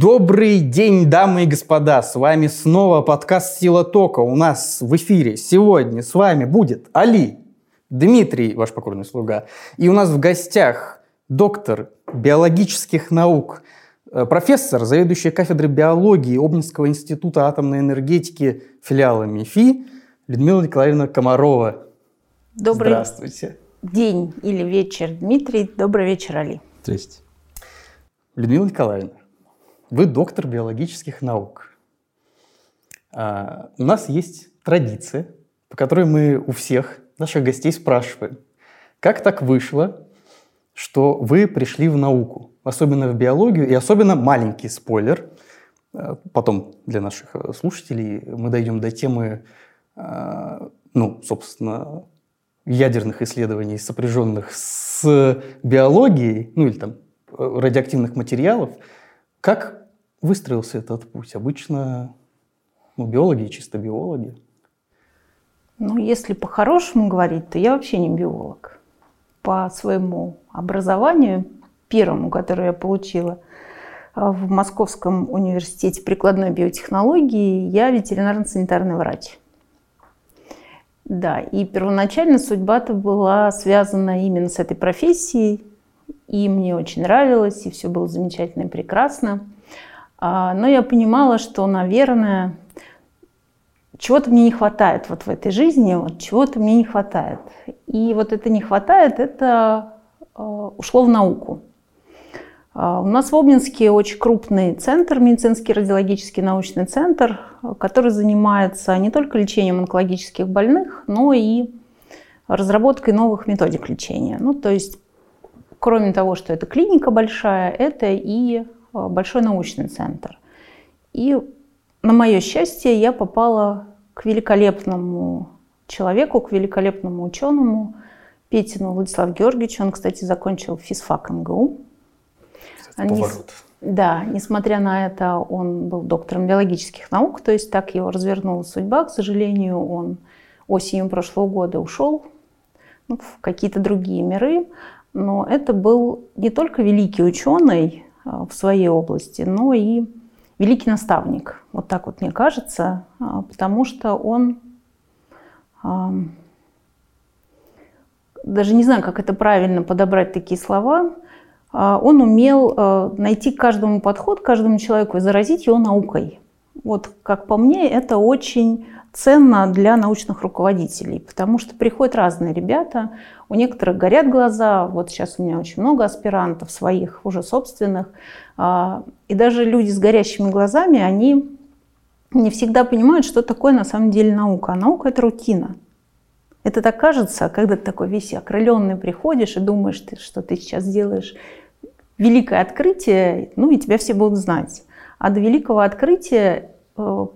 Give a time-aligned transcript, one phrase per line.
[0.00, 2.00] Добрый день, дамы и господа!
[2.00, 4.20] С вами снова подкаст «Сила тока».
[4.20, 7.40] У нас в эфире сегодня с вами будет Али,
[7.90, 9.44] Дмитрий, ваш покорный слуга.
[9.76, 13.62] И у нас в гостях доктор биологических наук,
[14.10, 19.86] э, профессор, заведующий кафедрой биологии Обнинского института атомной энергетики филиала МИФИ
[20.28, 21.88] Людмила Николаевна Комарова.
[22.54, 23.58] Добрый Здравствуйте.
[23.82, 25.70] день или вечер, Дмитрий.
[25.76, 26.62] Добрый вечер, Али.
[26.84, 27.20] Здрасте.
[28.34, 29.19] Людмила Николаевна,
[29.90, 31.70] вы доктор биологических наук.
[33.12, 35.28] А, у нас есть традиция,
[35.68, 38.38] по которой мы у всех наших гостей спрашиваем,
[39.00, 40.06] как так вышло,
[40.72, 45.30] что вы пришли в науку, особенно в биологию, и особенно маленький спойлер,
[45.92, 49.44] а, потом для наших э, слушателей мы дойдем до темы,
[49.96, 52.04] а, ну, собственно,
[52.64, 56.96] ядерных исследований, сопряженных с биологией, ну или там
[57.36, 58.70] э, радиоактивных материалов.
[59.40, 59.79] Как
[60.20, 61.34] выстроился этот путь?
[61.34, 62.14] Обычно
[62.96, 64.34] ну, биологи, чисто биологи.
[65.78, 68.78] Ну, если по-хорошему говорить, то я вообще не биолог.
[69.40, 71.46] По своему образованию,
[71.88, 73.38] первому, которое я получила
[74.14, 79.38] э, в Московском университете прикладной биотехнологии, я ветеринарно-санитарный врач.
[81.06, 85.64] Да, и первоначально судьба-то была связана именно с этой профессией,
[86.28, 89.40] и мне очень нравилось, и все было замечательно и прекрасно.
[90.20, 92.56] А, но я понимала, что, наверное,
[93.98, 97.40] чего-то мне не хватает вот в этой жизни, вот чего-то мне не хватает.
[97.86, 99.94] И вот это не хватает, это
[100.36, 100.42] э,
[100.76, 101.62] ушло в науку.
[102.74, 107.40] А, у нас в Обнинске очень крупный центр, медицинский радиологический научный центр,
[107.78, 111.70] который занимается не только лечением онкологических больных, но и
[112.46, 114.36] разработкой новых методик лечения.
[114.38, 114.98] Ну, то есть,
[115.78, 120.38] кроме того, что это клиника большая, это и большой научный центр.
[121.12, 121.38] И
[122.02, 125.48] на мое счастье я попала к великолепному
[125.86, 127.94] человеку, к великолепному ученому
[128.48, 129.82] Петину Владиславу Георгиевичу.
[129.82, 131.78] Он, кстати, закончил физфак МГУ.
[132.96, 133.50] Поворот.
[133.80, 139.04] Да, несмотря на это, он был доктором биологических наук, то есть так его развернула судьба.
[139.04, 140.18] К сожалению, он
[140.68, 142.26] осенью прошлого года ушел
[143.08, 144.66] ну, в какие-то другие миры.
[145.12, 150.04] Но это был не только великий ученый, в своей области, но и
[150.58, 151.64] великий наставник.
[151.72, 154.58] Вот так вот мне кажется, а, потому что он
[155.82, 156.12] а,
[158.44, 161.10] даже не знаю, как это правильно подобрать такие слова,
[161.72, 166.40] он умел найти каждому подход, каждому человеку и заразить его наукой.
[166.84, 173.10] Вот, как по мне, это очень ценно для научных руководителей, потому что приходят разные ребята,
[173.48, 178.10] у некоторых горят глаза, вот сейчас у меня очень много аспирантов своих, уже собственных,
[178.56, 181.58] а, и даже люди с горящими глазами, они
[182.32, 184.72] не всегда понимают, что такое на самом деле наука.
[184.72, 185.74] А наука– это рутина.
[186.62, 191.34] Это так кажется, когда ты такой весь окрыленный приходишь и думаешь, что ты сейчас делаешь
[192.18, 194.84] великое открытие, ну и тебя все будут знать.
[195.20, 197.26] А до великого открытия э,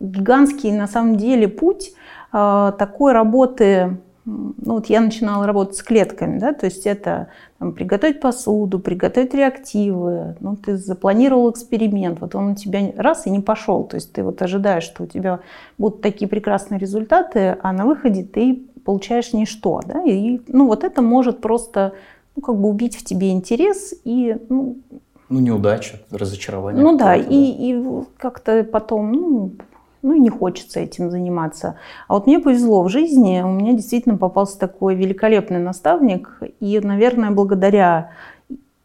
[0.00, 1.92] гигантский на самом деле путь
[2.32, 3.98] э, такой работы.
[4.24, 7.28] Ну вот я начинала работать с клетками, да, то есть это
[7.58, 13.30] там, приготовить посуду, приготовить реактивы, ну ты запланировал эксперимент, вот он у тебя раз и
[13.30, 15.40] не пошел, то есть ты вот ожидаешь, что у тебя
[15.76, 21.02] будут такие прекрасные результаты, а на выходе ты получаешь ничто, да, и ну вот это
[21.02, 21.92] может просто
[22.36, 24.76] ну, как бы убить в тебе интерес и ну,
[25.32, 26.82] ну, неудача, разочарование.
[26.82, 27.84] Ну да, и, и
[28.18, 29.52] как-то потом, ну,
[30.02, 31.76] ну и не хочется этим заниматься.
[32.08, 37.30] А вот мне повезло в жизни, у меня действительно попался такой великолепный наставник, и, наверное,
[37.30, 38.10] благодаря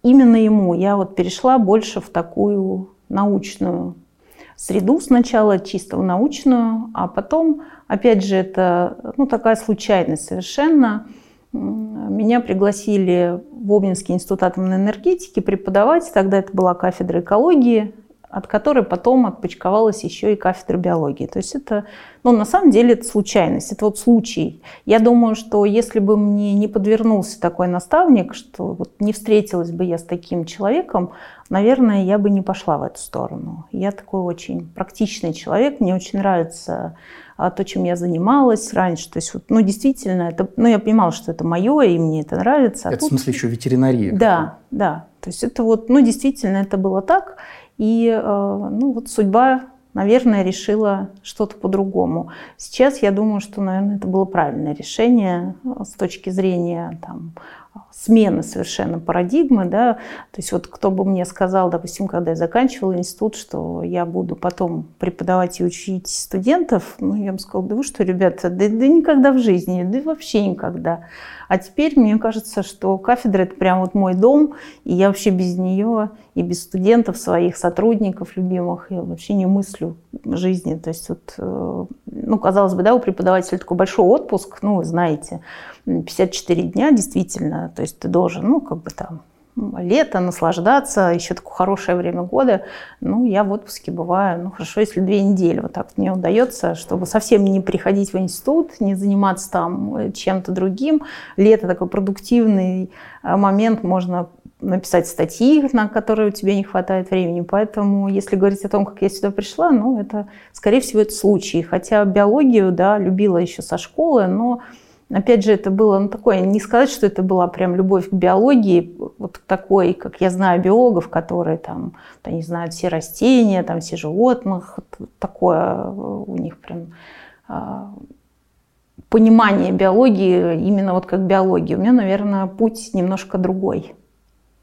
[0.04, 3.96] именно ему я вот перешла больше в такую научную
[4.56, 11.08] среду сначала, чисто в научную, а потом, опять же, это ну, такая случайность совершенно.
[11.58, 17.94] Меня пригласили в Обнинский институт атомной энергетики преподавать, тогда это была кафедра экологии,
[18.30, 21.28] от которой потом отпочковалась еще и кафедра биологии.
[21.28, 21.86] То есть это,
[22.24, 24.62] ну, на самом деле это случайность, это вот случай.
[24.86, 29.86] Я думаю, что если бы мне не подвернулся такой наставник, что вот не встретилась бы
[29.86, 31.12] я с таким человеком,
[31.50, 33.66] наверное, я бы не пошла в эту сторону.
[33.72, 36.98] Я такой очень практичный человек, мне очень нравится
[37.38, 39.10] то, чем я занималась раньше.
[39.10, 42.36] То есть, вот, ну, действительно, это, ну, я понимала, что это мое, и мне это
[42.36, 42.90] нравится.
[42.90, 43.08] А это тут...
[43.08, 44.12] в смысле еще ветеринария?
[44.12, 45.06] Да, да.
[45.22, 47.38] То есть это вот, ну, действительно, это было так.
[47.78, 52.32] И э, ну, вот судьба, наверное, решила что-то по-другому.
[52.58, 57.34] Сейчас я думаю, что, наверное, это было правильное решение э, с точки зрения там,
[57.92, 59.94] смены совершенно парадигмы, да,
[60.32, 64.36] то есть вот кто бы мне сказал, допустим, когда я заканчивала институт, что я буду
[64.36, 68.88] потом преподавать и учить студентов, ну, я бы сказала, да вы что, ребята, да, да
[68.88, 71.06] никогда в жизни, да вообще никогда.
[71.48, 75.58] А теперь мне кажется, что кафедра это прям вот мой дом, и я вообще без
[75.58, 80.76] нее и без студентов своих, сотрудников любимых, я вообще не мыслю жизни.
[80.76, 84.86] То есть вот, э, ну, казалось бы, да, у преподавателя такой большой отпуск, ну, вы
[84.86, 85.42] знаете,
[85.86, 89.22] 54 дня действительно, то есть ты должен, ну, как бы там
[89.78, 92.64] лето, наслаждаться, еще такое хорошее время года.
[93.02, 95.60] Ну, я в отпуске бываю, ну, хорошо, если две недели.
[95.60, 100.52] Вот так мне удается, чтобы совсем не приходить в институт, не заниматься там э, чем-то
[100.52, 101.04] другим.
[101.38, 102.92] Лето такой продуктивный
[103.24, 107.42] э, момент, можно написать статьи, на которые у тебя не хватает времени.
[107.42, 111.62] Поэтому, если говорить о том, как я сюда пришла, ну, это, скорее всего, это случай.
[111.62, 114.62] Хотя биологию, да, любила еще со школы, но
[115.10, 118.94] Опять же, это было ну, такое, не сказать, что это была прям любовь к биологии,
[119.18, 121.94] вот такой, как я знаю биологов, которые там,
[122.24, 124.80] они знают все растения, там все животных,
[125.20, 126.94] такое у них прям
[127.48, 127.94] а,
[129.08, 131.76] понимание биологии именно вот как биологии.
[131.76, 133.96] У меня, наверное, путь немножко другой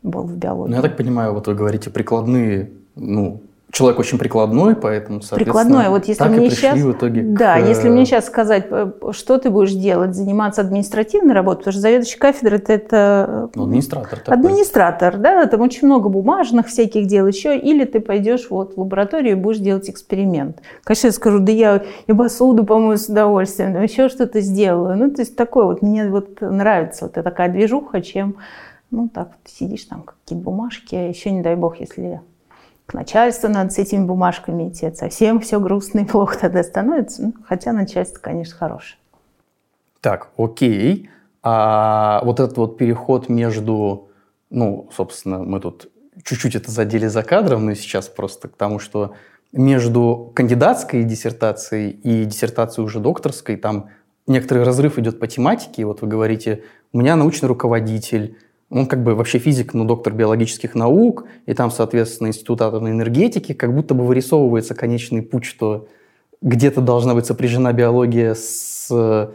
[0.03, 0.73] был в биологии.
[0.73, 3.41] Ну, я так понимаю, вот вы говорите прикладные ну,
[3.75, 5.89] человек очень прикладной, поэтому, Прикладной.
[5.89, 7.67] Вот если мне сейчас, в итоге да, к...
[7.67, 12.19] если мне сейчас сказать, э, что ты будешь делать, заниматься административной работой, потому что заведующий
[12.19, 14.21] кафедры это, это ну, администратор.
[14.21, 14.35] Такой.
[14.35, 19.33] Администратор, да, там очень много бумажных всяких дел еще, или ты пойдешь вот в лабораторию
[19.33, 20.63] и будешь делать эксперимент.
[20.85, 24.97] Конечно, я скажу, да я и посуду помою с удовольствием, там еще что-то сделаю.
[24.97, 28.37] Ну, то есть такое вот, мне вот нравится вот такая движуха, чем,
[28.93, 32.21] ну, так вот сидишь там, какие-то бумажки, а еще не дай бог, если
[32.87, 34.87] к начальству надо с этими бумажками идти.
[34.87, 37.23] Это совсем все грустно и плохо тогда становится.
[37.23, 38.99] Ну, хотя начальство, конечно, хорошее.
[40.01, 41.09] Так, окей.
[41.43, 44.09] А вот этот вот переход между,
[44.51, 45.91] ну, собственно, мы тут
[46.23, 49.15] чуть-чуть это задели за кадром, но сейчас просто к тому, что
[49.53, 53.91] между кандидатской диссертацией и диссертацией уже докторской там
[54.27, 55.85] некоторый разрыв идет по тематике.
[55.85, 58.37] Вот вы говорите, у меня научный руководитель,
[58.75, 63.53] он как бы вообще физик, но доктор биологических наук, и там, соответственно, Институт атомной энергетики,
[63.53, 65.87] как будто бы вырисовывается конечный путь, что
[66.43, 69.29] где-то должна быть сопряжена биология с э,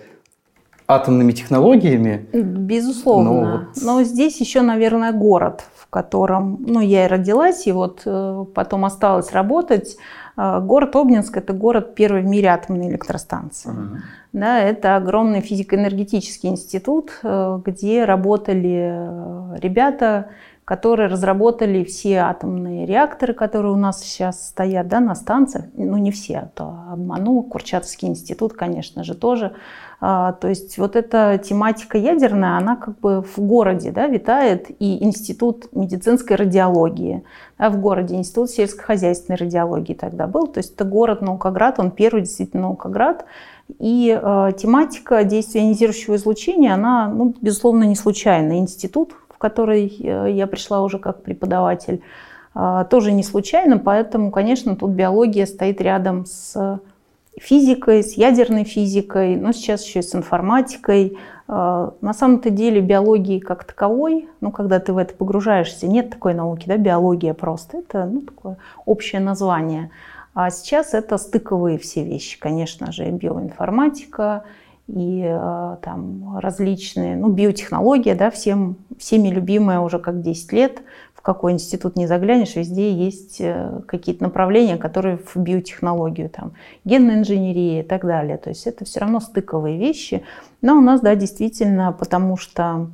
[0.87, 2.27] атомными технологиями.
[2.33, 3.31] Безусловно.
[3.31, 3.81] Но, вот...
[3.81, 8.83] но здесь еще, наверное, город, в котором ну, я и родилась, и вот э, потом
[8.83, 9.95] осталось работать.
[10.39, 13.71] Э, город Обнинск– это город первой в мире атомной электростанции.
[13.71, 13.97] Uh-huh.
[14.31, 20.29] Да, это огромный физико-энергетический институт, э, где работали э, ребята,
[20.63, 25.65] которые разработали все атомные реакторы, которые у нас сейчас стоят да, на станциях.
[25.75, 27.41] Ну, не все, а то обману.
[27.41, 29.53] Курчатовский институт, конечно же, тоже.
[30.01, 35.03] А, то есть вот эта тематика ядерная, она как бы в городе да, витает, и
[35.03, 37.23] институт медицинской радиологии
[37.57, 40.47] да, в городе, институт сельскохозяйственной радиологии тогда был.
[40.47, 43.25] То есть это город Наукоград, он первый действительно Наукоград.
[43.77, 48.57] И э, тематика действия ионизирующего излучения, она, ну, безусловно, не случайна.
[48.57, 52.01] Институт, в который э, я пришла уже как преподаватель,
[52.55, 56.79] э, тоже не случайно, поэтому, конечно, тут биология стоит рядом с
[57.39, 61.17] физикой, с ядерной физикой, но сейчас еще и с информатикой.
[61.47, 66.33] А, на самом-то деле биологии как таковой, ну, когда ты в это погружаешься, нет такой
[66.33, 67.77] науки, да, биология просто.
[67.77, 69.89] Это ну, такое общее название.
[70.33, 74.43] А сейчас это стыковые все вещи, конечно же, биоинформатика
[74.87, 80.81] и а, там различные, ну, биотехнология, да, всем, всеми любимая уже как 10 лет–
[81.19, 86.53] в какой институт не заглянешь, везде есть э, какие-то направления, которые в биотехнологию, там,
[86.85, 88.37] генная инженерия и так далее.
[88.37, 90.23] То есть это все равно стыковые вещи.
[90.61, 92.87] Но у нас, да, действительно, потому что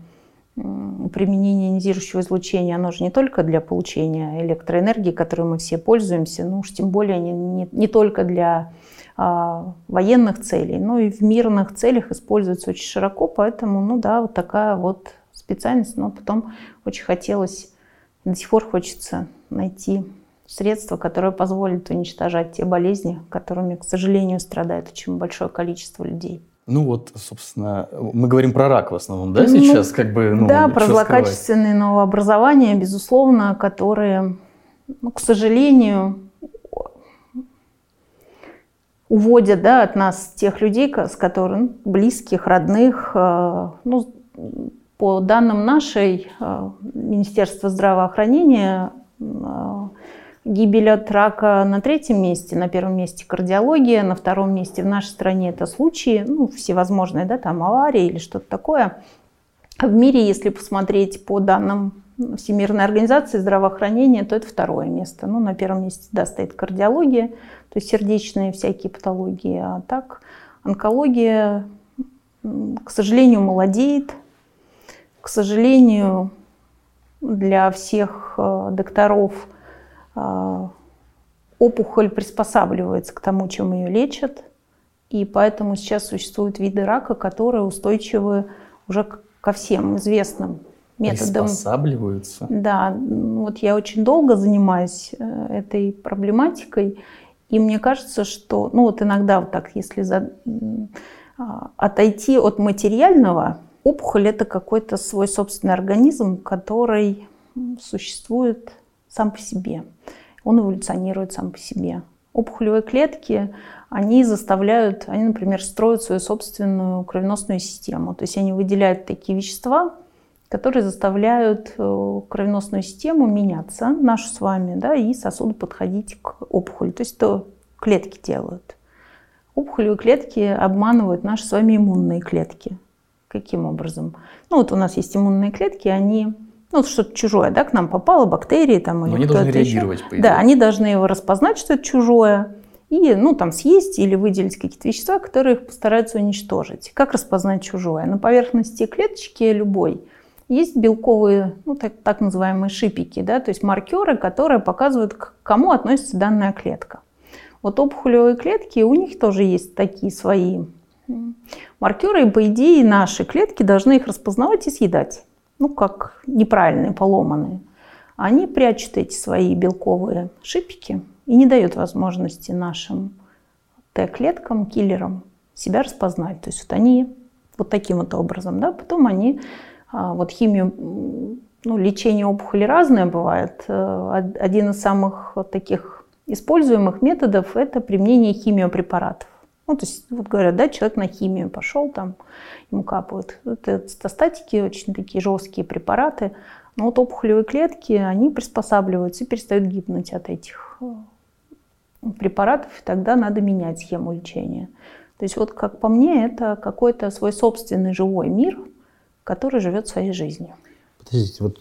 [0.56, 6.60] применение ионизирующего излучения, оно же не только для получения электроэнергии, которой мы все пользуемся, ну
[6.60, 8.72] уж тем более не, не, не только для
[9.18, 14.34] а, военных целей, но и в мирных целях используется очень широко, поэтому, ну да, вот
[14.34, 16.54] такая вот специальность, но потом
[16.86, 17.75] очень хотелось
[18.26, 20.04] до сих пор хочется найти
[20.48, 26.42] средства, которые позволят уничтожать те болезни, которыми, к сожалению, страдает очень большое количество людей.
[26.68, 29.92] Ну вот, собственно, мы говорим про рак в основном, да, ну, сейчас?
[29.92, 34.38] как бы, ну, да, про злокачественные новообразования, безусловно, которые,
[35.02, 36.20] ну, к сожалению,
[39.10, 44.14] уводят да, от нас тех людей, с которыми близких, родных, э, ну,
[44.98, 49.88] по данным нашей э, Министерства здравоохранения, э,
[50.46, 55.08] гибель от рака на третьем месте, на первом месте кардиология, на втором месте в нашей
[55.08, 59.02] стране это случаи, ну, всевозможные, да, там аварии или что-то такое.
[59.80, 62.04] В мире, если посмотреть по данным
[62.38, 65.28] Всемирной организации здравоохранения, то это второе место.
[65.28, 69.60] Ну, на первом месте, да, стоит кардиология, то есть сердечные всякие патологии.
[69.60, 70.22] А так
[70.64, 71.66] онкология,
[72.42, 74.14] к сожалению, молодеет.
[75.26, 76.30] К сожалению,
[77.20, 79.48] для всех э, докторов
[80.16, 80.68] э,
[81.58, 84.44] опухоль приспосабливается к тому, чем ее лечат.
[85.10, 88.46] И поэтому сейчас существуют виды рака, которые устойчивы
[88.88, 89.04] уже
[89.42, 90.60] ко всем известным
[91.00, 91.46] методам.
[91.48, 92.46] Приспосабливаются?
[92.48, 97.04] Да, вот я очень долго занимаюсь э, этой проблематикой,
[97.50, 100.34] и мне кажется, что, ну вот иногда вот так, если за,
[101.40, 107.28] а, отойти от материального, опухоль это какой-то свой собственный организм, который
[107.80, 108.74] существует
[109.08, 109.84] сам по себе.
[110.44, 112.02] Он эволюционирует сам по себе.
[112.34, 113.54] Опухолевые клетки,
[113.90, 118.14] они заставляют, они, например, строят свою собственную кровеносную систему.
[118.14, 119.96] То есть они выделяют такие вещества,
[120.50, 126.92] которые заставляют э, кровеносную систему меняться, нашу с вами, да, и сосуды подходить к опухоли.
[126.92, 128.76] То есть то клетки делают.
[129.54, 132.78] Опухолевые клетки обманывают наши с вами иммунные клетки.
[133.36, 134.16] Каким образом?
[134.50, 136.34] Ну вот у нас есть иммунные клетки, они
[136.72, 140.10] ну, что-то чужое, да, к нам попало, бактерии там Но или они должны реагировать, еще.
[140.10, 140.24] по идее.
[140.24, 142.56] Да, они должны его распознать, что это чужое,
[142.90, 146.92] и, ну, там, съесть или выделить какие-то вещества, которые их постараются уничтожить.
[146.94, 148.06] Как распознать чужое?
[148.06, 150.02] На поверхности клеточки любой
[150.48, 155.72] есть белковые, ну, так, так называемые шипики, да, то есть маркеры, которые показывают, к кому
[155.72, 157.02] относится данная клетка.
[157.62, 160.64] Вот опухолевые клетки, у них тоже есть такие свои
[161.80, 165.24] маркеры, по идее наши клетки должны их распознавать и съедать.
[165.60, 167.62] Ну, как неправильные, поломанные.
[168.18, 173.14] Они прячут эти свои белковые шипики и не дают возможности нашим
[173.94, 176.42] Т-клеткам, киллерам себя распознать.
[176.42, 177.16] То есть вот они
[177.58, 179.42] вот таким вот образом, да, потом они
[179.92, 180.74] а, вот химию,
[181.64, 183.64] ну, лечение опухоли разное бывает.
[183.68, 189.30] Э, один из самых таких используемых методов– это применение химиопрепаратов.
[189.68, 192.16] Ну, то есть, вот говорят, да, человек на химию пошел, там
[192.72, 193.40] ему капают.
[193.46, 196.32] Это цитостатики, очень такие жесткие препараты.
[196.76, 203.16] Но вот опухолевые клетки, они приспосабливаются и перестают гибнуть от этих э, препаратов, и тогда
[203.16, 204.68] надо менять схему лечения.
[205.18, 208.60] То есть вот как по мне, это какой-то свой собственный живой мир,
[209.24, 210.54] который живет своей жизнью.
[211.06, 211.58] Подождите, вот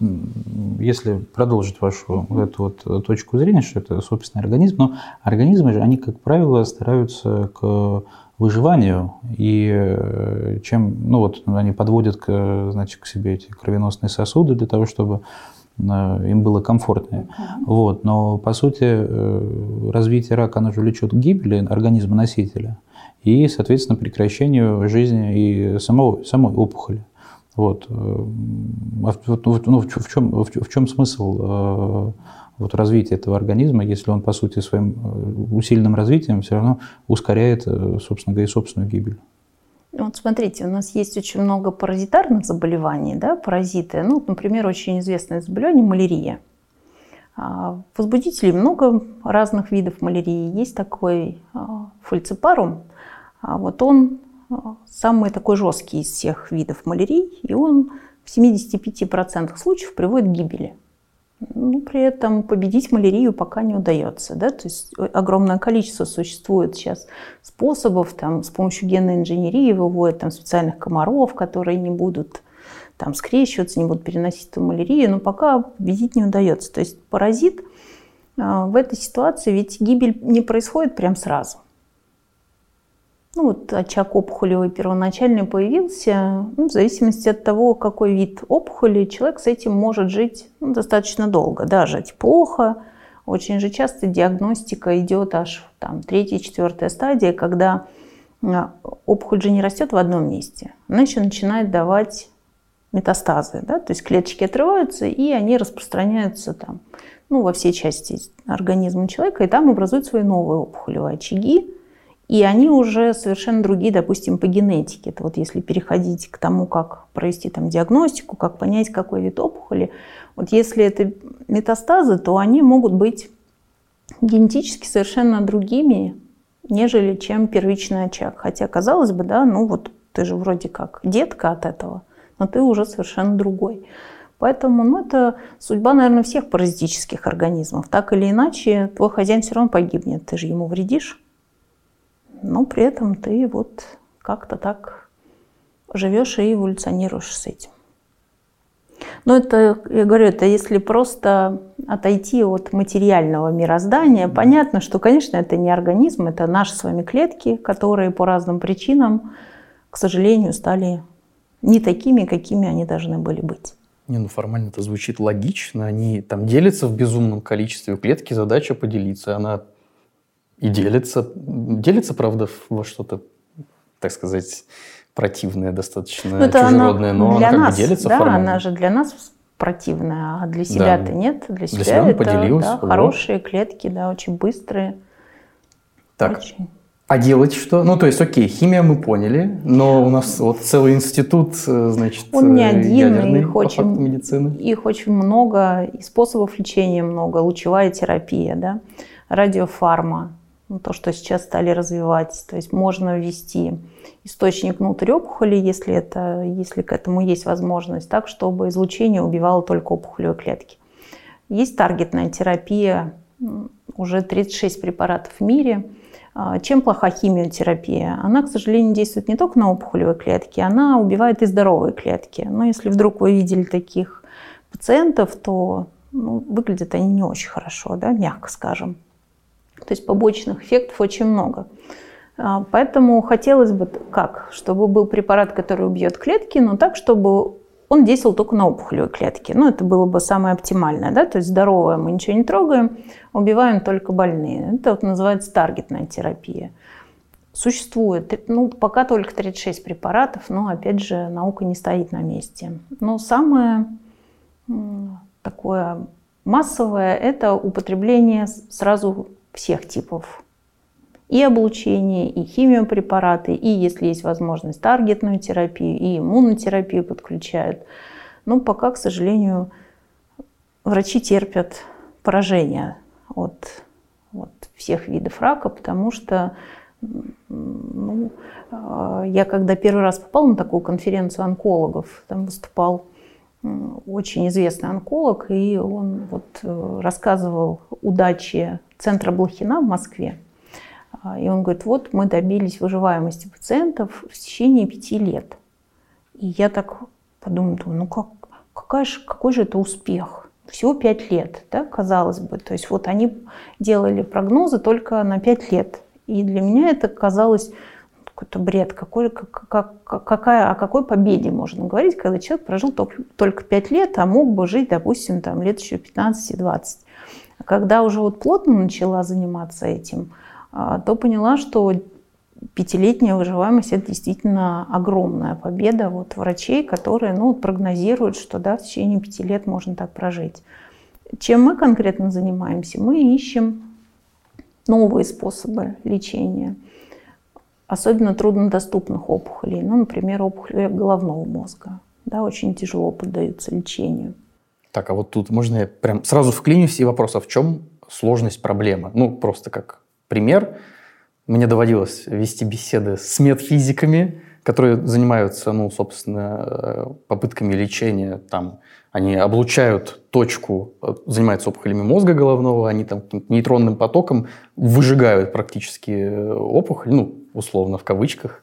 [0.79, 5.81] если продолжить вашу эту вот э, точку зрения, что это собственный организм, но организмы же,
[5.83, 8.05] они, как правило, стараются к
[8.39, 14.55] выживанию, и э, чем, ну вот, они подводят к, значит, к себе эти кровеносные сосуды
[14.55, 15.21] для того, чтобы
[15.79, 17.29] э, им было комфортнее.
[17.67, 18.03] Вот.
[18.03, 22.79] Но, по сути, развитие рака, оно же влечет к гибели организма носителя
[23.23, 27.05] и, соответственно, прекращению жизни и самого, самой опухоли.
[27.57, 27.87] Вот.
[27.89, 32.13] Э, а ну, в, чем, в чем смысл э,
[32.59, 37.63] вот, развития этого организма, если он, по сути, своим э, усиленным развитием все равно ускоряет,
[37.63, 39.19] собственно говоря, и собственную гибель?
[39.93, 44.03] Вот смотрите, у нас есть очень много паразитарных заболеваний, да, паразиты.
[44.03, 46.41] Ну, например, очень известное заболевание– малярия.
[47.37, 50.59] А, возбудителей много разных видов малярии.
[50.59, 51.39] Есть такой
[52.03, 52.83] фульципарум.
[53.41, 54.19] Вот он
[54.87, 57.91] самый такой жесткий из всех видов малярий, и он
[58.25, 60.77] в 75% случаев приводит к гибели.
[61.55, 64.35] Ну, при этом победить малярию пока не удается.
[64.35, 64.51] Да?
[64.51, 67.07] То есть огромное количество существует сейчас
[67.43, 72.43] способов, там, с помощью генной инженерии выводят там, специальных комаров, которые не будут
[72.97, 76.73] там, скрещиваться, не будут переносить эту малярию, но пока победить не удается.
[76.73, 77.61] То есть паразит
[78.39, 81.59] а, в этой ситуации, ведь гибель не происходит прям сразу
[83.37, 89.41] ну, вот очаг опухолевый первоначальный появился, ну, в зависимости от того, какой вид опухоли, человек
[89.41, 91.65] с этим может жить ну, достаточно долго.
[91.67, 92.77] Да, жить плохо.
[93.27, 97.87] Очень же часто диагностика идет аж там третья, четвертая стадия, когда
[98.43, 98.75] а,
[99.07, 100.75] опухоль же не растет в одном месте.
[100.89, 102.29] Она еще начинает давать
[102.93, 106.81] метастазы, да, то есть клеточки отрываются, и они распространяются там,
[107.29, 111.75] ну, во все части организма человека, и там образуют свои новые опухолевые очаги,
[112.29, 115.11] и они уже совершенно другие, допустим, по генетике.
[115.11, 119.91] Это вот если переходить к тому, как провести там диагностику, как понять, какой вид опухоли.
[120.35, 121.13] Вот если это
[121.49, 123.31] метастазы, то они могут быть
[124.21, 126.19] генетически совершенно другими,
[126.69, 128.39] нежели чем первичный очаг.
[128.39, 132.03] Хотя, казалось бы, да, ну вот ты же вроде как детка от этого,
[132.39, 133.87] но ты уже совершенно другой.
[134.39, 137.89] Поэтому ну, это судьба, наверное, всех паразитических организмов.
[137.89, 141.21] Так или иначе, твой хозяин все равно погибнет, ты же ему вредишь
[142.45, 143.85] но при этом ты вот
[144.21, 145.09] как-то так
[145.93, 147.71] живешь и эволюционируешь с этим.
[149.25, 155.57] Ну, это, я говорю, это если просто отойти от материального мироздания, понятно, что, конечно, это
[155.57, 159.35] не организм, это наши с вами клетки, которые по разным причинам,
[159.91, 161.03] к сожалению, стали
[161.63, 163.75] не такими, какими они должны были быть.
[164.07, 165.87] Не, ну формально это звучит логично.
[165.87, 167.95] Они там делятся в безумном количестве.
[167.95, 169.35] У клетки задача поделиться.
[169.35, 169.63] Она
[170.59, 171.31] и делится.
[171.37, 173.21] Делится, правда, во что-то,
[174.01, 174.65] так сказать,
[175.15, 178.51] противное достаточно, ну, чужеродное, она но для она нас, как бы делится да, формально.
[178.53, 181.13] она же для нас противная, а для себя-то Да.
[181.13, 181.45] нет.
[181.49, 182.91] Для себя, себя она это поделилась, да, вот.
[182.91, 184.97] хорошие клетки, да, очень быстрые.
[186.17, 186.69] Так, Очень.
[187.09, 187.83] а делать что?
[187.85, 192.27] Ну, то есть, окей, химия мы поняли, но у нас вот целый институт, э, значит,
[192.33, 194.55] Он не э, один, их очень- медицины.
[194.57, 198.81] Их очень много, и способов лечения много, лучевая терапия, да,
[199.29, 200.33] радиофарма,
[200.83, 202.45] то, что сейчас стали развивать.
[202.49, 203.79] То есть можно ввести
[204.25, 209.93] источник внутрь опухоли, если, это, если к этому есть возможность, так, чтобы излучение убивало только
[209.93, 210.79] опухолевые клетки.
[211.49, 213.15] Есть таргетная терапия,
[213.97, 215.85] уже 36 препаратов в мире.
[216.35, 218.19] А, Чем плоха химиотерапия?
[218.23, 222.47] Она, к сожалению, действует не только на опухолевые клетки, она убивает и здоровые клетки.
[222.49, 224.25] Но если вдруг вы видели таких
[224.73, 228.97] пациентов, то ну, выглядят они не очень хорошо, да, мягко скажем.
[229.79, 231.67] То есть побочных эффектов очень много.
[232.37, 234.49] А, Поэтому хотелось бы как?
[234.53, 237.55] Чтобы был препарат, который убьет клетки, но так, чтобы
[237.89, 239.53] он действовал только на опухолевые клетки.
[239.53, 242.99] Ну, это было бы самое оптимальное, да, то есть здоровое мы ничего не трогаем,
[243.33, 244.75] убиваем только больные.
[244.75, 246.73] Это вот называется таргетная терапия.
[247.53, 252.73] Существует, ну, пока только 36 препаратов, но, опять же, наука не стоит на месте.
[252.99, 253.87] Но самое
[255.43, 256.07] такое
[256.45, 260.43] массовое– это употребление сразу всех типов.
[261.29, 267.83] И облучение, и химиопрепараты, и, если есть возможность, таргетную терапию, и иммунотерапию подключают.
[268.45, 269.71] Но пока, к сожалению,
[270.85, 271.77] врачи терпят
[272.23, 272.99] поражение
[273.35, 273.83] от,
[274.35, 276.55] от всех видов рака, потому что
[277.49, 278.31] ну,
[278.71, 283.07] э, я когда первый раз попала на такую конференцию онкологов, там выступал
[284.07, 290.39] очень известный онколог, и он вот э, рассказывал удачи центра Блохина в Москве.
[291.23, 295.57] А, И он говорит, вот мы добились выживаемости пациентов в течение пяти лет.
[296.35, 296.97] И я так
[297.41, 298.27] подумала, ну как,
[298.73, 300.51] какая же, какой же это успех?
[300.67, 302.59] Всего пять лет, да, казалось бы.
[302.59, 303.37] То есть вот они
[303.79, 306.01] делали прогнозы только на пять лет.
[306.27, 307.71] И для меня это казалось
[308.25, 308.93] какой-то бред.
[308.95, 314.19] Какой, как, как- какая, о какой победе можно говорить, когда человек прожил только, 5 лет,
[314.19, 316.83] а мог бы жить, допустим, там, лет еще 15-20.
[317.65, 320.31] Когда уже вот плотно начала заниматься этим,
[320.73, 321.93] а, то поняла, что
[322.75, 329.21] пятилетняя выживаемость– это действительно огромная победа вот врачей, которые ну, прогнозируют, что да, в течение
[329.21, 330.63] пяти лет можно так прожить.
[331.39, 333.03] Чем мы конкретно занимаемся?
[333.03, 333.83] Мы ищем
[334.87, 336.77] новые способы лечения,
[337.87, 342.01] особенно труднодоступных опухолей, ну, например, опухоли головного мозга.
[342.27, 344.35] Да, очень тяжело поддаются лечению.
[344.95, 348.63] Так, а вот тут можно я прям сразу вклинюсь и вопрос, а в чем сложность
[348.63, 349.11] проблемы?
[349.13, 350.79] Ну, просто как пример.
[351.49, 358.39] Мне доводилось вести беседы с медфизиками, которые занимаются, ну, собственно, э, попытками лечения.
[358.39, 358.79] Там
[359.11, 366.53] они облучают точку, э, занимаются опухолями мозга головного, они там нейтронным потоком выжигают практически э,
[366.53, 368.63] опухоль, ну, условно, в кавычках.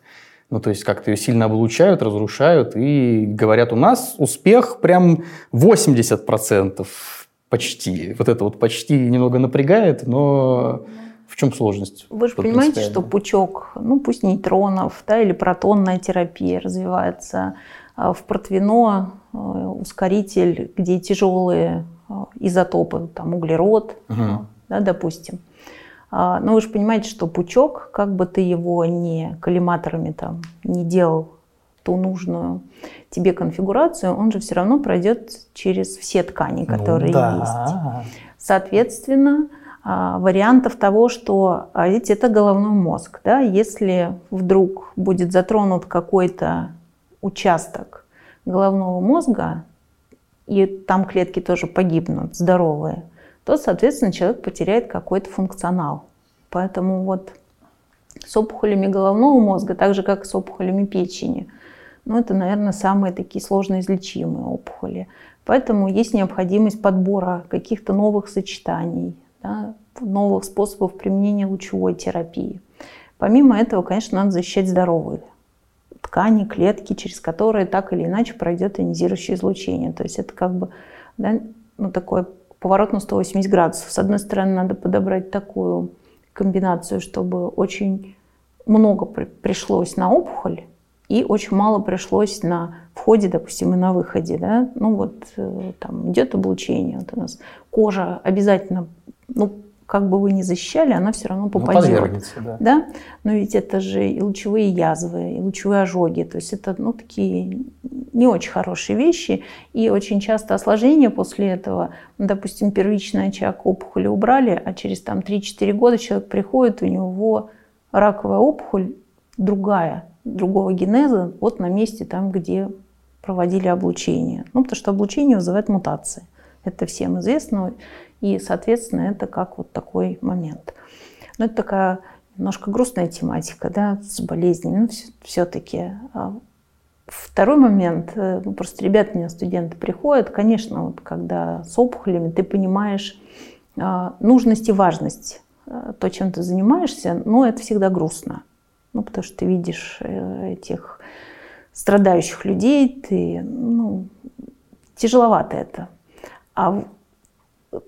[0.51, 6.85] Ну, то есть как-то ее сильно облучают, разрушают и говорят, у нас успех прям 80%
[7.47, 8.13] почти.
[8.19, 10.85] Вот это вот почти немного напрягает, но
[11.25, 12.05] в чем сложность?
[12.09, 17.55] Вы же понимаете, что пучок, ну пусть нейтронов, да, или протонная терапия развивается
[17.95, 24.47] а в протвино э, ускоритель, где тяжелые э, изотопы, там углерод, Мгм.
[24.69, 25.39] да, допустим.
[26.11, 30.83] А, Но вы же понимаете, что пучок, как бы ты его не коллиматорами там не
[30.83, 31.29] делал
[31.83, 32.61] ту нужную
[33.09, 37.37] тебе конфигурацию, он же все равно пройдет через все ткани, которые Ну да.
[37.39, 38.07] есть.
[38.37, 39.47] Соответственно,
[39.83, 46.71] а, вариантов того, что а ведь это головной мозг, да, если вдруг будет затронут какой-то
[47.21, 48.05] участок
[48.45, 49.63] головного мозга,
[50.47, 53.03] и там клетки тоже погибнут, здоровые,
[53.45, 56.05] то, соответственно, человек потеряет какой-то функционал.
[56.49, 57.31] Поэтому вот
[58.19, 61.47] с опухолями головного мозга, так же как с опухолями печени,
[62.05, 65.07] ну, это, наверное, самые такие сложно излечимые опухоли.
[65.45, 72.59] Поэтому есть необходимость подбора каких-то новых сочетаний, да, новых способов применения лучевой терапии.
[73.17, 75.21] Помимо этого, конечно, надо защищать здоровые
[76.01, 79.93] ткани, клетки, через которые так или иначе пройдет ионизирующее излучение.
[79.93, 80.69] То есть это как бы
[81.17, 81.39] да,
[81.77, 82.25] ну, такой
[82.61, 83.91] поворот на 180 градусов.
[83.91, 85.91] С одной стороны, надо подобрать такую
[86.31, 88.15] комбинацию, чтобы очень
[88.65, 90.61] много пришлось на опухоль
[91.09, 94.37] и очень мало пришлось на входе, допустим, и на выходе.
[94.37, 94.69] Да?
[94.75, 98.87] Ну вот э, там идет облучение, вот у нас кожа обязательно,
[99.27, 99.51] ну
[99.87, 102.13] как бы вы ни защищали, она все равно попадет.
[102.37, 102.57] Ну, да.
[102.61, 102.85] да.
[103.25, 106.23] Но ведь это же и лучевые язвы, и лучевые ожоги.
[106.23, 107.57] То есть это ну, такие
[108.13, 109.43] не очень хорошие вещи.
[109.73, 115.19] И очень часто осложнения после этого, ну, допустим, первичный очаг опухоли убрали, а через там
[115.19, 117.49] 3-4 года человек приходит, у него
[117.91, 118.95] раковая опухоль
[119.37, 122.69] другая, другого генеза, вот на месте там, где
[123.21, 124.45] проводили облучение.
[124.53, 126.25] Ну, потому что облучение вызывает мутации.
[126.63, 127.73] Это всем известно.
[128.19, 130.73] И, соответственно, это как вот такой момент.
[131.37, 131.99] Но это такая
[132.37, 134.81] немножко грустная тематика, да, с болезнями.
[134.81, 134.87] Но
[135.23, 136.35] все-таки а,
[137.11, 142.31] Второй момент, э, ну, просто ребята, у меня студенты приходят, конечно, вот когда с опухолями
[142.31, 143.19] ты понимаешь
[143.77, 148.43] а, нужность и важность э, то, чем ты занимаешься, но это всегда грустно.
[148.93, 151.01] Ну, потому что ты видишь э, этих
[151.73, 154.05] страдающих людей, ты, ну,
[154.95, 155.89] тяжеловато это.
[156.55, 156.81] А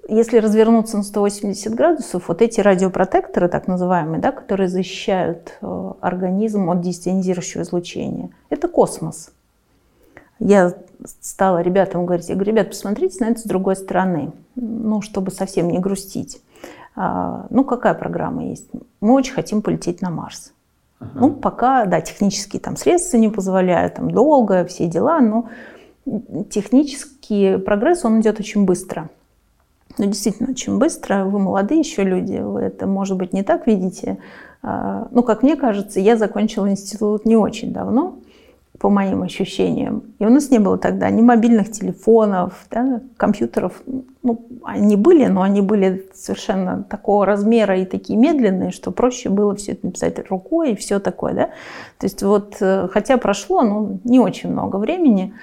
[0.07, 6.69] если развернуться на 180 градусов, вот эти радиопротекторы, так называемые, да, которые защищают э, организм
[6.69, 9.31] от дистионизирующего излучения, это космос.
[10.39, 10.73] Я
[11.21, 15.69] стала ребятам говорить, я говорю, ребят, посмотрите на это с другой стороны, ну, чтобы совсем
[15.69, 16.41] не грустить.
[16.95, 18.69] А, ну, какая программа есть?
[19.01, 20.53] Мы очень хотим полететь на Марс.
[20.99, 21.07] Uh-huh.
[21.15, 25.49] Ну, пока, да, технические там средства не позволяют, там долго, все дела, но
[26.49, 29.09] технический прогресс, он идет очень быстро.
[29.97, 31.25] Ну, действительно, очень быстро.
[31.25, 34.17] Вы молодые еще люди, вы это, может быть, не так видите.
[34.61, 38.17] А, ну, как мне кажется, я закончила институт не очень давно,
[38.79, 40.03] по моим ощущениям.
[40.19, 43.83] И у нас не было тогда ни мобильных телефонов, да, компьютеров.
[44.23, 49.55] Ну, они были, но они были совершенно такого размера и такие медленные, что проще было
[49.55, 51.33] все это написать рукой и все такое.
[51.33, 51.45] Да?
[51.99, 55.33] То есть вот, э, хотя прошло ну, не очень много времени,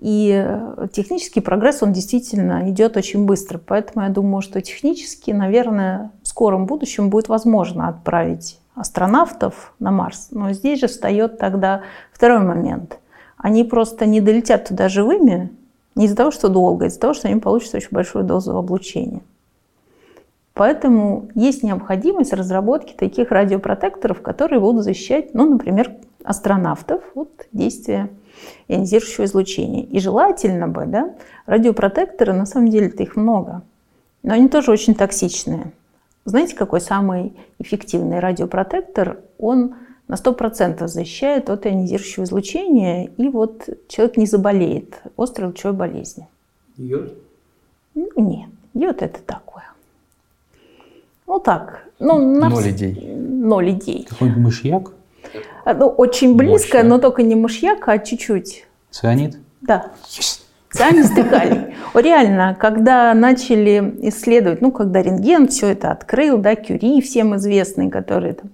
[0.00, 3.58] и э, технический прогресс, он действительно идет очень быстро.
[3.58, 10.28] Поэтому я думаю, что технически, наверное, в скором будущем будет возможно отправить астронавтов на Марс.
[10.30, 11.82] Но здесь же встает тогда
[12.12, 12.98] второй момент.
[13.36, 15.50] Они просто не долетят туда живыми
[15.96, 19.20] не из-за того, что долго, а из-за того, что они получат очень большую дозу облучения.
[20.54, 28.10] Поэтому есть необходимость разработки таких радиопротекторов, которые будут защищать, ну, например, астронавтов от действия
[28.68, 29.84] ионизирующего излучения.
[29.84, 31.14] И желательно бы, да,
[31.46, 33.62] радиопротекторы, на самом деле-то их много,
[34.22, 35.72] но они тоже очень токсичные.
[36.24, 39.20] Знаете, какой самый эффективный радиопротектор?
[39.38, 39.74] Он
[40.08, 46.26] на 100% защищает от ионизирующего излучения, и вот человек не заболеет острой лучевой болезнью.
[46.76, 47.14] Йод?
[47.94, 49.64] Ну, нет, йод это такое.
[51.26, 52.48] Ну так, ну, на...
[52.48, 53.14] Ноль идей.
[53.14, 54.04] Ноль идей.
[54.04, 54.92] Какой-нибудь мышьяк?
[55.74, 56.88] Ну, очень близко, Мощно.
[56.88, 58.66] но только не мышьяк, а чуть-чуть.
[58.90, 59.36] Цианид?
[59.60, 59.92] Да.
[60.08, 60.40] Yes.
[60.70, 61.74] Цианистый калий.
[61.94, 68.34] Реально, когда начали исследовать, ну, когда рентген все это открыл, да, Кюри, всем известный, который
[68.34, 68.50] там,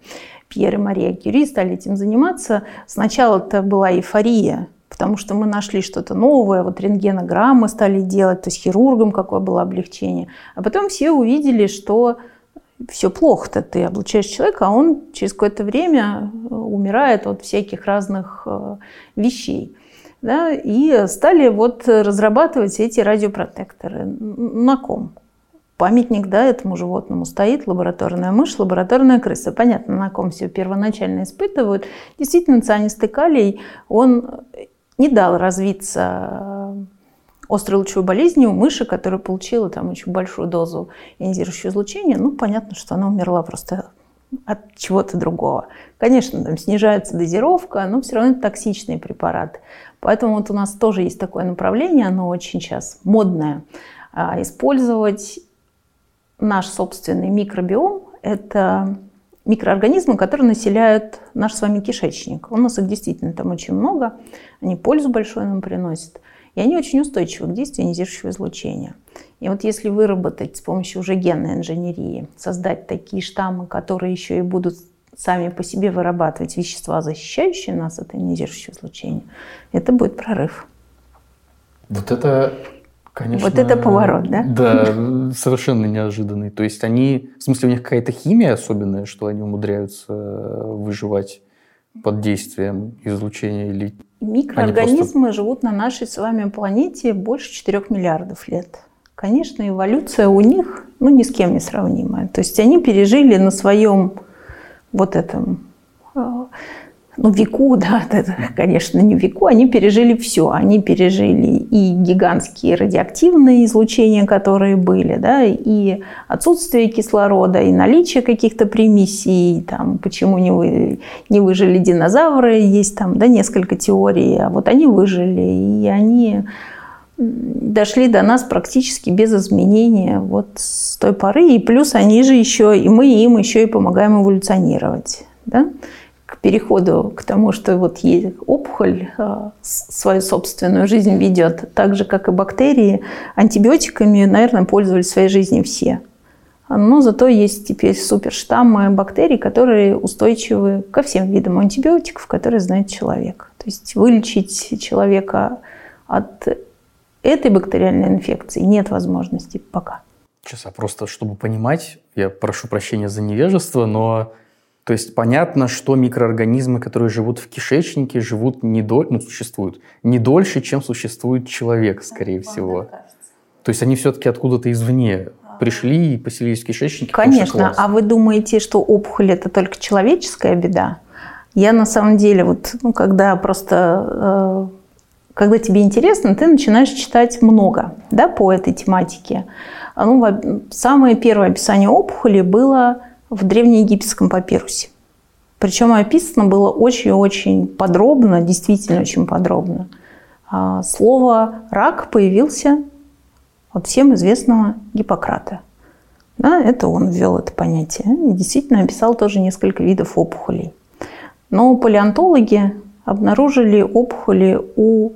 [0.49, 5.83] Пьер и Мария Кюри стали этим заниматься, сначала это была эйфория, потому что мы нашли
[5.83, 10.29] что-то новое, вот рентгенограммы стали делать, то есть хирургам какое было облегчение.
[10.55, 12.19] А потом все увидели, что
[12.89, 18.43] все плохо-то, ты облучаешь человека, а он через какое-то время э, умирает от всяких разных
[18.47, 18.77] э,
[19.17, 19.75] вещей.
[20.23, 24.07] Да, и стали вот разрабатывать эти радиопротекторы.
[24.07, 25.13] На ком?
[25.77, 29.53] Памятник да, этому животному стоит, лабораторная мышь, лабораторная крыса.
[29.53, 31.87] Понятно, на ком все первоначально испытывают.
[32.19, 34.31] Действительно, цианистый калий, он
[34.97, 36.75] не дал развиться
[37.49, 42.95] острой лучевой у мыши, которая получила там очень большую дозу ионизирующего излучения, ну, понятно, что
[42.95, 43.91] она умерла просто
[44.47, 45.69] от чего-то другого.
[45.99, 49.61] Конечно, там снижается дозировка, но все равно это токсичные препараты.
[50.01, 53.63] Поэтому вот у нас тоже есть такое направление, оно очень сейчас модное,
[54.13, 55.39] а, использовать
[56.39, 58.03] наш собственный микробиом.
[58.23, 58.99] Это
[59.45, 62.51] микроорганизмы, которые населяют наш с вами кишечник.
[62.51, 64.15] У нас их действительно там очень много,
[64.61, 66.21] они пользу большую нам приносят.
[66.55, 68.95] И они очень устойчивы к действию ионизирующего излучения.
[69.41, 74.43] И вот если выработать с помощью уже генной инженерии, создать такие штаммы, которые еще и
[74.43, 74.77] будут
[75.17, 79.23] сами по себе вырабатывать вещества, защищающие нас от ионизирующего излучения,
[79.73, 80.67] это будет прорыв.
[81.89, 82.55] Вот это,
[83.13, 83.49] конечно...
[83.49, 84.45] Вот это поворот, да?
[84.45, 86.51] Да, совершенно неожиданный.
[86.51, 91.43] То есть они, в смысле, у них какая-то химия особенная, что они умудряются выживать
[92.03, 95.33] под действием излучения или Микроорганизмы просто...
[95.33, 98.81] живут на нашей с вами планете больше 4 миллиардов лет.
[99.15, 102.29] Конечно, эволюция у них ну, ни с кем не сравнимая.
[102.29, 104.15] То есть они пережили на своем
[104.93, 105.67] вот этом
[106.15, 106.49] а,
[107.17, 110.51] ну, веку, да, это, конечно, не веку, они пережили все.
[110.51, 118.67] Они пережили и гигантские радиоактивные излучения, которые были, да, и отсутствие кислорода, и наличие каких-то
[118.67, 124.69] примесей, там, почему не, вы, не выжили динозавры, есть там, да, несколько теорий, а вот
[124.69, 126.45] они выжили, и они
[127.17, 132.77] дошли до нас практически без изменения вот с той поры, и плюс они же еще,
[132.77, 135.69] и мы им еще и помогаем эволюционировать, да,
[136.45, 138.01] переходу к тому, что вот
[138.47, 143.01] опухоль а, свою собственную жизнь ведет, так же, как и бактерии,
[143.35, 146.03] антибиотиками, наверное, пользовались в своей жизни все.
[146.69, 153.51] Но зато есть теперь суперштаммы бактерий, которые устойчивы ко всем видам антибиотиков, которые знает человек.
[153.57, 155.61] То есть вылечить человека
[156.07, 156.47] от
[157.23, 160.03] этой бактериальной инфекции нет возможности пока.
[160.45, 164.35] Сейчас, а просто чтобы понимать, я прошу прощения за невежество, но
[164.85, 170.19] то есть понятно, что микроорганизмы, которые живут в кишечнике, живут не дольше, ну, существуют не
[170.19, 172.89] дольше, чем существует человек, скорее всего.
[173.63, 177.13] То есть они все-таки откуда-то извне пришли и поселились в кишечнике.
[177.13, 177.73] Конечно.
[177.75, 180.99] А вы думаете, что опухоль это только человеческая беда?
[181.55, 184.69] Я на самом деле вот, ну, когда просто, э,
[185.33, 189.47] когда тебе интересно, ты начинаешь читать много, да, по этой тематике.
[189.97, 194.89] Ну, самое первое описание опухоли было в древнеегипетском папирусе.
[195.59, 199.89] Причем описано было очень-очень подробно, действительно очень подробно.
[200.51, 202.83] А, слово «рак» появился
[203.73, 205.61] от всем известного Гиппократа.
[206.39, 210.73] Да, это он ввел это понятие и действительно описал тоже несколько видов опухолей.
[211.51, 215.13] Но палеонтологи обнаружили опухоли у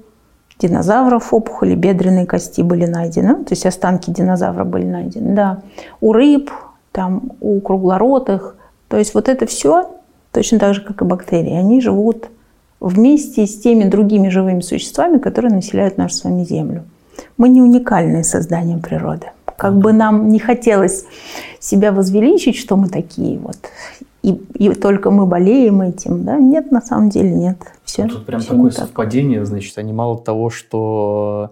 [0.59, 5.62] динозавров, опухоли бедренной кости были найдены, то есть останки динозавра были найдены, да.
[6.01, 6.51] У рыб,
[6.92, 8.57] там, у круглоротых.
[8.88, 9.90] То есть вот это все,
[10.33, 12.29] точно так же, как и бактерии, они живут
[12.81, 16.85] вместе с теми другими живыми существами, которые населяют нашу с вами Землю.
[17.37, 19.27] Мы не уникальные создания природы.
[19.57, 21.05] Как бы нам не хотелось
[21.59, 23.57] себя возвеличить, что мы такие вот,
[24.22, 26.37] и, и только мы болеем этим, да?
[26.37, 27.59] Нет, на самом деле нет.
[27.85, 29.48] Все, тут прям все такое совпадение, так.
[29.48, 31.51] значит, они мало того, что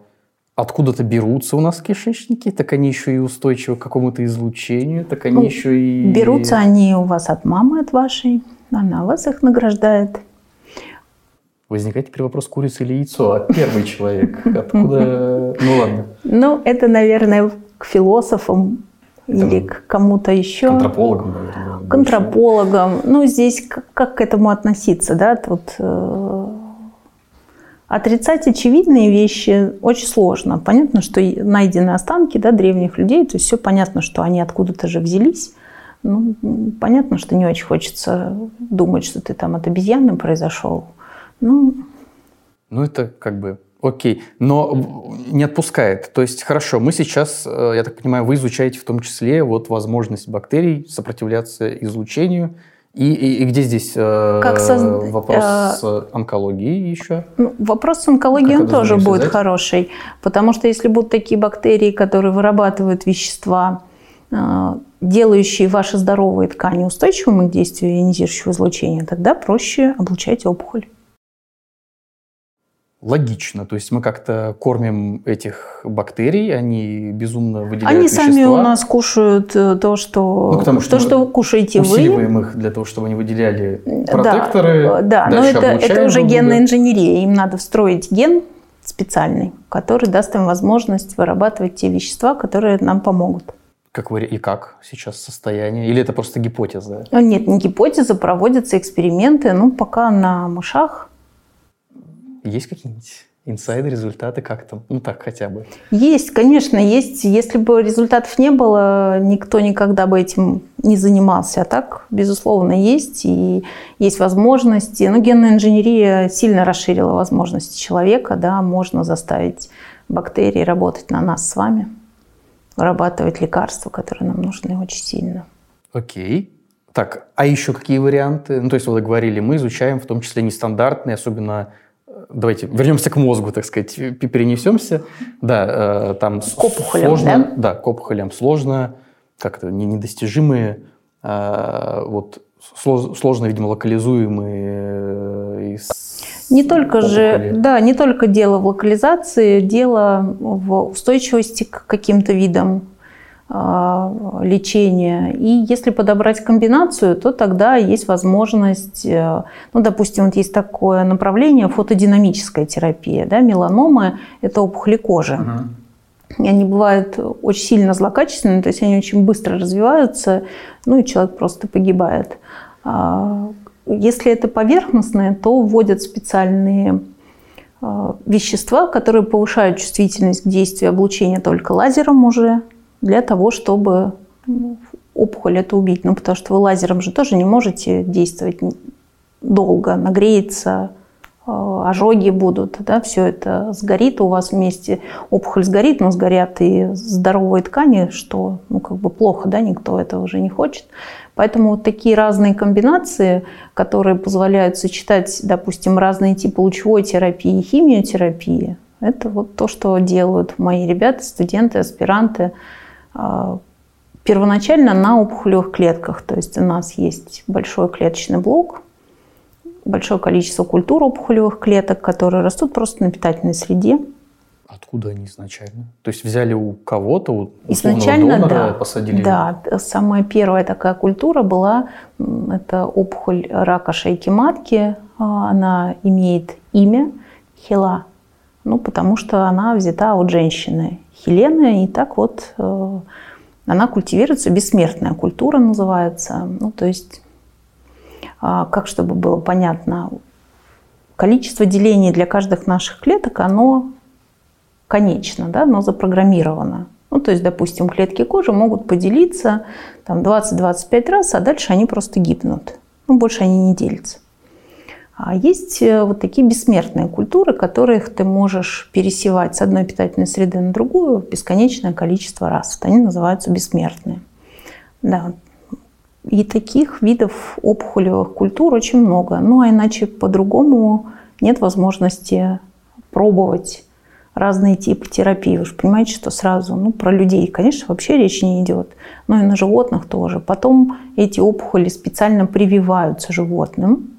[0.56, 5.36] откуда-то берутся у нас кишечники, так они еще и устойчивы к какому-то излучению, так они
[5.36, 6.10] ну, еще и...
[6.10, 8.42] Берутся они у вас от мамы, от вашей,
[8.72, 10.18] она вас их награждает.
[11.68, 15.54] Возникает теперь вопрос, курица или яйцо, а первый человек, откуда...
[15.60, 16.06] Ну ладно.
[16.24, 18.84] Ну, это, наверное, к философам
[19.26, 20.68] или к кому-то еще.
[20.68, 21.88] К антропологам, наверное.
[21.88, 23.00] К антропологам.
[23.04, 25.36] Ну, здесь как, как к этому относиться, да?
[25.36, 26.46] Тут э,
[27.88, 30.58] Отрицать очевидные вещи очень сложно.
[30.58, 34.98] Понятно, что найдены останки да, древних людей, то есть все понятно, что они откуда-то же
[34.98, 35.54] взялись.
[36.02, 36.34] Ну,
[36.80, 40.88] понятно, что не очень хочется думать, что ты там от обезьяны произошел.
[41.40, 41.76] Ну,
[42.70, 46.12] ну это как бы окей, но не отпускает.
[46.12, 49.68] То есть хорошо, мы сейчас, э, я так понимаю, вы изучаете в том числе вот
[49.68, 52.54] возможность бактерий сопротивляться излучению–
[52.96, 54.80] и, и, и где здесь э, как соз...
[55.12, 57.26] вопрос э, с онкологией еще?
[57.36, 59.90] Ну, вопрос с онкологией он тоже будет хороший,
[60.22, 63.82] потому что если будут такие бактерии, которые вырабатывают вещества,
[64.30, 64.36] э,
[65.02, 70.86] делающие ваши здоровые ткани устойчивыми к действию ионизирующего излучения, тогда проще облучать опухоль
[73.02, 73.66] логично.
[73.66, 78.24] То есть мы как-то кормим этих бактерий, они безумно выделяют Они вещества.
[78.24, 81.94] сами у нас кушают э, то, что, ну, потому что, то, что кушаете вы.
[81.94, 85.02] Усиливаем их для того, чтобы они выделяли протекторы.
[85.02, 87.22] Да, да но это, это уже генная инженерия.
[87.22, 88.42] Им надо встроить ген
[88.82, 93.54] специальный, который даст им возможность вырабатывать те вещества, которые нам помогут.
[93.92, 95.88] Как вы, и как сейчас состояние?
[95.88, 97.04] Или это просто гипотеза?
[97.12, 101.08] Нет, не гипотеза, проводятся эксперименты, ну, пока на мышах,
[102.48, 104.82] есть какие-нибудь инсайды, результаты, как там?
[104.88, 105.66] Ну так хотя бы.
[105.90, 107.24] Есть, конечно, есть.
[107.24, 111.62] Если бы результатов не было, никто никогда бы этим не занимался.
[111.62, 113.24] А так, безусловно, есть.
[113.24, 113.64] И
[113.98, 115.04] есть возможности.
[115.04, 118.36] Но ну, генная инженерия сильно расширила возможности человека.
[118.36, 119.70] Да, можно заставить
[120.08, 121.88] бактерии работать на нас с вами,
[122.76, 125.46] вырабатывать лекарства, которые нам нужны очень сильно.
[125.92, 126.52] Окей.
[126.92, 128.60] Так, а еще какие варианты?
[128.60, 131.68] Ну, то есть, вы говорили, мы изучаем в том числе нестандартные, особенно
[132.30, 135.02] давайте вернемся к мозгу, так сказать, перенесемся.
[135.40, 137.52] Да, э, там к опухолям, сложно, да?
[137.56, 138.96] да, к опухолям сложно,
[139.38, 140.80] как-то недостижимые,
[141.22, 145.78] э, вот сложно, видимо, локализуемые
[146.50, 147.12] не только опухоли.
[147.12, 152.88] же, да, не только дело в локализации, дело в устойчивости к каким-то видам
[153.48, 155.32] лечения.
[155.32, 161.68] И если подобрать комбинацию, то тогда есть возможность, э, ну, допустим, вот есть такое направление
[161.68, 165.34] фотодинамическая терапия, да, меланомы– это опухоли кожи.
[165.34, 166.44] Угу.
[166.44, 170.42] И они бывают очень сильно злокачественные, то есть они очень быстро развиваются,
[170.84, 172.38] ну и человек просто погибает.
[172.84, 173.50] А,
[173.86, 177.00] если это поверхностное, то вводят специальные
[177.80, 182.62] а, вещества, которые повышают чувствительность к действию облучения только лазером уже,
[183.00, 184.12] для того, чтобы
[184.46, 184.78] ну,
[185.16, 186.04] опухоль это убить.
[186.04, 188.58] Ну, потому что вы лазером же тоже не можете действовать
[189.40, 190.90] долго, нагреется,
[191.46, 196.88] э, ожоги будут, да, все это сгорит у вас вместе, опухоль сгорит, но сгорят и
[196.94, 200.86] здоровые ткани, что, ну, как бы плохо, да, никто этого уже не хочет.
[201.34, 208.76] Поэтому вот такие разные комбинации, которые позволяют сочетать, допустим, разные типы лучевой терапии и химиотерапии,
[209.00, 212.52] это вот то, что делают мои ребята, студенты, аспиранты, а,
[214.24, 216.22] первоначально на опухолевых клетках.
[216.22, 218.82] То есть у нас есть большой клеточный блок,
[219.84, 223.98] большое количество культур опухолевых клеток, которые растут просто на питательной среде.
[224.68, 225.84] Откуда они изначально?
[226.02, 229.22] То есть взяли у кого-то, у изначально, донора, да, посадили?
[229.22, 234.96] Да, самая первая такая культура была, это опухоль рака шейки матки.
[235.18, 237.12] А, она имеет имя
[237.56, 238.06] Хела,
[238.64, 240.98] ну, потому что она взята от женщины.
[241.16, 243.00] Хелены, и так вот э,
[243.66, 246.48] она культивируется, бессмертная культура называется.
[246.60, 247.22] Ну, то есть,
[248.40, 250.10] а, как чтобы было понятно,
[251.16, 253.90] количество делений для каждых наших клеток, оно
[254.88, 256.86] конечно, да, но запрограммировано.
[257.10, 259.66] Ну, то есть, допустим, клетки кожи могут поделиться
[260.04, 262.78] там, 20-25 раз, а дальше они просто гибнут.
[263.08, 264.18] Ну, больше они не делятся.
[265.16, 270.60] А есть э, вот такие бессмертные культуры, которых ты можешь пересевать с одной питательной среды
[270.60, 272.78] на другую бесконечное количество раз.
[272.78, 274.20] Вот они называются бессмертные.
[275.00, 275.32] Да.
[276.28, 279.38] И таких видов опухолевых культур очень много.
[279.38, 281.06] Ну а иначе по-другому
[281.40, 282.60] нет возможности
[283.10, 283.84] пробовать
[284.34, 285.56] разные типы терапии.
[285.56, 288.90] Вы же понимаете, что сразу, ну, про людей, конечно, вообще речь не идет,
[289.28, 290.40] но и на животных тоже.
[290.40, 294.15] Потом эти опухоли специально прививаются животным,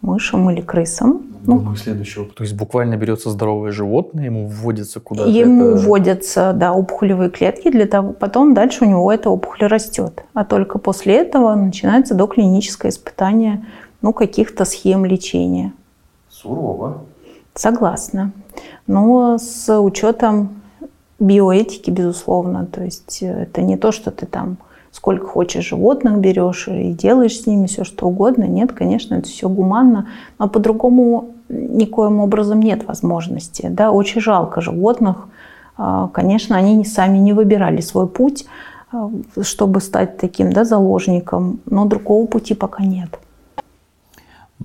[0.00, 1.22] мышам или крысам.
[1.44, 2.26] Ну, Думаю, следующего.
[2.26, 5.30] То есть буквально берется здоровое животное, ему вводится куда-то.
[5.30, 5.78] Ему это...
[5.78, 10.24] вводятся, да, опухолевые клетки для того, потом дальше у него эта опухоль растет.
[10.34, 13.64] А только после этого начинается доклиническое испытание
[14.02, 15.72] ну, каких-то схем лечения.
[16.30, 17.02] Сурово.
[17.54, 18.32] Согласна.
[18.86, 20.62] Но с учетом
[21.18, 22.66] биоэтики, безусловно.
[22.66, 24.58] То есть э, это не то, что ты там
[24.92, 28.44] сколько хочешь животных берешь и делаешь с ними все, что угодно.
[28.44, 33.68] Нет, конечно, это все гуманно, но по-другому никоим образом нет возможности.
[33.70, 33.90] Да?
[33.90, 35.28] Очень жалко животных.
[35.76, 38.46] А, конечно, они сами не выбирали свой путь,
[38.92, 39.10] а,
[39.42, 43.18] чтобы стать таким да, заложником, но другого пути пока нет.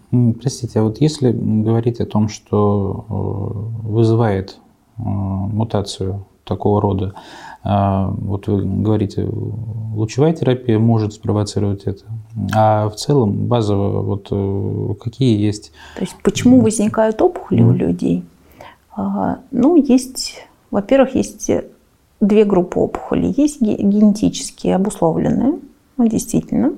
[0.10, 4.60] Простите, а вот если говорить о том, что э, вызывает
[4.98, 7.14] э, мутацию такого рода,
[7.64, 9.28] вот вы говорите,
[9.94, 12.04] лучевая терапия может спровоцировать это.
[12.54, 15.72] А в целом базово вот э, какие есть?
[15.96, 17.70] То есть почему возникают опухоли mm.
[17.70, 18.26] у людей?
[18.96, 21.50] А, ну, есть, во-первых, есть
[22.20, 23.34] две группы опухолей.
[23.36, 25.60] Есть генетически обусловленные,
[25.98, 26.74] ну, действительно,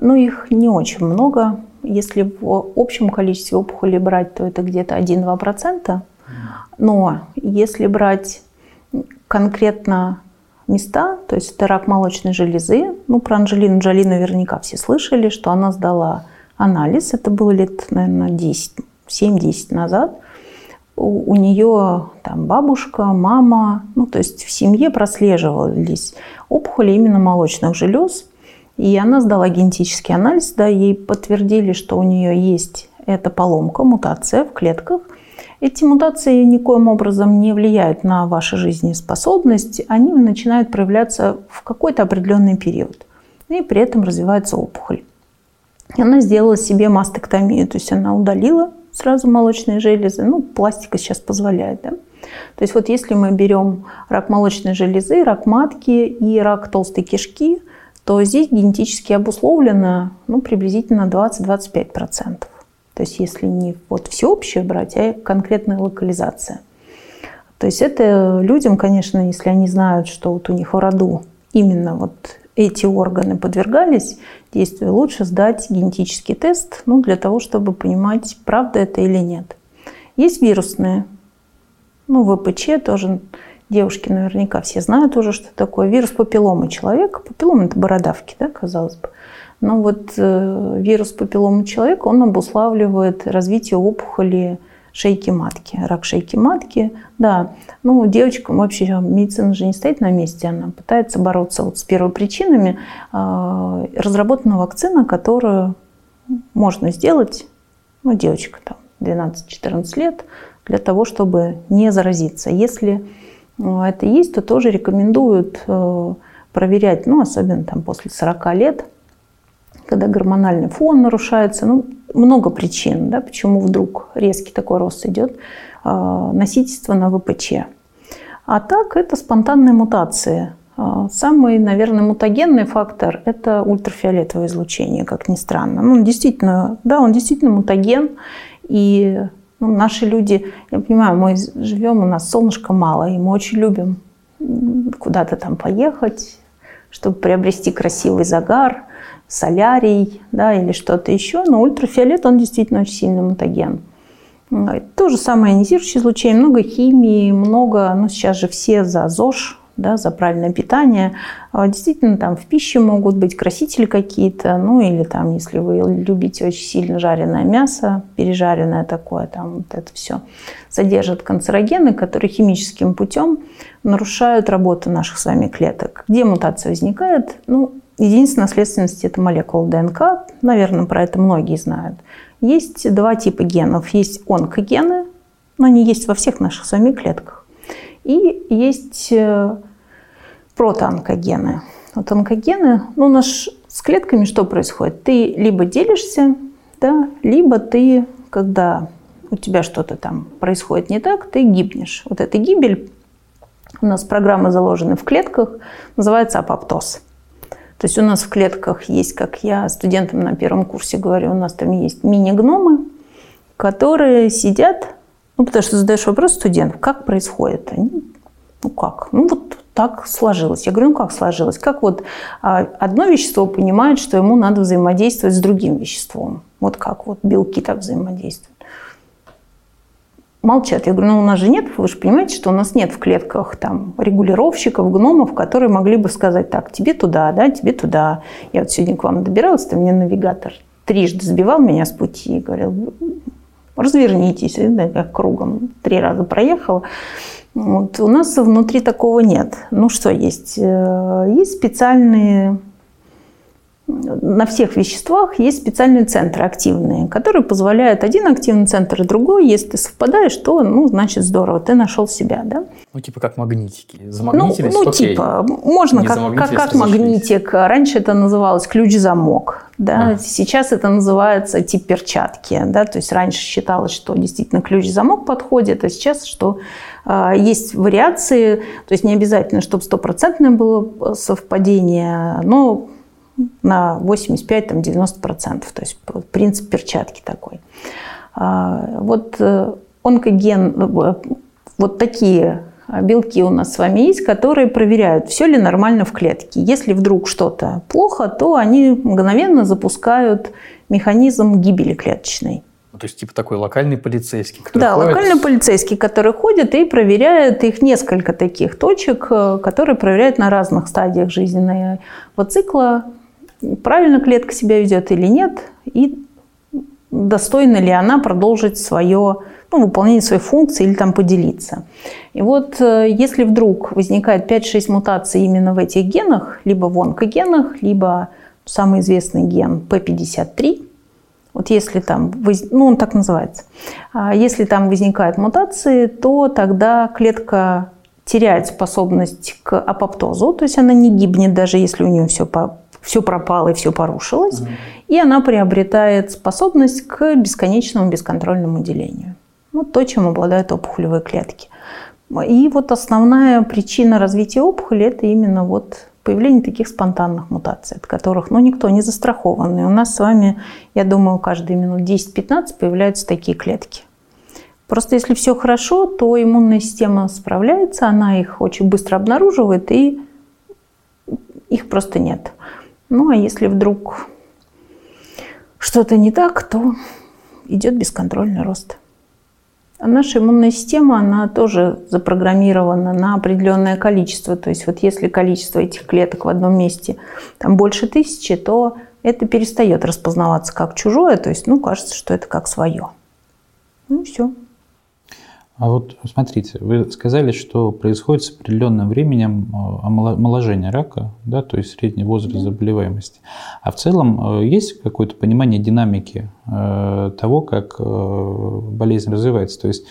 [0.00, 1.60] но их не очень много.
[1.82, 6.00] Если в общем количестве опухолей брать, то это где-то 1-2%.
[6.78, 8.42] Но если брать
[9.28, 10.20] конкретно
[10.66, 12.94] места, то есть это рак молочной железы.
[13.06, 16.24] Ну, про Анжелину Джоли наверняка все слышали, что она сдала
[16.56, 17.14] анализ.
[17.14, 18.72] Это было лет, наверное, 10,
[19.06, 20.18] 7-10 назад.
[20.96, 26.14] У, у нее там бабушка, мама, ну, то есть в семье прослеживались
[26.48, 28.26] опухоли именно молочных желез.
[28.76, 34.44] И она сдала генетический анализ, да, ей подтвердили, что у нее есть эта поломка, мутация
[34.44, 35.02] в клетках–
[35.60, 42.56] эти мутации никоим образом не влияют на вашу жизнеспособность, они начинают проявляться в какой-то определенный
[42.56, 43.06] период.
[43.48, 45.02] И при этом развивается опухоль.
[45.96, 50.22] Она сделала себе мастектомию, то есть она удалила сразу молочные железы.
[50.22, 51.80] Ну, пластика сейчас позволяет.
[51.82, 51.90] Да?
[51.90, 57.62] То есть вот если мы берем рак молочной железы, рак матки и рак толстой кишки,
[58.04, 62.44] то здесь генетически обусловлено ну, приблизительно 20-25%.
[62.98, 66.62] То есть если не вот всеобщее брать, а конкретная локализация.
[67.56, 71.22] То есть это людям, конечно, если они знают, что вот у них в роду
[71.52, 74.18] именно вот эти органы подвергались
[74.52, 79.56] действию, лучше сдать генетический тест ну, для того, чтобы понимать, правда это или нет.
[80.16, 81.04] Есть вирусные.
[82.08, 83.20] Ну, ВПЧ тоже
[83.70, 87.20] девушки наверняка все знают уже, что такое вирус папилломы человека.
[87.20, 89.10] Папиллома– это бородавки, да, казалось бы.
[89.60, 94.58] Но вот э, вирус папилломы человека, он обуславливает развитие опухоли
[94.92, 96.92] шейки матки, рак шейки матки.
[97.18, 97.52] Да,
[97.82, 102.78] ну, девочка, вообще медицина же не стоит на месте, она пытается бороться вот с первопричинами.
[103.12, 105.74] Э, разработана вакцина, которую
[106.54, 107.46] можно сделать,
[108.02, 110.24] ну, девочка там 12-14 лет,
[110.66, 112.50] для того, чтобы не заразиться.
[112.50, 113.04] Если
[113.58, 116.14] э, это есть, то тоже рекомендуют э,
[116.52, 118.84] проверять, ну, особенно там после 40 лет,
[119.88, 121.66] когда гормональный фон нарушается.
[121.66, 125.36] Ну, много причин, да, почему вдруг резкий такой рост идет.
[125.84, 127.52] Э, носительство на ВПЧ.
[128.46, 130.52] А так это спонтанные мутации.
[131.10, 135.82] Самый, наверное, мутагенный фактор– это ультрафиолетовое излучение, как ни странно.
[135.82, 138.10] Ну, действительно, да, он действительно мутаген,
[138.68, 139.26] и
[139.58, 143.96] ну, наши люди, я понимаю, мы живем, у нас солнышка мало, и мы очень любим
[144.98, 146.38] куда-то там поехать,
[146.90, 148.84] чтобы приобрести красивый загар,
[149.28, 151.44] солярий да, или что-то еще.
[151.44, 153.80] Но ультрафиолет, он действительно очень сильный мутаген.
[154.96, 159.96] То же самое ионизирующее излучение, много химии, много, ну сейчас же все за ЗОЖ, да,
[159.96, 161.12] за правильное питание.
[161.52, 166.46] А, действительно, там в пище могут быть красители какие-то, ну или там, если вы любите
[166.46, 170.22] очень сильно жареное мясо, пережаренное такое, там вот это все
[170.70, 173.38] содержит канцерогены, которые химическим путем
[173.82, 176.04] нарушают работу наших с вами клеток.
[176.08, 177.36] Где мутация возникает?
[177.46, 180.26] Ну, единственная наследственность– это молекула ДНК.
[180.42, 181.96] Наверное, про это многие знают.
[182.40, 183.88] Есть два типа генов.
[183.90, 185.06] Есть онкогены,
[185.58, 187.44] но они есть во всех наших с вами клетках.
[188.04, 189.56] И есть э,
[190.56, 191.62] протоонкогены.
[191.94, 195.02] Вот онкогены, ну, у нас с клетками что происходит?
[195.02, 196.36] Ты либо делишься,
[196.80, 198.88] да, либо ты, когда
[199.30, 202.02] у тебя что-то там происходит не так, ты гибнешь.
[202.08, 202.90] Вот эта гибель,
[203.80, 205.58] у нас программы заложены в клетках,
[205.96, 207.02] называется апоптоз.
[207.78, 211.34] То есть у нас в клетках есть, как я студентам на первом курсе говорю, у
[211.34, 212.86] нас там есть мини-гномы,
[213.56, 214.94] которые сидят,
[215.36, 217.72] ну, потому что задаешь вопрос студентам, как происходит?
[217.72, 218.02] Они,
[218.64, 219.08] ну, как?
[219.12, 220.66] Ну, вот так сложилось.
[220.66, 221.56] Я говорю, ну как сложилось?
[221.56, 222.02] Как вот
[222.42, 226.42] а, одно вещество понимает, что ему надо взаимодействовать с другим веществом?
[226.58, 228.57] Вот как вот белки так взаимодействуют.
[230.42, 230.86] Молчат.
[230.86, 232.98] Я говорю, ну у нас же нет, вы же понимаете, что у нас нет в
[232.98, 238.22] клетках там регулировщиков, гномов, которые могли бы сказать, так, тебе туда, да, тебе туда.
[238.52, 240.52] Я вот сегодня к вам добиралась, там мне навигатор
[240.88, 242.94] трижды сбивал меня с пути и говорил,
[243.76, 245.70] развернитесь, да, как кругом.
[245.82, 246.82] Три раза проехала.
[247.54, 248.00] Вот.
[248.00, 249.54] У нас внутри такого нет.
[249.70, 250.58] Ну что есть?
[250.58, 252.58] Э, есть специальные
[253.88, 259.48] на всех веществах есть специальные центры активные, которые позволяют один активный центр и другой.
[259.48, 262.64] Если ты совпадаешь, то, ну, значит, здорово, ты нашел себя, да?
[262.92, 263.98] Ну, типа как магнитики.
[264.10, 265.10] Замагнитились, ну, ну окей.
[265.10, 267.54] типа, можно как, как, как магнитик.
[267.54, 269.70] Раньше это называлось ключ-замок.
[269.78, 270.10] Да?
[270.10, 270.18] А.
[270.18, 272.60] Сейчас это называется тип перчатки.
[272.66, 272.84] Да?
[272.84, 276.58] То есть раньше считалось, что действительно ключ-замок подходит, а сейчас, что
[277.06, 278.56] э, есть вариации.
[278.56, 282.88] То есть не обязательно, чтобы стопроцентное было совпадение, но
[283.62, 285.64] на 85-90%.
[285.72, 285.98] То есть
[286.32, 287.60] принцип перчатки такой.
[288.34, 289.72] А, вот э,
[290.02, 291.14] онкоген, э,
[291.78, 292.64] вот такие
[293.02, 296.60] белки у нас с вами есть, которые проверяют, все ли нормально в клетке.
[296.62, 300.52] Если вдруг что-то плохо, то они мгновенно запускают
[300.88, 302.62] механизм гибели клеточной.
[302.98, 305.08] То есть типа такой локальный полицейский, который Да, ходит...
[305.08, 310.88] локальный полицейский, который ходит и проверяет их несколько таких точек, э, которые проверяют на разных
[310.88, 311.98] стадиях жизненного
[312.48, 313.04] цикла
[313.82, 316.24] правильно клетка себя ведет или нет, и
[317.10, 319.38] достойна ли она продолжить свое
[319.70, 321.84] ну, выполнение своей функции или там поделиться.
[322.32, 327.82] И вот э, если вдруг возникает 5-6 мутаций именно в этих генах, либо в онкогенах,
[327.82, 328.28] либо
[328.64, 330.86] самый известный ген P53,
[331.54, 332.32] вот если там,
[332.70, 333.64] ну он так называется,
[334.12, 337.90] а если там возникают мутации, то тогда клетка
[338.24, 342.46] теряет способность к апоптозу, то есть она не гибнет, даже если у нее все
[343.00, 344.68] все пропало и все порушилось, угу.
[345.08, 349.34] и она приобретает способность к бесконечному бесконтрольному делению.
[349.72, 351.68] Вот то, чем обладают опухолевые клетки.
[352.46, 358.50] И вот основная причина развития опухоли– это именно вот появление таких спонтанных мутаций, от которых
[358.50, 359.78] ну, никто не застрахован.
[359.78, 360.60] И у нас с вами,
[360.94, 364.02] я думаю, каждые минут 10-15 появляются такие клетки.
[364.88, 370.20] Просто если все хорошо, то иммунная система справляется, она их очень быстро обнаруживает и
[371.70, 372.52] их просто нет.
[373.08, 374.26] Ну, а если вдруг
[375.78, 376.94] что-то не так, то
[377.66, 378.98] идет бесконтрольный рост.
[379.98, 384.56] А наша иммунная система, она тоже запрограммирована на определенное количество.
[384.56, 387.16] То есть вот если количество этих клеток в одном месте
[387.58, 392.46] там больше тысячи, то это перестает распознаваться как чужое, то есть, ну, кажется, что это
[392.46, 393.08] как свое.
[394.08, 394.52] Ну, все.
[395.78, 401.76] А вот смотрите, вы сказали, что происходит с определенным временем э, омоложение рака, да, то
[401.76, 403.40] есть средний возраст заболеваемости.
[403.80, 409.80] А в целом э, есть какое-то понимание динамики э, того, как болезнь развивается?
[409.80, 410.04] То есть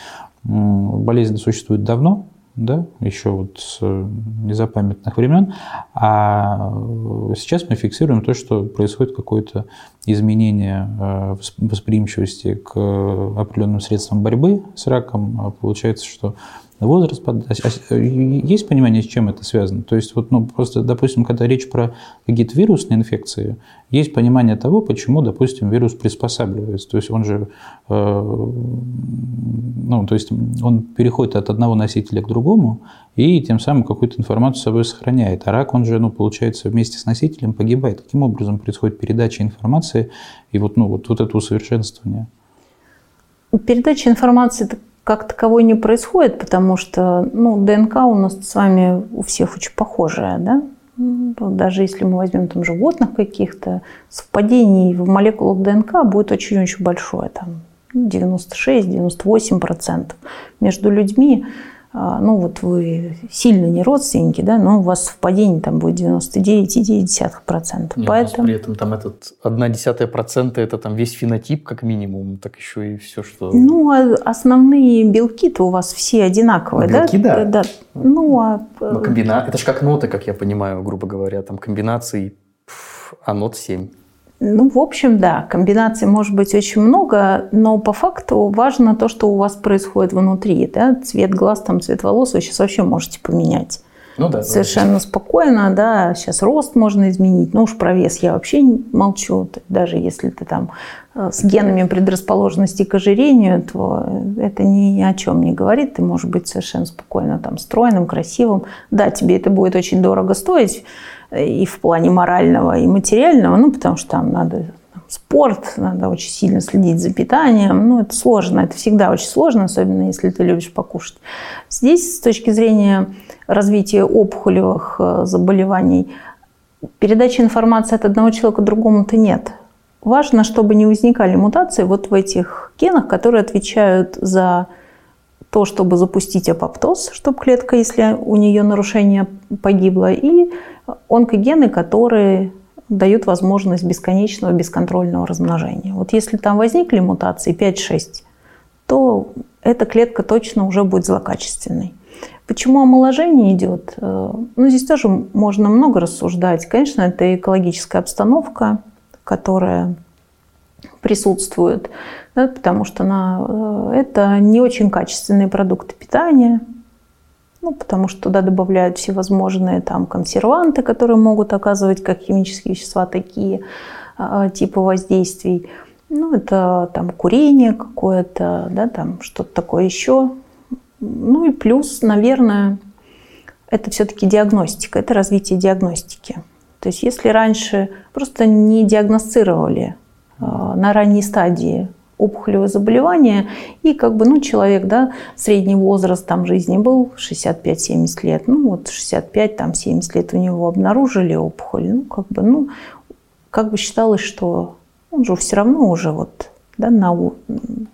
[0.44, 2.28] болезнь существует давно,
[2.58, 5.54] да, еще вот с незапамятных времен,
[5.94, 6.74] а
[7.36, 9.66] сейчас мы фиксируем то, что происходит какое-то
[10.08, 15.40] изменение э, восприимчивости к определенным средствам борьбы с раком.
[15.40, 16.36] А получается, что
[16.86, 17.42] возраст, а,
[17.90, 19.82] а, есть понимание, с чем это связано?
[19.82, 23.58] То есть, вот, ну, просто, допустим, когда речь про какие-то вирусные инфекции,
[23.90, 26.90] есть понимание того, почему, допустим, вирус приспосабливается.
[26.90, 27.48] То есть, он же,
[27.90, 28.22] э,
[29.86, 32.82] ну, то есть, он переходит от одного носителя к другому
[33.16, 35.44] и тем самым какую-то информацию с собой сохраняет.
[35.46, 38.02] А рак, он же, ну, получается, вместе с носителем погибает.
[38.02, 40.12] Каким образом происходит передача информации
[40.52, 42.28] и вот, ну, вот, вот это усовершенствование?
[43.66, 44.70] Передача информации
[45.08, 49.72] как таковой не происходит, потому что ну, ДНК у нас с вами у всех очень
[49.74, 50.62] похожая, да?
[50.98, 57.62] Даже если мы возьмем там животных каких-то, совпадений в молекулах ДНК будет очень-очень большое, там
[57.96, 60.12] 96-98%
[60.60, 61.46] между людьми
[62.20, 67.94] ну вот вы сильно не родственники, да, но у вас совпадение там будет 99,9%.
[67.96, 68.46] Нет, Поэтому...
[68.46, 72.94] При этом там этот одна десятая процента это там весь фенотип как минимум, так еще
[72.94, 73.52] и все, что...
[73.52, 77.46] Ну, а основные белки-то у вас все одинаковые, белки, да?
[77.46, 77.64] да.
[77.64, 77.64] да.
[77.94, 78.62] Ну, а...
[78.80, 79.46] Но комбина...
[79.48, 82.38] Это же как ноты, как я понимаю, грубо говоря, там комбинаций,
[83.26, 83.90] а нот 7.
[84.40, 89.30] Ну, в общем, да, комбинаций может быть очень много, но по факту важно то, что
[89.30, 90.70] у вас происходит внутри.
[90.72, 90.96] Да?
[90.96, 93.82] Цвет глаз, там, цвет волос вы сейчас вообще можете поменять.
[94.18, 94.42] Ну да.
[94.42, 95.00] Совершенно да.
[95.00, 97.54] спокойно, да, сейчас рост можно изменить.
[97.54, 98.62] Ну уж про вес я вообще
[98.92, 99.50] молчу.
[99.70, 100.72] Даже если ты там
[101.14, 104.08] э, с генами предрасположенности к ожирению, то
[104.38, 105.96] это ни о чем не говорит.
[105.96, 108.64] Ты можешь быть совершенно спокойно там стройным, красивым.
[108.90, 110.84] Да, тебе это будет очень дорого стоить,
[111.32, 116.30] и в плане морального, и материального, ну, потому что там надо там, спорт, надо очень
[116.30, 117.88] сильно следить за питанием.
[117.88, 121.18] Ну, это сложно, это всегда очень сложно, особенно если ты любишь покушать.
[121.70, 123.08] Здесь, с точки зрения
[123.48, 126.14] развития опухолевых э, заболеваний,
[127.00, 129.52] передачи информации от одного человека к другому-то нет.
[130.02, 134.68] Важно, чтобы не возникали мутации вот в этих генах, которые отвечают за
[135.50, 139.28] то, чтобы запустить апоптоз, чтобы клетка, если у нее нарушение
[139.62, 140.52] погибла, и
[141.10, 142.52] онкогены, которые
[142.90, 145.94] дают возможность бесконечного бесконтрольного размножения.
[145.94, 148.24] Вот если там возникли мутации 5-6,
[148.86, 151.94] то эта клетка точно уже будет злокачественной.
[152.48, 153.94] Почему омоложение идет?
[153.98, 156.66] Э, ну, здесь тоже можно много рассуждать.
[156.66, 158.80] Конечно, это экологическая обстановка,
[159.26, 159.96] которая
[161.02, 161.90] присутствует,
[162.36, 166.62] да, потому что она, э, это не очень качественные продукты питания,
[167.68, 173.60] ну, потому что туда добавляют всевозможные там консерванты, которые могут оказывать как химические вещества такие
[174.18, 175.70] э, типы воздействий.
[176.08, 180.32] Ну, это там курение какое-то, да, там что-то такое еще.
[181.02, 182.78] Ну и плюс, наверное,
[183.70, 186.36] это все-таки диагностика, это развитие диагностики.
[186.80, 189.98] То есть если раньше просто не диагностировали
[190.40, 193.48] э, на ранней стадии опухолевое заболевание,
[193.84, 198.88] и как бы, ну, человек, да, средний возраст там жизни был 65-70 лет, ну, вот
[198.88, 202.70] 65, там, 70 лет у него обнаружили опухоль, ну, как бы, ну,
[203.50, 204.76] как бы считалось, что
[205.12, 207.16] он же все равно уже вот, да, на,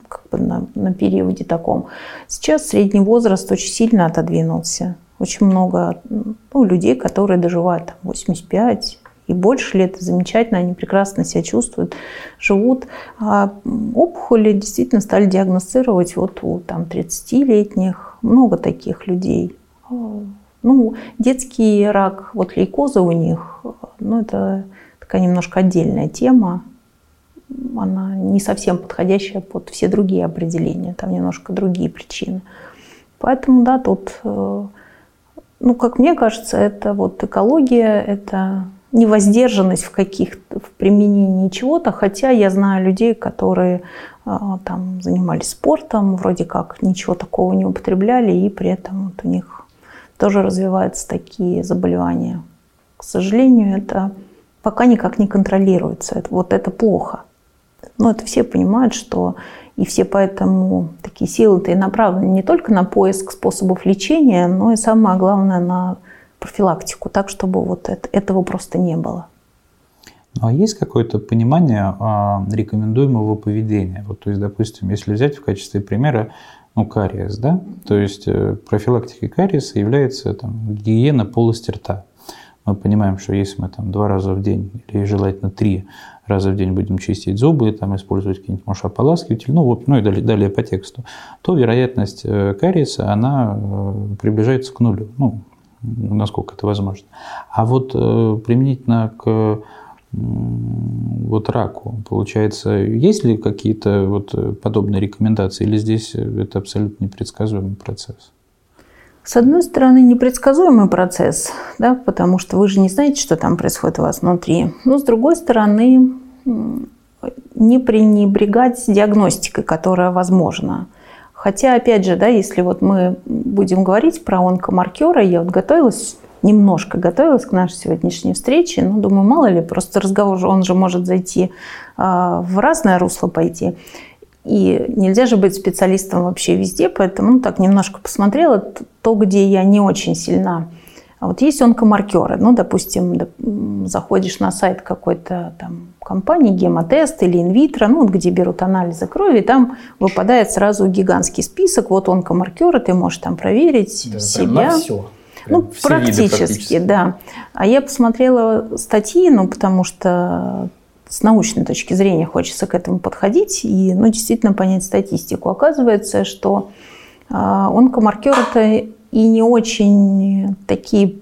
[0.08, 1.88] как бы на, на периоде таком.
[2.28, 4.96] Сейчас средний возраст очень сильно отодвинулся.
[5.20, 11.44] Очень много ну, людей, которые доживают там, 85, и больше лет, замечательно, они прекрасно себя
[11.44, 11.96] чувствуют,
[12.40, 12.88] живут.
[13.20, 19.56] А опухоли действительно стали диагностировать вот у там, 30-летних, много таких людей.
[19.90, 23.62] Ну, детский рак, вот лейкоза у них,
[24.00, 24.66] ну, это
[25.00, 26.64] такая немножко отдельная тема.
[27.78, 32.42] Она не совсем подходящая под все другие определения, там немножко другие причины.
[33.20, 34.66] Поэтому, да, тут, э,
[35.60, 42.30] ну, как мне кажется, это вот экология, это невоздержанность в каких в применении чего-то, хотя
[42.30, 43.82] я знаю людей, которые
[44.26, 49.28] а, там занимались спортом, вроде как ничего такого не употребляли, и при этом вот у
[49.28, 49.66] них
[50.18, 52.42] тоже развиваются такие заболевания,
[52.96, 54.12] к сожалению, это
[54.62, 56.18] пока никак не контролируется.
[56.18, 57.24] Это, вот это плохо.
[57.98, 59.36] Но это все понимают, что
[59.76, 64.78] и все поэтому такие силы-то и направлены не только на поиск способов лечения, но и
[64.78, 65.98] самое главное на
[66.44, 69.28] профилактику, так, чтобы вот это, этого просто не было.
[70.36, 74.04] Ну, а есть какое-то понимание а, рекомендуемого поведения?
[74.08, 76.32] Вот, то есть, допустим, если взять в качестве примера
[76.76, 82.04] ну, кариес, да, то есть э, профилактикой кариеса является там, гигиена полости рта.
[82.66, 85.86] Мы понимаем, что если мы там два раза в день или желательно три
[86.26, 90.02] раза в день будем чистить зубы, там, использовать какие-нибудь, может, ополаскиватель, ну, вот, ну и
[90.02, 91.06] далее, далее по тексту,
[91.42, 95.42] то вероятность э, кариеса, она э, приближается к нулю, ну,
[95.84, 97.08] насколько это возможно.
[97.52, 97.92] А вот
[98.44, 99.60] применительно к
[100.12, 101.96] вот раку.
[102.08, 108.32] Получается, есть ли какие-то вот подобные рекомендации или здесь это абсолютно непредсказуемый процесс?
[109.24, 114.00] С одной стороны, непредсказуемый процесс, да, потому что вы же не знаете, что там происходит
[114.00, 114.72] у вас внутри.
[114.86, 116.12] Но с другой стороны,
[117.56, 120.88] не пренебрегать диагностикой, которая возможна.
[121.44, 126.98] Хотя, опять же, да, если вот мы будем говорить про онкомаркеры, я вот готовилась немножко
[126.98, 131.52] готовилась к нашей сегодняшней встрече, но думаю, мало ли, просто разговор, он же может зайти
[131.98, 133.76] а, в разное русло пойти.
[134.46, 138.64] И нельзя же быть специалистом вообще везде, поэтому ну, так немножко посмотрела
[139.02, 140.70] то, где я не очень сильна.
[141.20, 142.38] А вот есть онкомаркеры.
[142.38, 143.18] Ну, допустим,
[143.86, 149.78] заходишь на сайт какой-то там компании, гемотест или инвитро, ну, где берут анализы крови, там
[150.00, 151.90] выпадает сразу гигантский список.
[151.90, 154.72] Вот онкомаркеры, ты можешь там проверить да, себя.
[154.72, 155.06] На все
[155.48, 157.18] ну, практически, практически, да.
[157.54, 160.70] А я посмотрела статьи, ну, потому что
[161.08, 165.50] с научной точки зрения хочется к этому подходить и, ну, действительно понять статистику.
[165.50, 166.72] Оказывается, что
[167.30, 171.18] э, онкомаркеры это и не очень такие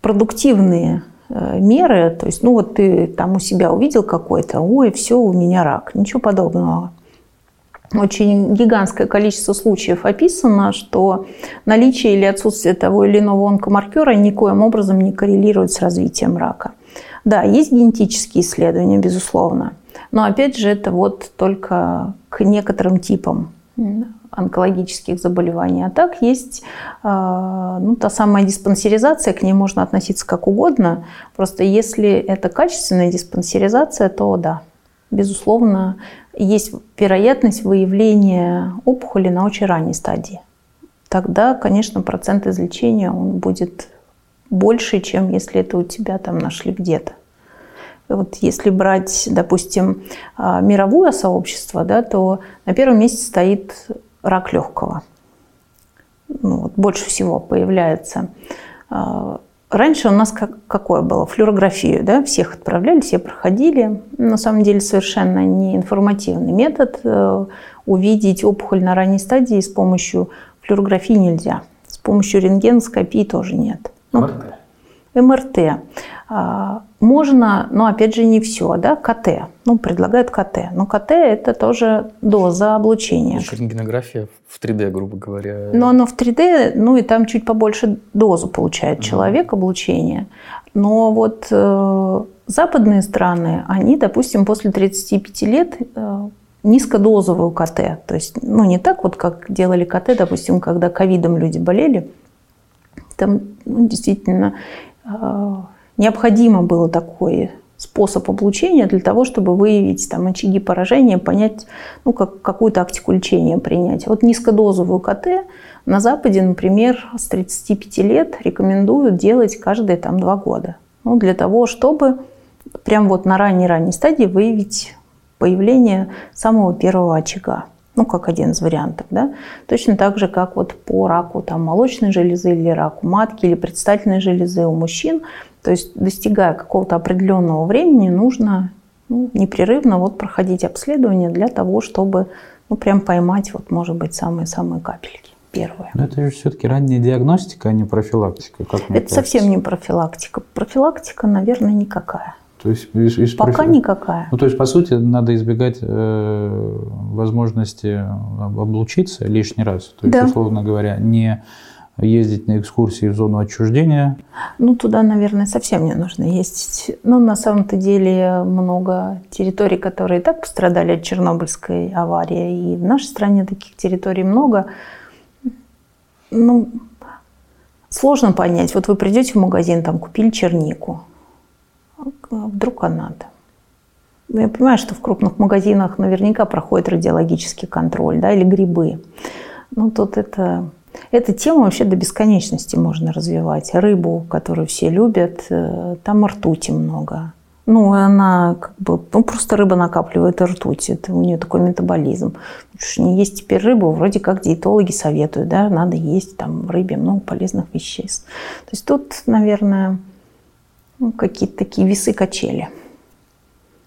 [0.00, 1.04] продуктивные
[1.34, 2.16] меры.
[2.18, 5.94] То есть, ну, вот ты там у себя увидел какой-то, ой, все, у меня рак.
[5.94, 6.92] Ничего подобного
[7.94, 11.26] очень гигантское количество случаев описано, что
[11.66, 16.72] наличие или отсутствие того или иного онкомаркера никоим образом не коррелирует с развитием рака.
[17.24, 19.74] Да, есть генетические исследования, безусловно,
[20.10, 23.52] но опять же это вот только к некоторым типам
[24.30, 25.84] онкологических заболеваний.
[25.84, 26.62] А так есть
[27.02, 31.04] а, ну, та самая диспансеризация, к ней можно относиться как угодно.
[31.36, 34.62] Просто если это качественная диспансеризация, то да,
[35.10, 35.96] безусловно,
[36.36, 40.40] есть вероятность выявления опухоли на очень ранней стадии.
[41.08, 43.88] Тогда, конечно, процент излечения он будет
[44.48, 47.12] больше, чем если это у тебя там нашли где-то.
[48.08, 50.02] Вот если брать, допустим,
[50.36, 53.88] а, мировое сообщество, да, то на первом месте стоит
[54.22, 55.02] рак легкого.
[56.28, 58.28] Ну, вот больше всего появляется
[58.90, 59.40] а,
[59.72, 61.24] Раньше у нас как, какое было?
[61.24, 64.02] Флюорографию, да, всех отправляли, все проходили.
[64.18, 67.00] На самом деле совершенно не информативный метод.
[67.04, 67.46] Э,
[67.86, 70.28] увидеть опухоль на ранней стадии с помощью
[70.60, 71.62] флюорографии нельзя.
[71.86, 73.90] С помощью рентгеноскопии тоже нет.
[74.12, 74.28] Ну,
[75.14, 75.58] МРТ.
[76.28, 79.48] А, можно, но опять же не все, да, КТ.
[79.64, 80.70] Ну, предлагают КТ.
[80.72, 83.40] Но КТ это тоже доза облучения.
[83.50, 85.70] Рентгенография в 3D, грубо говоря.
[85.72, 89.04] Но оно в 3D, ну и там чуть побольше дозу получает угу.
[89.04, 90.28] человек облучения.
[90.74, 96.28] Но вот э, западные страны, они, допустим, после 35 лет э,
[96.62, 98.06] низкодозовую КТ.
[98.06, 102.08] То есть, ну, не так вот, как делали КТ, допустим, когда ковидом люди болели.
[103.16, 104.54] Там ну, действительно
[105.04, 105.54] э,
[105.96, 111.66] необходимо было такой способ облучения для того, чтобы выявить там, очаги поражения, понять,
[112.04, 114.06] ну, как, какую тактику лечения принять.
[114.06, 115.46] Вот низкодозовую КТ
[115.84, 120.76] на Западе, например, с 35 лет рекомендуют делать каждые там, два года.
[121.02, 122.18] Ну, для того, чтобы
[122.84, 124.94] прямо вот на ранней-ранней стадии выявить
[125.38, 127.64] появление самого первого очага
[127.94, 129.34] ну, как один из вариантов, да,
[129.66, 134.20] точно так же, как вот по раку там, молочной железы или раку матки или предстательной
[134.20, 135.22] железы у мужчин,
[135.62, 138.72] то есть достигая какого-то определенного времени, нужно
[139.08, 142.28] ну, непрерывно вот проходить обследование для того, чтобы
[142.68, 145.90] ну, прям поймать, вот, может быть, самые-самые капельки первые.
[145.94, 148.64] Но это же все-таки ранняя диагностика, а не профилактика.
[148.64, 149.14] Как это кажется.
[149.14, 150.42] совсем не профилактика.
[150.54, 152.36] Профилактика, наверное, никакая.
[152.62, 153.68] То есть из, из Пока профи...
[153.68, 154.28] никакая.
[154.30, 156.78] Ну, то есть, по сути, надо избегать э,
[157.12, 158.02] возможности
[158.40, 159.94] облучиться лишний раз.
[160.00, 160.24] То есть, да.
[160.24, 161.44] условно говоря, не
[161.98, 164.16] ездить на экскурсии в зону отчуждения.
[164.58, 166.96] Ну, туда, наверное, совсем не нужно ездить.
[167.02, 172.72] Но на самом-то деле много территорий, которые и так пострадали от Чернобыльской аварии.
[172.72, 174.66] И в нашей стране таких территорий много.
[176.30, 176.70] Ну,
[177.90, 178.74] сложно понять.
[178.74, 181.02] Вот вы придете в магазин, там купили чернику,
[181.98, 183.28] а вдруг она там.
[184.28, 189.02] Ну, я понимаю, что в крупных магазинах наверняка проходит радиологический контроль, да, или грибы.
[189.76, 190.70] Ну, тут это
[191.10, 193.74] Эту тему вообще до бесконечности можно развивать.
[193.74, 197.32] Рыбу, которую все любят, э, там ртути много.
[197.64, 202.34] Ну, она как бы, ну, просто рыба накапливает ртуть, это у нее такой метаболизм.
[202.76, 207.20] Что не есть теперь рыбу, вроде как диетологи советуют, да, надо есть там рыбе много
[207.20, 208.24] полезных веществ.
[208.64, 209.98] То есть тут, наверное,
[210.98, 212.68] ну, какие-то такие весы-качели.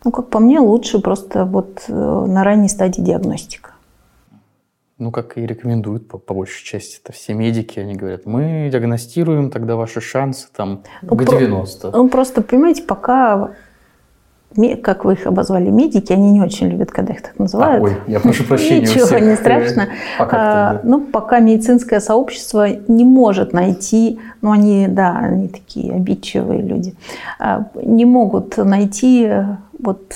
[0.06, 3.72] Ну, как по мне, лучше просто вот э, на ранней стадии диагностика.
[4.98, 7.00] Ну, как и рекомендуют по, по большей части.
[7.04, 11.92] Это все медики, они говорят, мы диагностируем тогда ваши шансы там ну, к 90.
[11.92, 13.52] Про, ну, просто, понимаете, пока
[14.82, 17.84] как вы их обозвали, медики, они не очень любят, когда их так называют.
[17.84, 18.82] А, ой, я прошу прощения.
[18.82, 19.90] Ничего не страшно.
[20.18, 26.96] А, ну, пока медицинское сообщество не может найти, ну, они, да, они такие обидчивые люди,
[27.38, 29.30] а, не могут найти
[29.78, 30.14] вот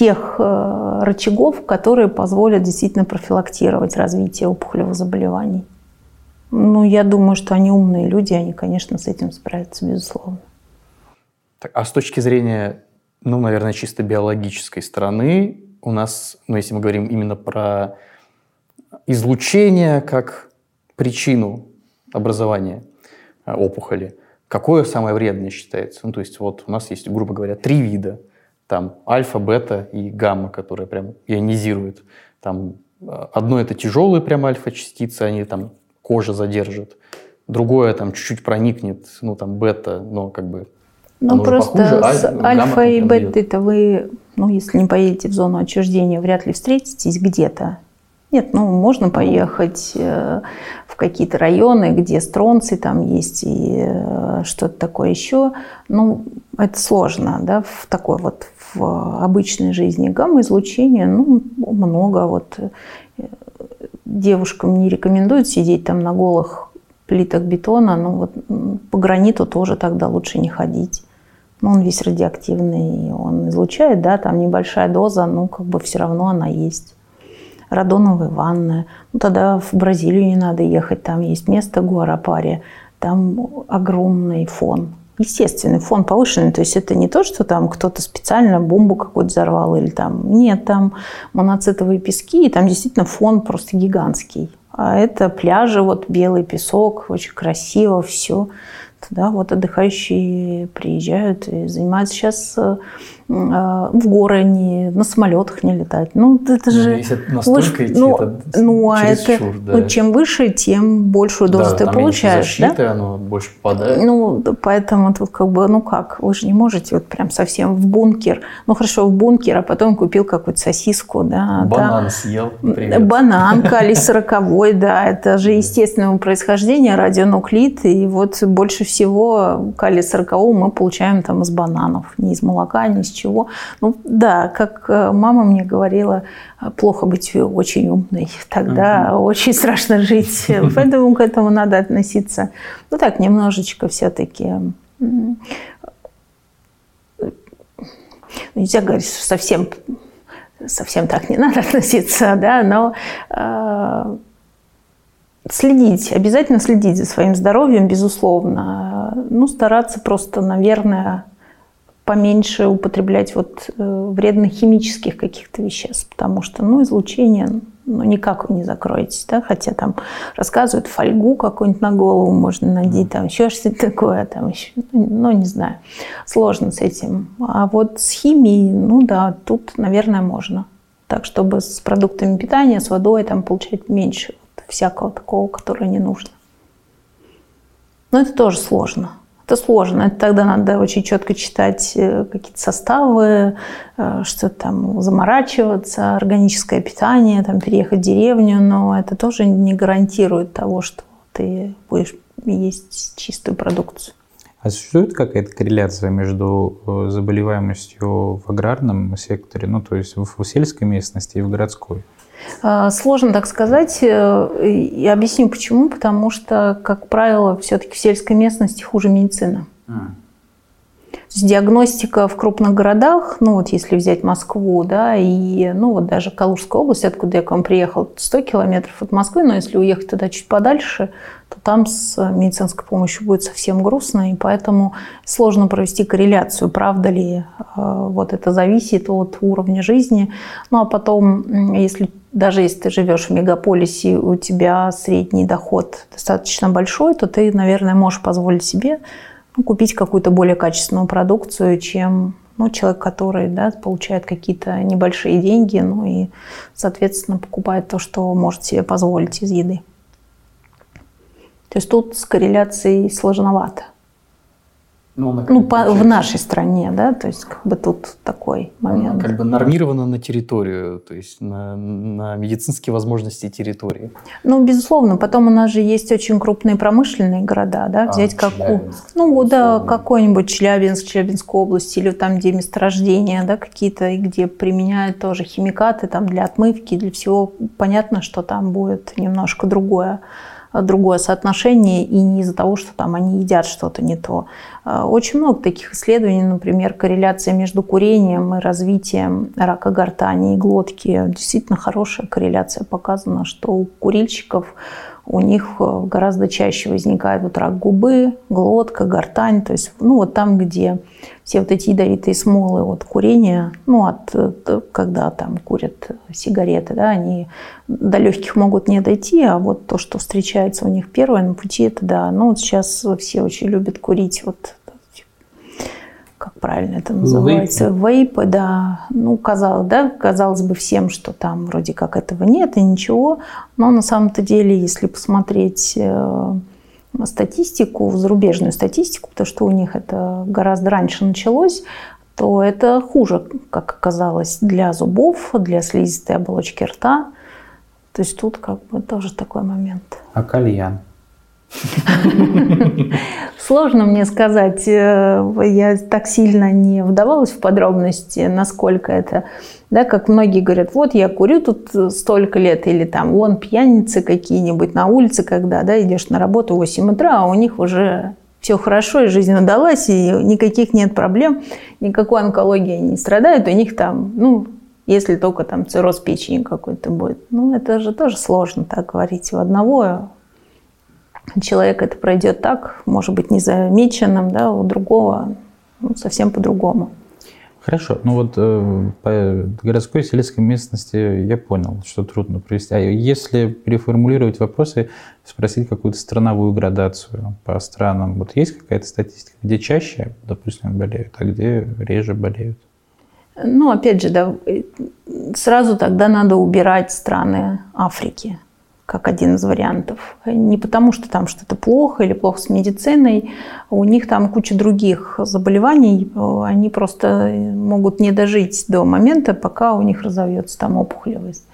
[0.00, 5.66] тех э, рычагов, которые позволят действительно профилактировать развитие опухолевых заболеваний.
[6.50, 10.38] Ну, я думаю, что они умные люди, они, конечно, с этим справятся, безусловно.
[11.58, 12.82] Так, а с точки зрения,
[13.22, 17.96] ну, наверное, чисто биологической стороны, у нас, ну, если мы говорим именно про
[19.06, 20.50] излучение как
[20.96, 21.66] причину
[22.10, 22.84] образования
[23.44, 24.16] э, опухоли,
[24.48, 26.00] какое самое вредное считается?
[26.04, 28.18] Ну, то есть вот у нас есть, грубо говоря, три вида–
[28.70, 32.04] там альфа, бета и гамма, которые прям ионизируют.
[32.40, 36.96] Там э, одно это тяжелые прям альфа-частицы, они там кожа задержат.
[37.48, 40.68] Другое там чуть-чуть проникнет, ну там бета, но как бы
[41.18, 45.32] ну, просто похуже, с а, альфа и бета это вы, ну, если не поедете в
[45.32, 47.78] зону отчуждения, вряд ли встретитесь где-то.
[48.30, 50.42] Нет, ну, можно поехать э,
[50.86, 55.50] в какие-то районы, где стронций там есть и э, что-то такое еще.
[55.88, 56.24] Ну,
[56.56, 60.08] это сложно, да, в такой вот в обычной жизни.
[60.08, 62.26] Гамма-излучения, ну, много.
[62.26, 62.68] Вот э,
[64.04, 66.70] девушкам не рекомендуют сидеть там на голых
[67.06, 68.32] плитах бетона, но вот
[68.90, 71.02] по граниту тоже тогда лучше не ходить.
[71.60, 76.28] Но он весь радиоактивный, он излучает, да, там небольшая доза, но как бы все равно
[76.28, 76.94] она есть.
[77.68, 78.86] Радоновые ванны.
[79.12, 82.62] Ну, тогда в Бразилию не надо ехать, там есть место Гуарапари,
[82.98, 86.50] там огромный фон естественный фон повышенный.
[86.50, 90.32] То есть это не то, что там кто-то специально бомбу какую-то взорвал или там...
[90.32, 90.94] Нет, там
[91.34, 94.50] моноцитовые пески, и там действительно фон просто гигантский.
[94.72, 98.48] А это пляжи, вот белый песок, очень красиво все.
[99.06, 102.76] Туда вот отдыхающие приезжают и занимаются сейчас э,
[103.30, 106.10] в горы не на самолетах не летать.
[106.14, 106.90] Ну, это ну, же...
[106.90, 109.72] Если настолько идти, ну, это ну, а это, чур, да.
[109.72, 112.44] ну, чем выше, тем большую дозу да, ты получаешь.
[112.46, 112.90] защиты, да?
[112.90, 114.02] оно больше попадает.
[114.02, 117.86] Ну, поэтому тут как бы, ну как, вы же не можете вот прям совсем в
[117.86, 118.40] бункер.
[118.66, 121.66] Ну, хорошо, в бункер, а потом купил какую-то сосиску, да.
[121.66, 122.10] Банан да.
[122.10, 123.06] съел, привет.
[123.06, 130.52] Банан, калий сороковой, да, это же естественного происхождения, радионуклид, и вот больше всего калий сорокового
[130.52, 133.19] мы получаем там из бананов, не из молока, не из чего.
[133.80, 136.22] Ну да, как э, мама мне говорила,
[136.76, 139.24] плохо быть очень умной, тогда угу.
[139.24, 140.46] очень страшно жить.
[140.74, 142.50] Поэтому к этому надо относиться,
[142.90, 144.52] ну так, немножечко все-таки
[148.54, 149.68] нельзя говорить, что совсем,
[150.66, 152.94] совсем так не надо относиться, да, но
[153.30, 154.16] э,
[155.50, 159.26] следить, обязательно следить за своим здоровьем, безусловно.
[159.30, 161.24] Ну, стараться просто, наверное,
[162.10, 168.56] поменьше употреблять вот э, вредных химических каких-то веществ, потому что, ну, излучение, ну, никак вы
[168.56, 169.94] не закроетесь, да, хотя там
[170.34, 175.30] рассказывают фольгу какую-нибудь на голову можно надеть, там еще что-то такое, там еще, ну, ну,
[175.30, 175.76] не знаю,
[176.26, 177.28] сложно с этим.
[177.38, 180.64] А вот с химией, ну, да, тут, наверное, можно.
[181.06, 184.34] Так, чтобы с продуктами питания, с водой там получать меньше
[184.66, 186.30] всякого такого, которое не нужно.
[188.10, 189.12] Но это тоже сложно.
[189.50, 190.02] Это сложно.
[190.02, 193.56] Это тогда надо очень четко читать э, какие-то составы,
[193.96, 200.52] э, что там заморачиваться, органическое питание, там переехать в деревню, но это тоже не гарантирует
[200.52, 202.14] того, что ты будешь
[202.46, 204.14] есть чистую продукцию.
[204.60, 210.86] А существует какая-то корреляция между э, заболеваемостью в аграрном секторе, ну то есть в сельской
[210.86, 212.04] местности и в городской?
[212.62, 213.98] А, сложно так сказать.
[214.02, 215.88] Э, и объясню почему.
[215.88, 219.66] Потому что, как правило, все-таки в сельской местности хуже медицина.
[221.32, 226.82] Диагностика в крупных городах, ну вот если взять Москву, да, и ну вот даже Калужская
[226.82, 230.48] область, откуда я к вам приехал, 100 километров от Москвы, но если уехать туда чуть
[230.48, 231.10] подальше,
[231.48, 237.36] то там с медицинской помощью будет совсем грустно, и поэтому сложно провести корреляцию, правда ли
[237.36, 237.42] э,
[237.76, 240.32] вот это зависит от уровня жизни.
[240.72, 246.68] Ну а потом, если даже если ты живешь в мегаполисе, у тебя средний доход достаточно
[246.68, 249.00] большой, то ты, наверное, можешь позволить себе
[249.56, 255.78] ну, купить какую-то более качественную продукцию, чем ну, человек, который да, получает какие-то небольшие деньги,
[255.78, 256.28] ну и,
[256.74, 259.80] соответственно, покупает то, что может себе позволить из еды.
[261.68, 263.84] То есть тут с корреляцией сложновато.
[265.20, 269.14] Ну, ну по, в нашей стране, да, то есть как бы тут такой момент.
[269.14, 274.10] Она как бы нормирована на территорию, то есть на, на медицинские возможности территории.
[274.44, 275.16] Ну, безусловно.
[275.16, 278.52] Потом у нас же есть очень крупные промышленные города, да, а, взять как
[279.14, 285.18] ну да, какой-нибудь Челябинск, Челябинскую область или там, где месторождения, да, какие-то, и где применяют
[285.18, 287.52] тоже химикаты там для отмывки, для всего.
[287.76, 290.20] Понятно, что там будет немножко другое
[290.72, 294.46] другое соотношение, и не из-за того, что там они едят что-то не то.
[294.84, 301.24] А, очень много таких исследований, например, корреляция между курением и развитием рака гортани и глотки.
[301.28, 304.74] Действительно хорошая корреляция показана, что у курильщиков
[305.32, 309.62] у них э, гораздо чаще возникает вот рак губы, глотка, гортань.
[309.62, 310.98] То есть, ну, вот там, где
[311.44, 317.10] все вот эти ядовитые смолы от курения, ну, от, э, когда там курят сигареты, да,
[317.10, 317.46] они
[317.86, 321.84] до легких могут не дойти, а вот то, что встречается у них первое на пути,
[321.84, 322.32] это да.
[322.32, 324.74] Ну, вот сейчас все очень любят курить вот
[326.40, 329.00] как правильно это называется, вейпы, вейпы да.
[329.10, 333.40] Ну, казалось, да, казалось бы всем, что там вроде как этого нет и ничего,
[333.76, 336.54] но на самом-то деле, если посмотреть э,
[337.24, 341.82] статистику, зарубежную статистику, потому что у них это гораздо раньше началось,
[342.36, 347.26] то это хуже, как оказалось, для зубов, для слизистой оболочки рта.
[348.14, 350.22] То есть тут как бы тоже такой момент.
[350.32, 351.00] А кальян?
[353.58, 359.44] Сложно мне сказать, э, я так сильно не вдавалась в подробности, насколько это,
[359.90, 364.94] да, как многие говорят, вот я курю тут столько лет, или там вон пьяницы какие-нибудь
[364.94, 368.76] на улице, когда, да, идешь на работу в 8 утра, а у них уже все
[368.76, 371.62] хорошо, и жизнь удалась, и никаких нет проблем,
[372.00, 374.66] никакой онкологии не страдают, у них там, ну,
[375.06, 377.38] если только там цирроз печени какой-то будет.
[377.50, 379.52] Ну, это же тоже сложно так говорить.
[379.52, 380.28] У одного
[381.60, 385.56] человек это пройдет так, может быть, незамеченным, да, у другого
[386.00, 387.10] ну, совсем по-другому.
[387.80, 392.94] Хорошо, ну вот э, по городской сельской местности я понял, что трудно провести.
[392.94, 395.08] А если переформулировать вопросы,
[395.44, 401.44] спросить какую-то страновую градацию по странам, вот есть какая-то статистика, где чаще, допустим, болеют, а
[401.44, 402.78] где реже болеют?
[403.64, 404.82] Ну, опять же, да, э,
[405.54, 408.58] сразу тогда надо убирать страны Африки
[409.10, 410.18] как один из вариантов.
[410.46, 413.50] Не потому, что там что-то плохо или плохо с медициной.
[413.90, 416.30] У них там куча других заболеваний.
[416.64, 421.64] Они просто могут не дожить до момента, пока у них разовьется там опухолевость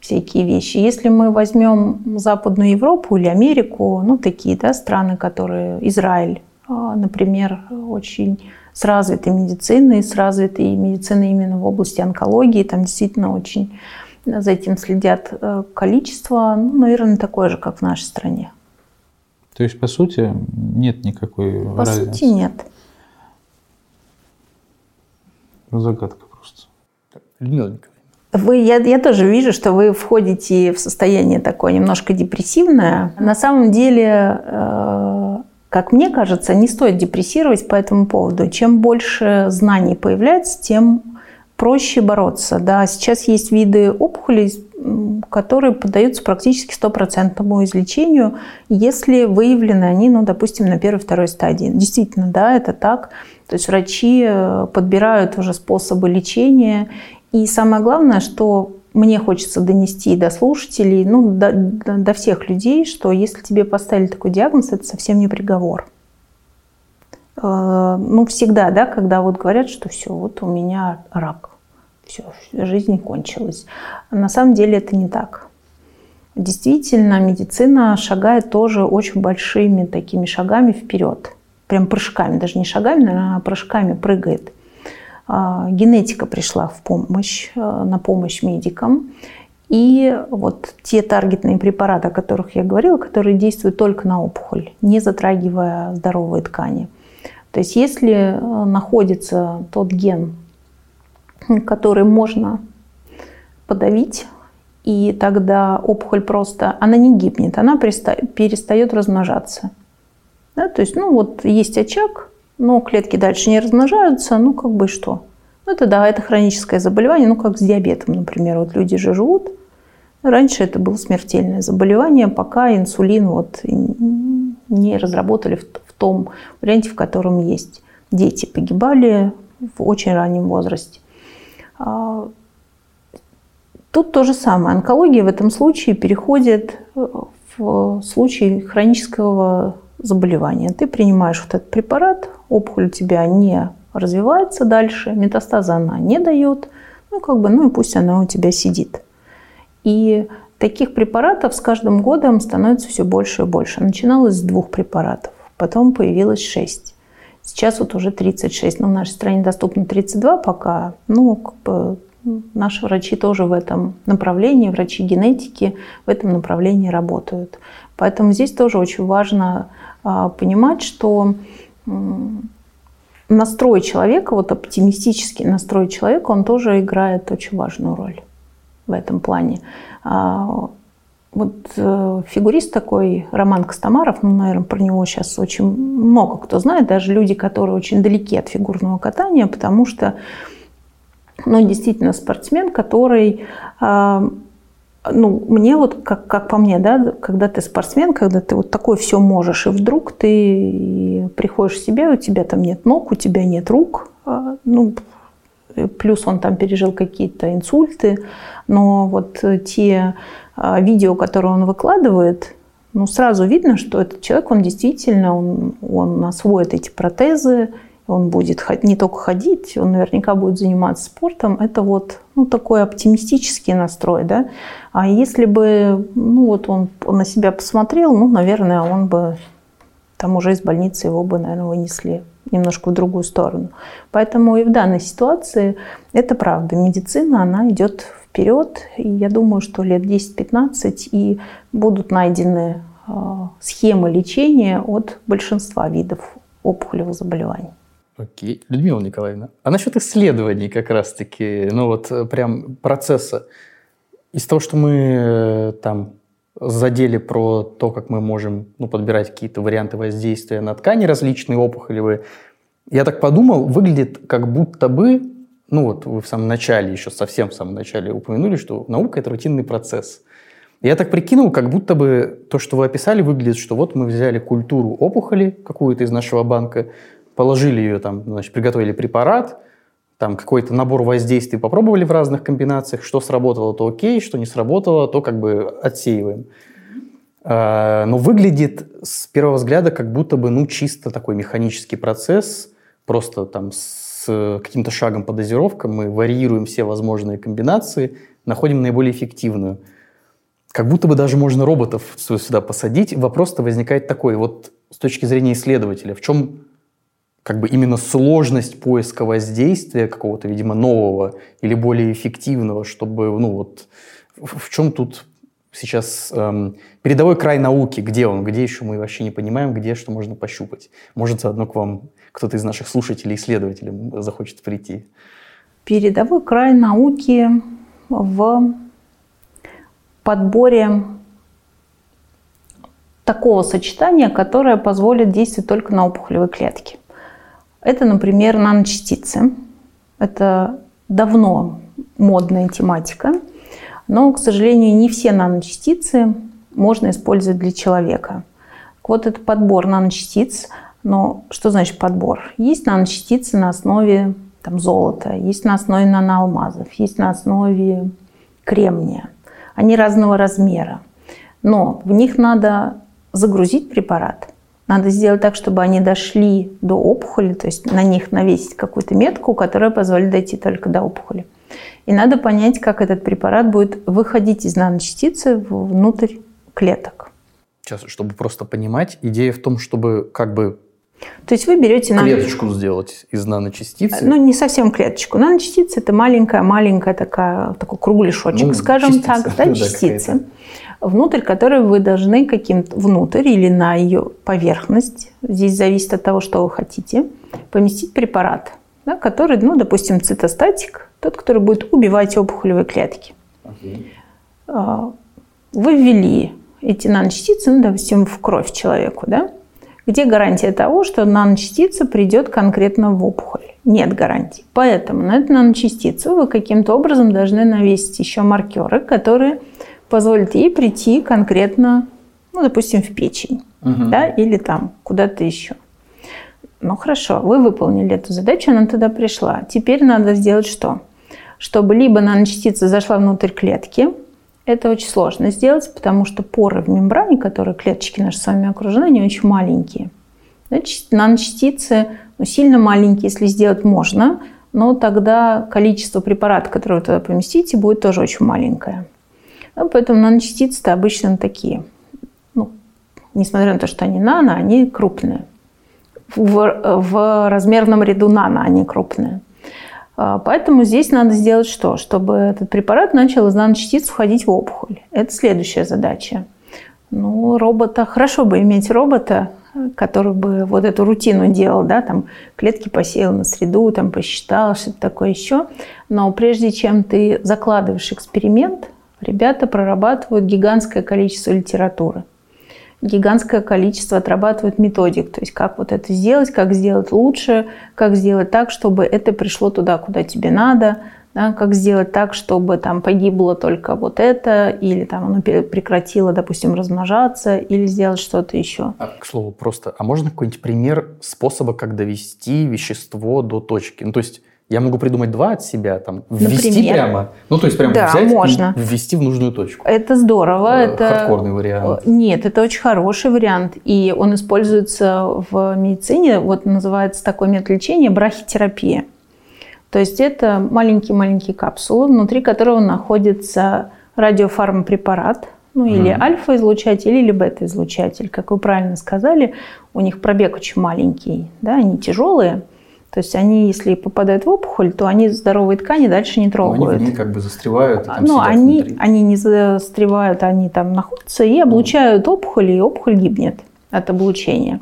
[0.00, 0.78] всякие вещи.
[0.78, 5.86] Если мы возьмем Западную Европу или Америку, ну, такие да, страны, которые...
[5.86, 8.38] Израиль, а, например, очень
[8.72, 12.62] с развитой медициной, с развитой медициной именно в области онкологии.
[12.62, 13.78] Там действительно очень
[14.26, 15.32] за этим следят.
[15.40, 18.52] Э, количество, ну, наверное, такое же, как в нашей стране.
[19.54, 22.06] То есть, по сути, нет никакой по разницы?
[22.08, 22.52] По сути, нет.
[25.70, 26.68] Загадка просто.
[27.40, 27.78] Людмила
[28.36, 33.12] вы, я, я тоже вижу, что вы входите в состояние такое немножко депрессивное.
[33.18, 35.36] На самом деле, э,
[35.68, 38.48] как мне кажется, не стоит депрессировать по этому поводу.
[38.48, 41.15] Чем больше знаний появляется, тем
[41.56, 42.58] проще бороться.
[42.58, 44.52] Да, сейчас есть виды опухолей,
[45.30, 48.38] которые поддаются практически стопроцентному излечению,
[48.68, 51.70] если выявлены они, ну, допустим, на первой-второй стадии.
[51.72, 53.10] Действительно, да, это так.
[53.48, 56.88] То есть врачи э, подбирают уже способы лечения.
[57.32, 63.12] И самое главное, что мне хочется донести до слушателей, ну, до, до всех людей, что
[63.12, 65.86] если тебе поставили такой диагноз, это совсем не приговор.
[67.36, 71.50] Э, ну, всегда, да, когда вот говорят, что все, вот у меня рак,
[72.04, 73.66] все, жизнь кончилась.
[74.10, 75.48] На самом деле это не так.
[76.34, 81.32] Действительно, медицина шагает тоже очень большими такими шагами вперед.
[81.66, 84.52] Прям прыжками, даже не шагами, наверное, а прыжками прыгает.
[85.26, 89.12] А, генетика пришла в помощь, э, на помощь медикам.
[89.68, 95.00] И вот те таргетные препараты, о которых я говорила, которые действуют только на опухоль, не
[95.00, 96.88] затрагивая здоровые ткани–
[97.56, 100.34] То есть если э, находится тот ген,
[101.66, 102.60] который можно
[103.66, 104.26] подавить,
[104.84, 109.70] и тогда опухоль просто, она не гибнет, она перестает размножаться.
[110.54, 112.28] Да, то есть, ну вот есть очаг,
[112.58, 115.24] но клетки дальше не размножаются, ну как бы что?
[115.64, 118.58] Ну это да, это хроническое заболевание, ну как с диабетом, например.
[118.58, 119.48] Вот люди же живут,
[120.22, 125.58] раньше это было смертельное заболевание, пока инсулин вот не разработали
[125.98, 126.30] том
[126.60, 127.82] варианте, в котором есть.
[128.10, 131.00] Дети погибали в очень раннем возрасте.
[131.78, 132.28] А,
[133.90, 134.76] тут то же самое.
[134.76, 140.70] Онкология в этом случае переходит в случай хронического заболевания.
[140.70, 146.68] Ты принимаешь вот этот препарат, опухоль у тебя не развивается дальше, метастаза она не дает,
[147.10, 149.02] ну как бы, ну и пусть она у тебя сидит.
[149.84, 150.28] И
[150.58, 153.82] таких препаратов с каждым годом становится все больше и больше.
[153.82, 156.94] Начиналось с двух препаратов, потом появилось шесть.
[157.42, 160.94] Сейчас вот уже 36, но в нашей стране доступно 32 пока.
[161.06, 161.96] Ну, как бы
[162.54, 165.76] наши врачи тоже в этом направлении, врачи генетики
[166.06, 167.58] в этом направлении работают.
[167.96, 169.68] Поэтому здесь тоже очень важно
[170.02, 171.34] а, понимать, что
[173.28, 178.20] настрой человека, вот оптимистический настрой человека, он тоже играет очень важную роль
[178.86, 179.60] в этом плане.
[181.36, 186.86] Вот э, фигурист такой, Роман Костомаров, ну, наверное, про него сейчас очень много кто знает,
[186.86, 190.14] даже люди, которые очень далеки от фигурного катания, потому что,
[191.44, 193.44] ну, действительно, спортсмен, который
[193.80, 194.30] а,
[195.12, 198.96] ну, мне вот, как, как по мне, да, когда ты спортсмен, когда ты вот такое
[198.96, 203.44] все можешь, и вдруг ты приходишь в себя, у тебя там нет ног, у тебя
[203.44, 204.94] нет рук, а, ну,
[205.98, 208.24] плюс он там пережил какие-то инсульты,
[208.66, 210.14] но вот те
[210.56, 212.54] а, видео, которые он выкладывает,
[212.96, 217.68] ну, сразу видно, что этот человек, он действительно, он, он освоит эти протезы,
[218.06, 221.58] он будет не только ходить, он наверняка будет заниматься спортом.
[221.60, 224.24] Это вот ну, такой оптимистический настрой.
[224.24, 224.48] Да?
[224.92, 229.36] А если бы ну, вот он на себя посмотрел, ну, наверное, он бы
[230.16, 233.70] там уже из больницы его бы, наверное, вынесли немножко в другую сторону.
[234.10, 235.76] Поэтому и в данной ситуации
[236.12, 236.76] это правда.
[236.76, 238.06] Медицина, она идет
[238.36, 238.80] вперед.
[238.96, 241.40] И я думаю, что лет 10-15 и
[241.72, 243.12] будут найдены э,
[243.60, 247.70] схемы лечения от большинства видов опухолевых заболеваний.
[248.16, 248.62] Окей.
[248.68, 253.46] Людмила Николаевна, а насчет исследований как раз-таки, ну вот э, прям процесса,
[254.32, 256.12] из того, что мы э, там
[256.60, 262.22] задели про то, как мы можем ну, подбирать какие-то варианты воздействия на ткани различные опухолевые,
[262.90, 265.22] я так подумал, выглядит как будто бы,
[265.70, 269.30] ну вот вы в самом начале, еще совсем в самом начале упомянули, что наука– это
[269.30, 270.22] рутинный процесс.
[270.82, 274.38] Я так прикинул, как будто бы то, что вы описали, выглядит, что вот мы взяли
[274.38, 276.88] культуру опухоли какую-то из нашего банка,
[277.34, 279.58] положили ее там, значит, приготовили препарат,
[280.18, 285.08] там какой-то набор воздействий попробовали в разных комбинациях, что сработало, то окей, что не сработало,
[285.08, 286.46] то как бы отсеиваем.
[287.44, 292.70] А, но выглядит с первого взгляда как будто бы ну чисто такой механический процесс,
[293.04, 299.78] просто там с каким-то шагом по дозировкам мы варьируем все возможные комбинации, находим наиболее эффективную.
[300.72, 303.16] Как будто бы даже можно роботов сюда посадить.
[303.16, 306.65] Вопрос-то возникает такой, вот с точки зрения исследователя, в чем
[307.46, 313.86] как бы именно сложность поиска воздействия какого-то, видимо, нового или более эффективного, чтобы, ну вот,
[314.36, 315.26] в, чем тут
[315.70, 320.10] сейчас эм, передовой край науки, где он, где еще мы вообще не понимаем, где что
[320.10, 320.90] можно пощупать.
[321.14, 325.06] Может, заодно к вам кто-то из наших слушателей, исследователей захочет прийти.
[325.84, 327.48] Передовой край науки
[328.08, 328.74] в
[330.24, 331.04] подборе
[333.22, 336.98] такого сочетания, которое позволит действовать только на опухолевой клетке.
[337.86, 339.52] Это, например, наночастицы.
[340.18, 341.78] Это давно
[342.18, 343.34] модная тематика,
[344.08, 346.34] но, к сожалению, не все наночастицы
[346.74, 348.42] можно использовать для человека.
[349.06, 350.68] Вот это подбор наночастиц.
[351.04, 352.40] Но что значит подбор?
[352.58, 358.10] Есть наночастицы на основе там, золота, есть на основе наноалмазов, есть на основе
[358.64, 359.28] кремния.
[359.76, 361.02] Они разного размера.
[361.62, 362.96] Но в них надо
[363.32, 364.48] загрузить препарат–
[364.88, 369.54] надо сделать так, чтобы они дошли до опухоли, то есть на них навесить какую-то метку,
[369.54, 371.46] которая позволит дойти только до опухоли.
[372.06, 376.36] И надо понять, как этот препарат будет выходить из наночастицы внутрь
[376.74, 377.32] клеток.
[377.82, 380.78] Сейчас, чтобы просто понимать, идея в том, чтобы как бы
[381.46, 382.76] то есть вы берете клеточку нано...
[382.76, 384.18] сделать из наночастицы?
[384.22, 385.38] Ну, не совсем клеточку.
[385.38, 389.42] Наночастица– это маленькая-маленькая такая, такой кругляшочек, ну, скажем частица.
[389.42, 390.46] так, да, частицы.
[391.00, 396.62] Внутрь которой вы должны каким-то внутрь или на ее поверхность, здесь зависит от того, что
[396.62, 397.26] вы хотите,
[397.70, 398.72] поместить препарат,
[399.04, 403.34] да, который, ну, допустим, цитостатик, тот, который будет убивать опухолевые клетки.
[403.64, 404.06] Okay.
[405.72, 409.50] Вы ввели эти наночастицы, ну, допустим, в кровь человеку, да?
[410.06, 413.64] Где гарантия того, что наночастица придет конкретно в опухоль?
[413.84, 414.64] Нет гарантии.
[414.72, 419.60] Поэтому на эту наночастицу вы каким-то образом должны навесить еще маркеры, которые
[420.08, 422.06] позволят ей прийти конкретно,
[422.52, 424.06] ну, допустим, в печень, угу.
[424.06, 425.76] да, или там куда-то еще.
[426.80, 429.62] Ну хорошо, вы выполнили эту задачу, она туда пришла.
[429.68, 431.00] Теперь надо сделать что?
[431.58, 434.10] Чтобы либо наночастица зашла внутрь клетки,
[434.66, 439.04] это очень сложно сделать, потому что поры в мембране, которые клеточки наши с вами окружены,
[439.04, 440.10] они очень маленькие.
[440.68, 444.40] Значит, наночастицы ну, сильно маленькие, если сделать можно,
[444.72, 449.06] но тогда количество препарата, который вы туда поместите, будет тоже очень маленькое.
[449.76, 451.84] Ну, поэтому наночастицы-то обычно такие.
[452.54, 452.70] Ну,
[453.34, 455.44] несмотря на то, что они нано, они крупные.
[456.34, 459.40] В, в размерном ряду нано они крупные.
[460.16, 461.96] А, поэтому здесь надо сделать что?
[461.96, 465.00] Чтобы этот препарат начал из наночастиц входить в опухоль.
[465.12, 466.46] Это следующая задача.
[467.10, 469.50] Ну, робота, хорошо бы иметь робота,
[469.94, 472.24] который бы вот эту рутину делал, да, там
[472.56, 475.66] клетки посеял на среду, там посчитал, что-то такое еще.
[476.08, 478.88] Но прежде чем ты закладываешь эксперимент,
[479.20, 482.24] ребята прорабатывают гигантское количество литературы–
[483.02, 488.50] гигантское количество отрабатывают методик, то есть как вот это сделать, как сделать лучше, как сделать
[488.50, 490.98] так, чтобы это пришло туда, куда тебе надо,
[491.34, 496.74] да, как сделать так, чтобы там погибло только вот это, или там оно прекратило, допустим,
[496.74, 498.94] размножаться, или сделать что-то еще.
[498.98, 504.04] А, к слову, просто, а можно какой-нибудь пример способа, как довести вещество до точки?
[504.04, 506.94] Ну, то есть я могу придумать два от себя, там, ввести Например?
[506.94, 507.28] прямо.
[507.50, 508.74] Ну, то есть прямо да, взять можно.
[508.76, 509.86] и ввести в нужную точку.
[509.86, 510.80] Это здорово.
[510.80, 512.04] Э, это хардкорный вариант.
[512.04, 513.74] Нет, это очень хороший вариант.
[513.84, 516.40] И он используется в медицине.
[516.40, 519.04] Вот называется такой метод лечения брахитерапия.
[519.90, 526.20] То есть это маленькие-маленькие капсулы, внутри которого находится радиофармпрепарат, ну или mm.
[526.20, 528.28] альфа-излучатель, или бета-излучатель.
[528.28, 529.54] Как вы правильно сказали,
[529.94, 532.62] у них пробег очень маленький, да, они тяжелые–
[533.10, 536.84] то есть они, если попадают в опухоль, то они здоровые ткани дальше не трогают.
[536.84, 538.02] Но они в ней как бы застревают.
[538.02, 543.14] И там ну, они, они не застревают, они там находятся и облучают опухоль, и опухоль
[543.14, 544.80] гибнет от облучения.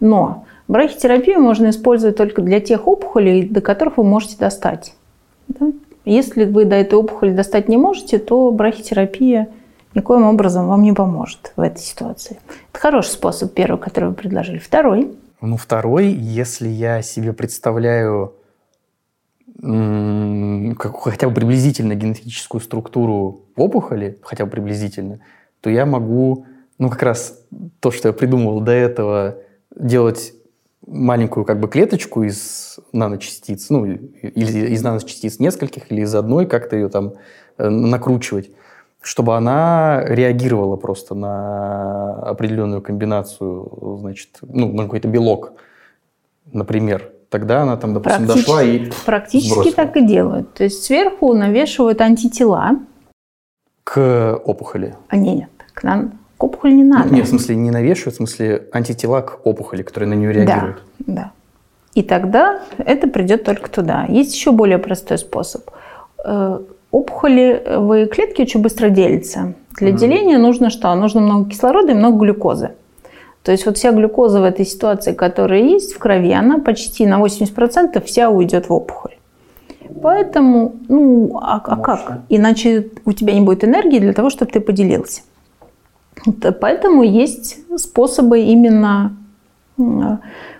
[0.00, 4.94] Но брахитерапию можно использовать только для тех опухолей, до которых вы можете достать.
[5.46, 5.66] Да?
[6.04, 9.48] Если вы до этой опухоли достать не можете, то брахитерапия
[9.94, 12.38] никоим образом вам не поможет в этой ситуации.
[12.72, 14.58] Это хороший способ, первый, который вы предложили.
[14.58, 18.34] Второй– ну, второй, если я себе представляю
[19.62, 25.20] как, хотя бы приблизительно генетическую структуру опухоли, хотя бы приблизительно,
[25.60, 26.46] то я могу,
[26.78, 27.40] ну, как раз
[27.80, 29.38] то, что я придумывал до этого,
[29.74, 30.34] делать
[30.86, 36.76] маленькую как бы клеточку из наночастиц, ну, или из наночастиц нескольких, или из одной, как-то
[36.76, 37.14] ее там
[37.58, 38.50] э, накручивать
[39.06, 45.52] чтобы она реагировала просто на определенную комбинацию, значит, ну, на какой-то белок,
[46.52, 47.12] например.
[47.30, 49.74] Тогда она там, допустим, Практически, дошла и Практически сбросила.
[49.76, 50.54] так и делают.
[50.54, 52.80] То есть сверху навешивают антитела.
[53.84, 54.96] К опухоли?
[55.06, 57.14] А нет, к, нам, к опухоли не надо.
[57.14, 60.82] Нет, в смысле не навешивают, в смысле антитела к опухоли, которые на нее реагируют.
[60.98, 61.32] Да, да.
[61.94, 64.04] И тогда это придет только туда.
[64.08, 65.70] Есть еще более простой способ
[66.24, 66.60] э,
[66.96, 69.52] Опухолевые клетки очень быстро делятся.
[69.78, 70.94] Для mm деления нужно что?
[70.94, 72.70] Нужно много кислорода и много глюкозы.
[73.42, 77.20] То есть вот вся глюкоза в этой ситуации, которая есть в крови, она почти на
[77.20, 79.18] 80% вся уйдет в опухоль.
[80.02, 82.22] Поэтому, ну, а, а как?
[82.30, 85.20] Иначе у тебя не будет энергии для того, чтобы ты поделился.
[86.62, 89.14] Поэтому есть способы именно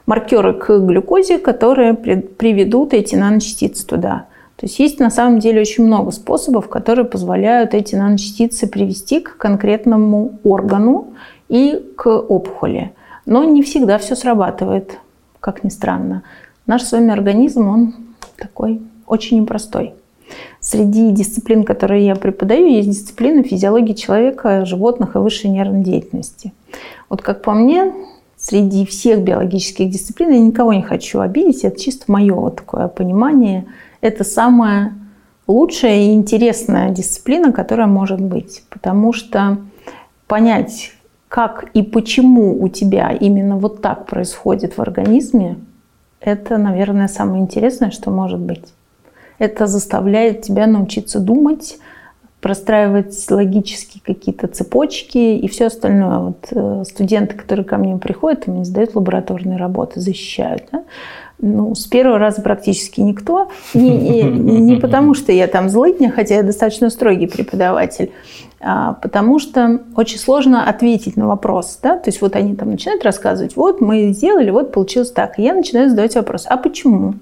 [0.05, 4.27] маркеры к глюкозе, которые приведут эти наночастицы туда.
[4.57, 9.37] То есть есть на самом деле очень много способов, которые позволяют эти наночастицы привести к
[9.37, 11.09] конкретному органу
[11.49, 12.93] и к опухоли.
[13.27, 14.99] Но не всегда все срабатывает,
[15.41, 16.23] как ни странно.
[16.67, 17.95] Наш с вами организм, он
[18.39, 19.93] такой очень непростой.
[20.59, 26.53] Среди дисциплин, которые я преподаю, есть дисциплины физиологии человека, животных и высшей нервной деятельности.
[27.11, 27.93] Вот как по мне,
[28.37, 33.67] среди всех биологических дисциплин я никого не хочу обидеть, это чисто мое вот такое понимание–
[34.01, 34.95] это самая
[35.47, 38.65] лучшая и интересная дисциплина, которая может быть.
[38.71, 39.59] Потому что
[40.27, 40.93] понять,
[41.29, 45.57] как и почему у тебя именно вот так происходит в организме,
[46.21, 48.65] это, наверное, самое интересное, что может быть.
[49.39, 51.79] Это заставляет тебя научиться думать,
[52.41, 56.19] простраивать логические какие-то цепочки и все остальное.
[56.19, 60.65] Вот э, студенты, которые ко мне приходят, они сдают лабораторные работы, защищают.
[60.73, 60.85] Да?
[61.39, 63.51] Ну, с первого раза практически никто.
[63.75, 68.11] Не, не, потому, что я там злыдня, хотя я достаточно строгий преподаватель,
[68.59, 71.79] а потому что очень сложно ответить на вопрос.
[71.83, 71.99] Да?
[71.99, 75.39] То есть вот они там начинают рассказывать, вот мы сделали, вот получилось так.
[75.39, 77.15] И я начинаю задавать вопрос, а почему?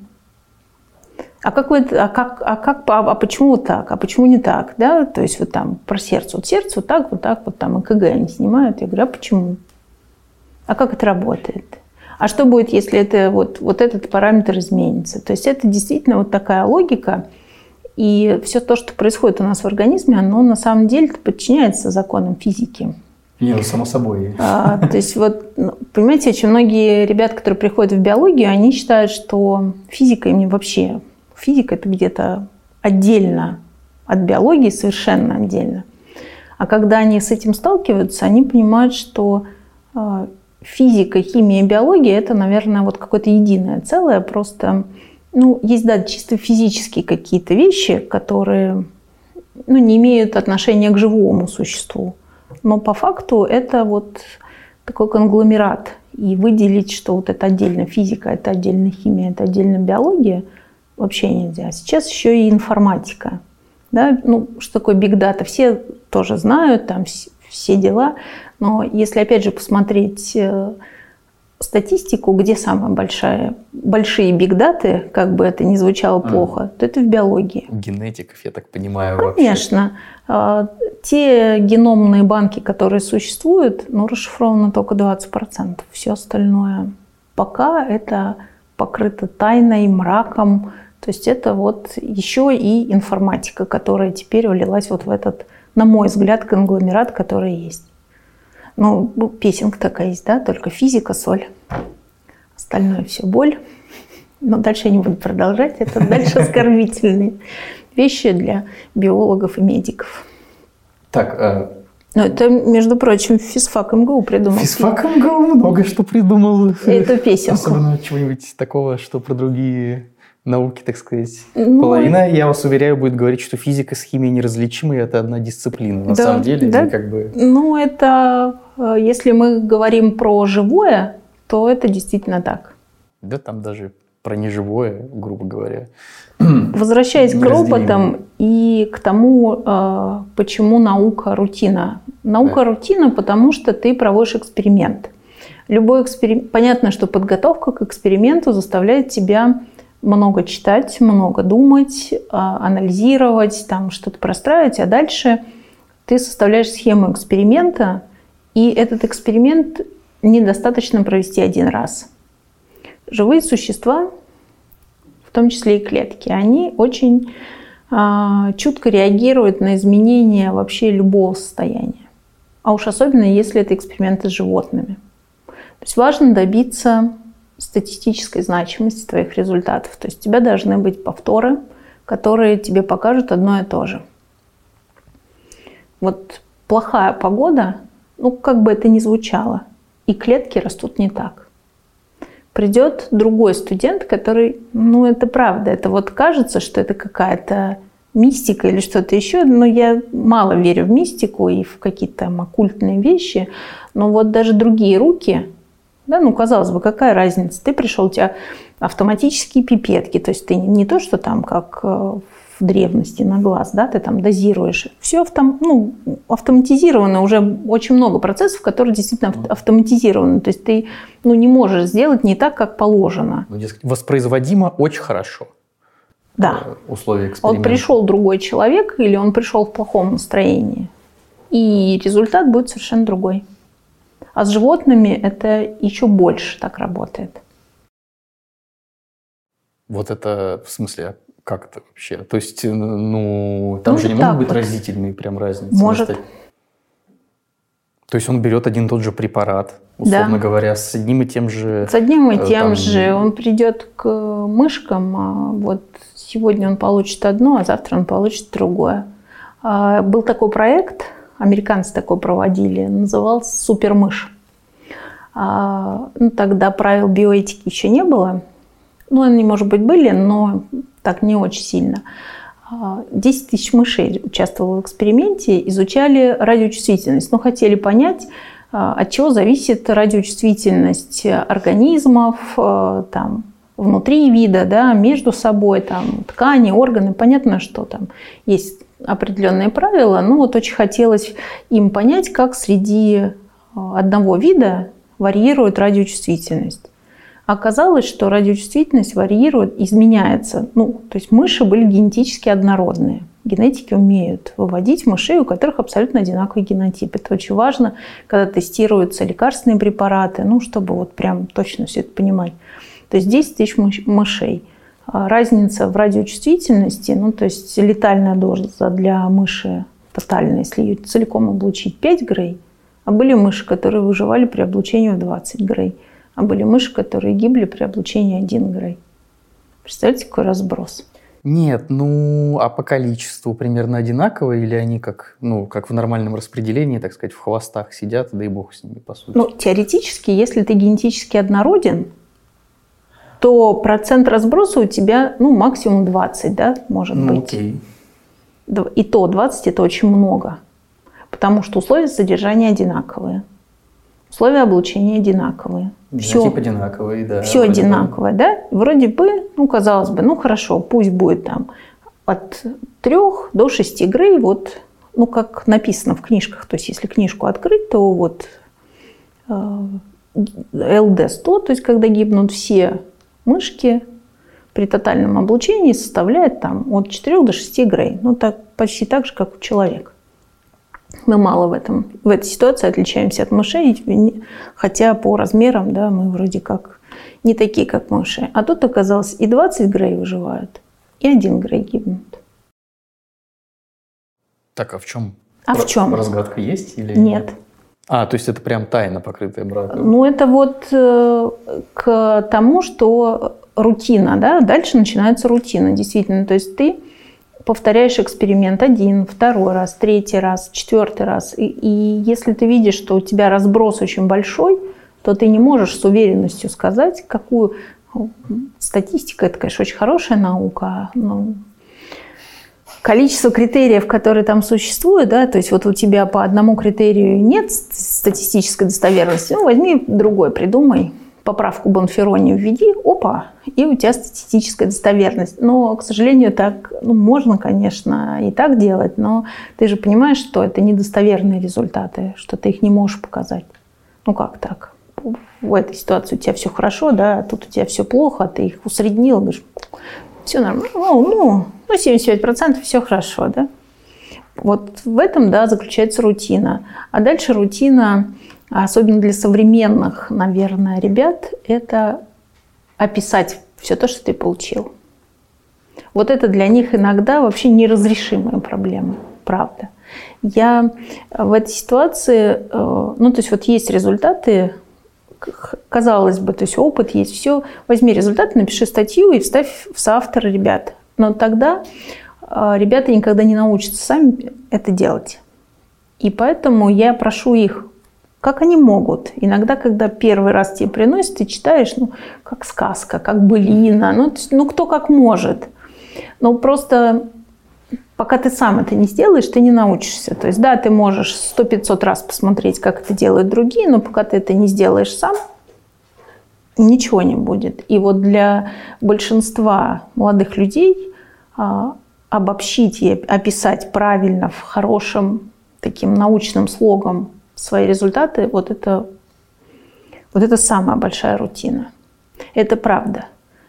[1.44, 4.38] а как, вы, а, как, а, как, а, а почему вот так, а почему не
[4.38, 7.58] так, да, то есть вот там про сердце, вот сердце вот так, вот так, вот
[7.58, 9.56] там ЭКГ они снимают, я говорю, а почему?
[10.66, 11.66] А как это работает?
[12.18, 15.20] А что будет, если это вот, вот этот параметр изменится?
[15.20, 17.26] То есть это действительно вот такая логика,
[17.96, 22.36] и все то, что происходит у нас в организме, оно на самом деле подчиняется законам
[22.36, 22.94] физики.
[23.40, 24.34] Нет, ну, само собой.
[24.38, 29.10] А, то есть вот, ну, понимаете, очень многие ребята, которые приходят в биологию, они считают,
[29.10, 31.00] что физика им вообще
[31.36, 32.46] Физика это где-то
[32.80, 33.60] отдельно
[34.06, 35.84] от биологии, совершенно отдельно.
[36.58, 39.46] А когда они с этим сталкиваются, они понимают, что
[39.94, 40.28] а,
[40.64, 44.20] физика, химия биология это, наверное, вот какое-то единое целое.
[44.20, 44.84] Просто,
[45.32, 48.84] ну, есть, да, чисто физические какие-то вещи, которые
[49.66, 52.16] ну, не имеют отношения к живому существу.
[52.62, 54.20] Но по факту это вот
[54.84, 55.92] такой конгломерат.
[56.16, 60.42] И выделить, что вот это отдельно физика, это отдельно химия, это отдельно биология–
[60.96, 61.70] вообще нельзя.
[61.72, 63.40] Сейчас еще и информатика.
[63.92, 64.18] Да?
[64.24, 65.44] Ну, что такое биг дата?
[65.44, 67.04] Все тоже знают, там
[67.48, 68.16] все дела.
[68.64, 70.72] Но если, опять же, посмотреть э,
[71.58, 76.28] статистику, где самые большая, большие бигдаты, как бы это ни звучало а.
[76.28, 77.66] плохо, то это в биологии.
[77.70, 79.98] Генетиков, я так понимаю, Конечно.
[80.26, 80.68] Вообще.
[81.02, 85.80] Те геномные банки, которые существуют, ну, расшифровано только 20%.
[85.92, 86.90] Все остальное
[87.34, 88.36] пока это
[88.76, 95.10] покрыто тайной, мраком, то есть это вот еще и информатика, которая теперь влилась вот в
[95.10, 97.84] этот, на мой взгляд, конгломерат, который есть.
[98.76, 101.46] Ну, ну, песенка такая есть, да, только физика, соль.
[102.56, 103.58] Остальное все боль.
[104.40, 105.76] Но дальше я не буду продолжать.
[105.78, 107.34] Это дальше оскорбительные
[107.96, 110.26] вещи для биологов и медиков.
[111.10, 111.68] Так, э,
[112.14, 114.58] ну, это, между прочим, физфак МГУ придумал.
[114.58, 116.72] Физфак МГУ много что придумал.
[116.86, 117.54] Это песенку.
[117.54, 120.10] Особенно чего-нибудь такого, что про другие
[120.44, 121.40] науки, так сказать.
[121.54, 126.04] Ну, Половина, я вас уверяю, будет говорить, что физика с химией неразличимы, это одна дисциплина.
[126.04, 126.86] На да, самом деле, да?
[126.86, 127.32] как бы...
[127.34, 132.74] Ну, это, если мы говорим про живое, то это действительно так.
[133.22, 133.92] Да, там даже
[134.22, 135.88] про неживое, грубо говоря.
[136.38, 142.00] Возвращаясь к роботам и к тому, э, почему наука рутина.
[142.22, 142.64] Наука да.
[142.64, 145.10] рутина, потому что ты проводишь эксперимент.
[145.68, 146.50] Любой эксперимент...
[146.50, 149.60] Понятно, что подготовка к эксперименту заставляет тебя
[150.00, 155.40] много читать, много думать, а, анализировать, там что-то простраивать, а дальше
[156.06, 158.02] ты составляешь схему эксперимента,
[158.54, 159.80] и этот эксперимент
[160.22, 162.10] недостаточно провести один раз.
[163.10, 164.10] Живые существа,
[165.26, 167.34] в том числе и клетки, они очень
[167.90, 172.08] а, чутко реагируют на изменения вообще любого состояния.
[172.62, 174.96] А уж особенно, если это эксперименты с животными.
[175.46, 177.12] То есть важно добиться
[177.58, 179.96] статистической значимости твоих результатов.
[179.96, 181.58] То есть у тебя должны быть повторы,
[182.04, 184.02] которые тебе покажут одно и то же.
[186.00, 187.76] Вот плохая погода,
[188.18, 189.62] ну как бы это ни звучало,
[190.06, 191.48] и клетки растут не так.
[192.52, 197.78] Придет другой студент, который, ну это правда, это вот кажется, что это какая-то
[198.14, 203.00] мистика или что-то еще, но я мало верю в мистику и в какие-то там оккультные
[203.00, 203.48] вещи,
[203.92, 205.50] но вот даже другие руки,
[206.06, 207.62] да, ну, казалось бы, какая разница?
[207.62, 208.34] Ты пришел, у тебя
[208.78, 212.18] автоматические пипетки, то есть ты не то, что там как э,
[212.58, 214.88] в древности на глаз, да, ты там дозируешь.
[215.00, 215.94] Все автом, ну,
[216.28, 220.40] автоматизировано, уже очень много процессов, которые действительно автоматизированы.
[220.40, 220.86] То есть ты
[221.24, 223.46] ну, не можешь сделать не так, как положено.
[223.48, 225.48] Ну, воспроизводимо очень хорошо.
[226.36, 226.62] Да.
[226.64, 227.58] Э, условия эксперимента.
[227.58, 230.88] Он пришел другой человек или он пришел в плохом настроении.
[231.50, 233.44] И результат будет совершенно другой.
[234.34, 237.40] А с животными это еще больше так работает.
[239.86, 242.18] Вот это в смысле, как это вообще?
[242.18, 244.56] То есть, ну, там ну, же не могут быть вот.
[244.56, 245.74] разительные прям разницы.
[245.74, 246.08] Может.
[248.08, 250.38] То есть он берет один и тот же препарат, условно да.
[250.38, 251.86] говоря, с одним и тем же.
[251.90, 252.76] С одним и э, тем там...
[252.76, 253.12] же.
[253.14, 255.82] Он придет к мышкам, а вот
[256.14, 259.06] сегодня он получит одно, а завтра он получит другое.
[259.62, 261.04] А, был такой проект
[261.38, 264.32] американцы такой проводили, назывался «Супермышь».
[265.34, 268.42] А, ну, тогда правил биоэтики еще не было.
[269.10, 270.62] Ну, они, может быть, были, но
[271.04, 272.02] так не очень сильно.
[273.12, 278.26] 10 тысяч мышей участвовало в эксперименте, изучали радиочувствительность, но хотели понять,
[278.72, 283.44] от чего зависит радиочувствительность организмов, там,
[283.76, 287.12] внутри вида, да, между собой, там, ткани, органы.
[287.12, 288.08] Понятно, что там
[288.46, 291.34] есть определенные правила, но вот очень хотелось
[291.70, 293.32] им понять, как среди
[293.74, 296.90] одного вида варьирует радиочувствительность.
[297.46, 300.68] Оказалось, что радиочувствительность варьирует, изменяется.
[300.74, 303.22] Ну, то есть мыши были генетически однородные.
[303.44, 307.14] Генетики умеют выводить мышей, у которых абсолютно одинаковый генотип.
[307.16, 307.94] Это очень важно,
[308.26, 312.54] когда тестируются лекарственные препараты, ну, чтобы вот прям точно все это понимать.
[313.10, 313.76] То есть 10 тысяч
[314.06, 314.64] мышей.
[315.06, 319.84] А разница в радиочувствительности, ну, то есть летальная доза для мыши
[320.14, 322.58] тотальная, если ее целиком облучить, 5 грей,
[323.04, 325.94] а были мыши, которые выживали при облучении в 20 грей,
[326.34, 328.98] а были мыши, которые гибли при облучении 1 грей.
[329.82, 331.06] Представляете, какой разброс?
[331.44, 336.98] Нет, ну, а по количеству примерно одинаково, или они как, ну, как в нормальном распределении,
[336.98, 339.36] так сказать, в хвостах сидят, да и бог с ними, по сути?
[339.36, 342.06] Ну, теоретически, если ты генетически однороден,
[343.40, 347.52] то процент разброса у тебя, ну, максимум 20, да, может ну, быть.
[347.52, 347.80] Окей.
[348.94, 350.60] И то 20 это очень много,
[351.30, 353.42] потому что условия содержания одинаковые.
[354.34, 355.92] Условия облучения одинаковые.
[356.18, 357.42] Все типа одинаковые, да.
[357.42, 358.38] Все одинаковое, бы.
[358.38, 358.58] да?
[358.72, 361.68] Вроде бы, ну, казалось бы, ну, хорошо, пусть будет там
[362.24, 362.64] от
[363.02, 363.16] 3
[363.52, 364.80] до 6 грей, вот,
[365.14, 366.66] ну, как написано в книжках.
[366.66, 368.46] То есть, если книжку открыть, то вот
[369.48, 369.52] э,
[370.72, 373.02] ЛД-100, то есть, когда гибнут все
[373.44, 374.02] мышки
[374.72, 378.18] при тотальном облучении составляет там от 4 до 6 грей.
[378.20, 380.10] Ну, так, почти так же, как у человека.
[381.26, 384.44] Мы мало в, этом, в этой ситуации отличаемся от мышей,
[384.74, 387.00] хотя по размерам да, мы вроде как
[387.44, 388.50] не такие, как мыши.
[388.54, 390.80] А тут оказалось и 20 грей выживают,
[391.20, 392.38] и 1 грей гибнут.
[394.74, 395.34] Так, а в чем?
[395.66, 396.14] А в чем?
[396.14, 397.54] Разгадка есть или нет?
[398.06, 400.10] А, то есть это прям тайна, покрытая браком?
[400.10, 401.50] Ну, это вот э,
[401.94, 406.44] к тому, что рутина, да, дальше начинается рутина, действительно.
[406.44, 406.96] То есть ты
[407.64, 411.54] повторяешь эксперимент один, второй раз, третий раз, четвертый раз.
[411.56, 414.78] И, и если ты видишь, что у тебя разброс очень большой,
[415.22, 417.74] то ты не можешь с уверенностью сказать, какую
[418.78, 421.54] статистика, это, конечно, очень хорошая наука, но
[423.02, 427.72] количество критериев, которые там существуют, да, то есть вот у тебя по одному критерию нет
[427.72, 431.12] статистической достоверности, ну, возьми другой, придумай,
[431.44, 435.60] поправку Бонферони введи, опа, и у тебя статистическая достоверность.
[435.60, 439.44] Но, к сожалению, так ну, можно, конечно, и так делать, но
[439.76, 443.64] ты же понимаешь, что это недостоверные результаты, что ты их не можешь показать.
[444.26, 444.94] Ну как так?
[445.60, 448.48] В этой ситуации у тебя все хорошо, да, а тут у тебя все плохо, а
[448.48, 449.62] ты их усреднил, говоришь,
[450.44, 453.68] все нормально, ну, ну, ну 75% все хорошо, да.
[454.56, 456.84] Вот в этом, да, заключается рутина.
[457.10, 458.32] А дальше рутина,
[458.70, 462.22] особенно для современных, наверное, ребят, это
[462.96, 464.92] описать все то, что ты получил.
[466.12, 469.88] Вот это для них иногда вообще неразрешимая проблема, правда.
[470.42, 470.90] Я
[471.30, 474.74] в этой ситуации, э, ну то есть вот есть результаты
[475.88, 480.48] казалось бы, то есть опыт есть, все, возьми результат, напиши статью и вставь в соавтора
[480.48, 480.94] ребят.
[481.16, 481.82] Но тогда
[482.42, 485.40] а, ребята никогда не научатся сами это делать.
[486.18, 487.86] И поэтому я прошу их,
[488.44, 489.32] как они могут.
[489.36, 492.10] Иногда, когда первый раз тебе приносят, ты читаешь, ну,
[492.42, 495.64] как сказка, как былина, ну, ну кто как может.
[496.40, 497.28] Но просто
[498.18, 500.34] пока ты сам это не сделаешь, ты не научишься.
[500.34, 504.24] То есть, да, ты можешь сто 500 раз посмотреть, как это делают другие, но пока
[504.24, 505.36] ты это не сделаешь сам,
[506.76, 507.90] ничего не будет.
[507.90, 511.14] И вот для большинства молодых людей
[511.56, 511.96] а,
[512.28, 515.50] обобщить и описать правильно в хорошем
[515.80, 519.06] таким научным слогом свои результаты, вот это,
[520.32, 521.92] вот это самая большая рутина.
[522.54, 523.26] Это правда.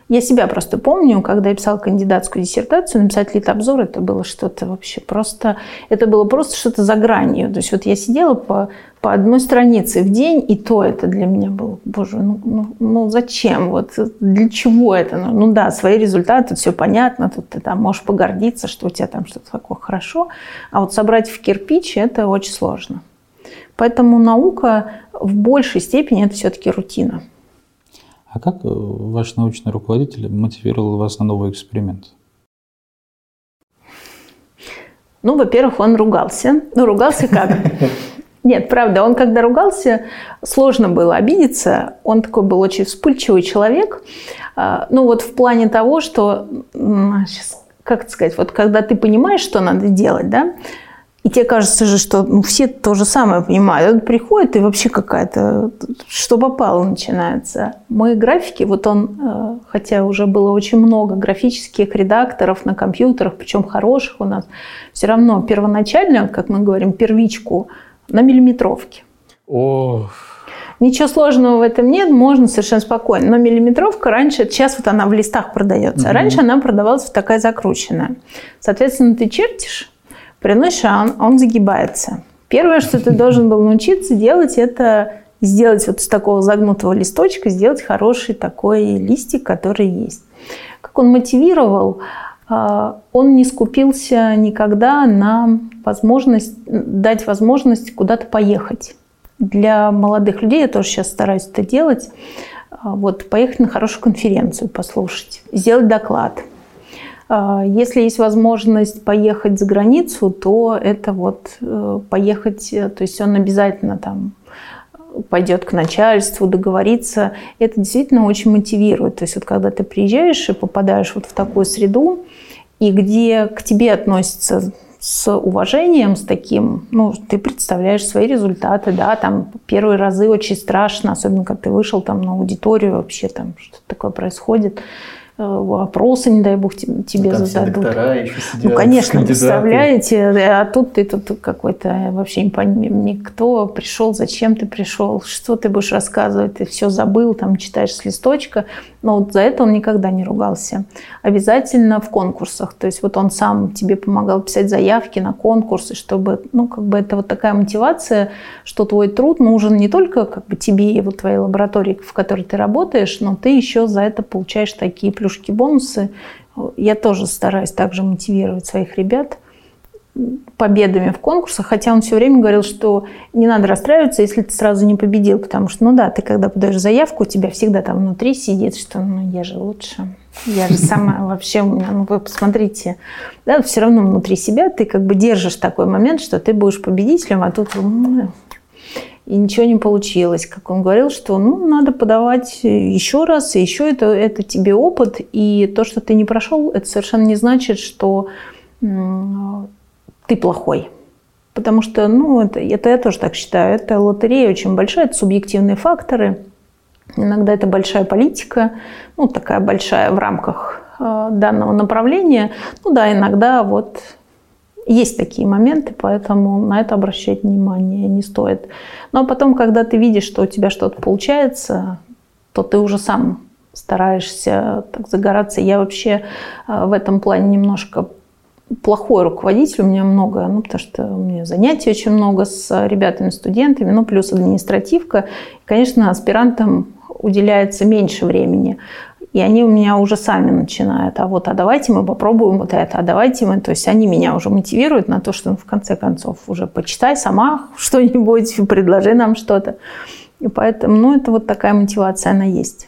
[0.07, 5.01] Я себя просто помню, когда я писала кандидатскую диссертацию, написать литобзор, это было что-то вообще
[5.01, 5.57] просто,
[5.89, 7.51] это было просто что-то за гранью.
[7.51, 8.69] То есть вот я сидела по,
[9.01, 13.09] по одной странице в день, и то это для меня было, боже, ну, ну, ну
[13.09, 15.17] зачем, вот для чего это?
[15.17, 19.07] Ну, ну да, свои результаты, все понятно, тут ты там можешь погордиться, что у тебя
[19.07, 20.27] там что-то такое хорошо,
[20.69, 23.01] а вот собрать в кирпич это очень сложно.
[23.77, 27.23] Поэтому наука в большей степени это все-таки рутина.
[28.27, 32.13] А как э, ваш научный руководитель мотивировал вас на новый эксперимент?
[35.23, 36.61] Ну, во-первых, он ругался.
[36.75, 37.57] Ну, ругался как?
[38.43, 40.05] Нет, правда, он когда ругался,
[40.43, 41.95] сложно было обидеться.
[42.03, 44.03] Он такой был очень вспыльчивый человек.
[44.55, 49.41] А, ну, вот в плане того, что сейчас как это сказать, вот когда ты понимаешь,
[49.41, 50.55] что надо делать, да,
[51.25, 53.95] и тебе кажется же, что ну, все то же самое понимают.
[53.95, 55.71] Он приходит, и вообще какая-то,
[56.07, 57.73] что попало, начинается.
[57.89, 63.63] Мои графики, вот он, э, хотя уже было очень много графических редакторов на компьютерах, причем
[63.63, 64.47] хороших у нас,
[64.93, 67.69] все равно первоначально, как мы говорим, первичку
[68.07, 69.01] на миллиметровке.
[69.47, 70.07] О,
[70.79, 73.31] Ничего сложного в этом нет, можно совершенно спокойно.
[73.31, 78.17] Но миллиметровка раньше, сейчас вот она в листах продается, а раньше она продавалась такая закрученная.
[78.59, 79.89] Соответственно, ты чертишь,
[80.39, 82.23] приносишь, а он, он загибается.
[82.47, 87.81] Первое, что ты должен был научиться делать, это сделать вот с такого загнутого листочка, сделать
[87.81, 90.23] хороший такой листик, который есть.
[90.81, 91.99] Как он мотивировал,
[92.47, 98.95] а, он не скупился никогда на возможность, дать возможность куда-то поехать
[99.39, 102.09] для молодых людей, я тоже сейчас стараюсь это делать,
[102.69, 106.39] а, вот, поехать на хорошую конференцию, послушать, сделать доклад.
[107.27, 113.19] А, если есть возможность поехать за границу, то это вот э, поехать, э, то есть
[113.19, 114.33] он обязательно там
[115.29, 117.33] пойдет к начальству, договориться.
[117.57, 119.15] Это действительно очень мотивирует.
[119.15, 122.25] То есть вот когда ты приезжаешь и попадаешь вот в такую среду,
[122.79, 129.15] и где к тебе относятся с уважением, с таким, ну, ты представляешь свои результаты, да,
[129.15, 133.83] там первые разы очень страшно, особенно когда ты вышел там на аудиторию, вообще там что-то
[133.87, 134.81] такое происходит.
[135.37, 137.83] Э, вопросы, не дай бог, тебе там зададут.
[137.83, 139.25] доктора еще сидят, ну, конечно, кандидаты.
[139.25, 145.57] представляете, а тут ты тут какой-то вообще не понятно, никто пришел, зачем ты пришел, что
[145.57, 148.63] ты будешь рассказывать, ты все забыл, там читаешь с листочка,
[149.01, 150.85] но вот за это он никогда не ругался.
[151.21, 156.43] Обязательно в конкурсах, то есть вот он сам тебе помогал писать заявки на конкурсы, чтобы,
[156.53, 158.31] ну, как бы это вот такая мотивация,
[158.63, 162.43] что твой труд нужен не только как бы тебе и вот твоей лаборатории, в которой
[162.45, 166.09] ты работаешь, но ты еще за это получаешь такие плюшки, бонусы.
[166.77, 169.39] Я тоже стараюсь также мотивировать своих ребят
[170.55, 173.03] победами в конкурсах, хотя он все время говорил, что
[173.33, 176.77] не надо расстраиваться, если ты сразу не победил, потому что, ну да, ты когда подаешь
[176.77, 180.15] заявку, у тебя всегда там внутри сидит, что ну я же лучше,
[180.45, 182.95] я же сама вообще, у меня, ну вы посмотрите,
[183.45, 187.43] да, все равно внутри себя ты как бы держишь такой момент, что ты будешь победителем,
[187.43, 187.75] а тут
[189.25, 190.45] и ничего не получилось.
[190.45, 195.19] Как он говорил, что ну, надо подавать еще раз, и еще это, это тебе опыт,
[195.31, 198.27] и то, что ты не прошел, это совершенно не значит, что
[198.79, 200.89] ты плохой.
[201.53, 205.77] Потому что, ну, это, это я тоже так считаю, это лотерея очень большая, это субъективные
[205.77, 206.39] факторы.
[207.15, 208.73] Иногда это большая политика,
[209.15, 212.51] ну, такая большая в рамках э, данного направления.
[212.83, 214.01] Ну да, иногда вот
[214.85, 218.67] есть такие моменты, поэтому на это обращать внимание не стоит.
[219.11, 221.97] Но потом, когда ты видишь, что у тебя что-то получается,
[222.53, 223.41] то ты уже сам
[223.73, 225.59] стараешься так загораться.
[225.59, 226.23] Я вообще
[226.67, 228.07] в этом плане немножко
[228.81, 233.29] плохой руководитель, у меня много, ну, потому что у меня занятий очень много с ребятами,
[233.29, 235.25] студентами, ну, плюс административка.
[235.53, 236.87] И, конечно, аспирантам
[237.19, 238.77] уделяется меньше времени.
[239.35, 242.99] И они у меня уже сами начинают, а вот, а давайте мы попробуем вот это,
[242.99, 245.97] а давайте мы, то есть они меня уже мотивируют на то, что ну, в конце
[245.97, 249.75] концов уже почитай сама что-нибудь, предложи нам что-то.
[250.39, 252.87] И поэтому, ну, это вот такая мотивация, она есть.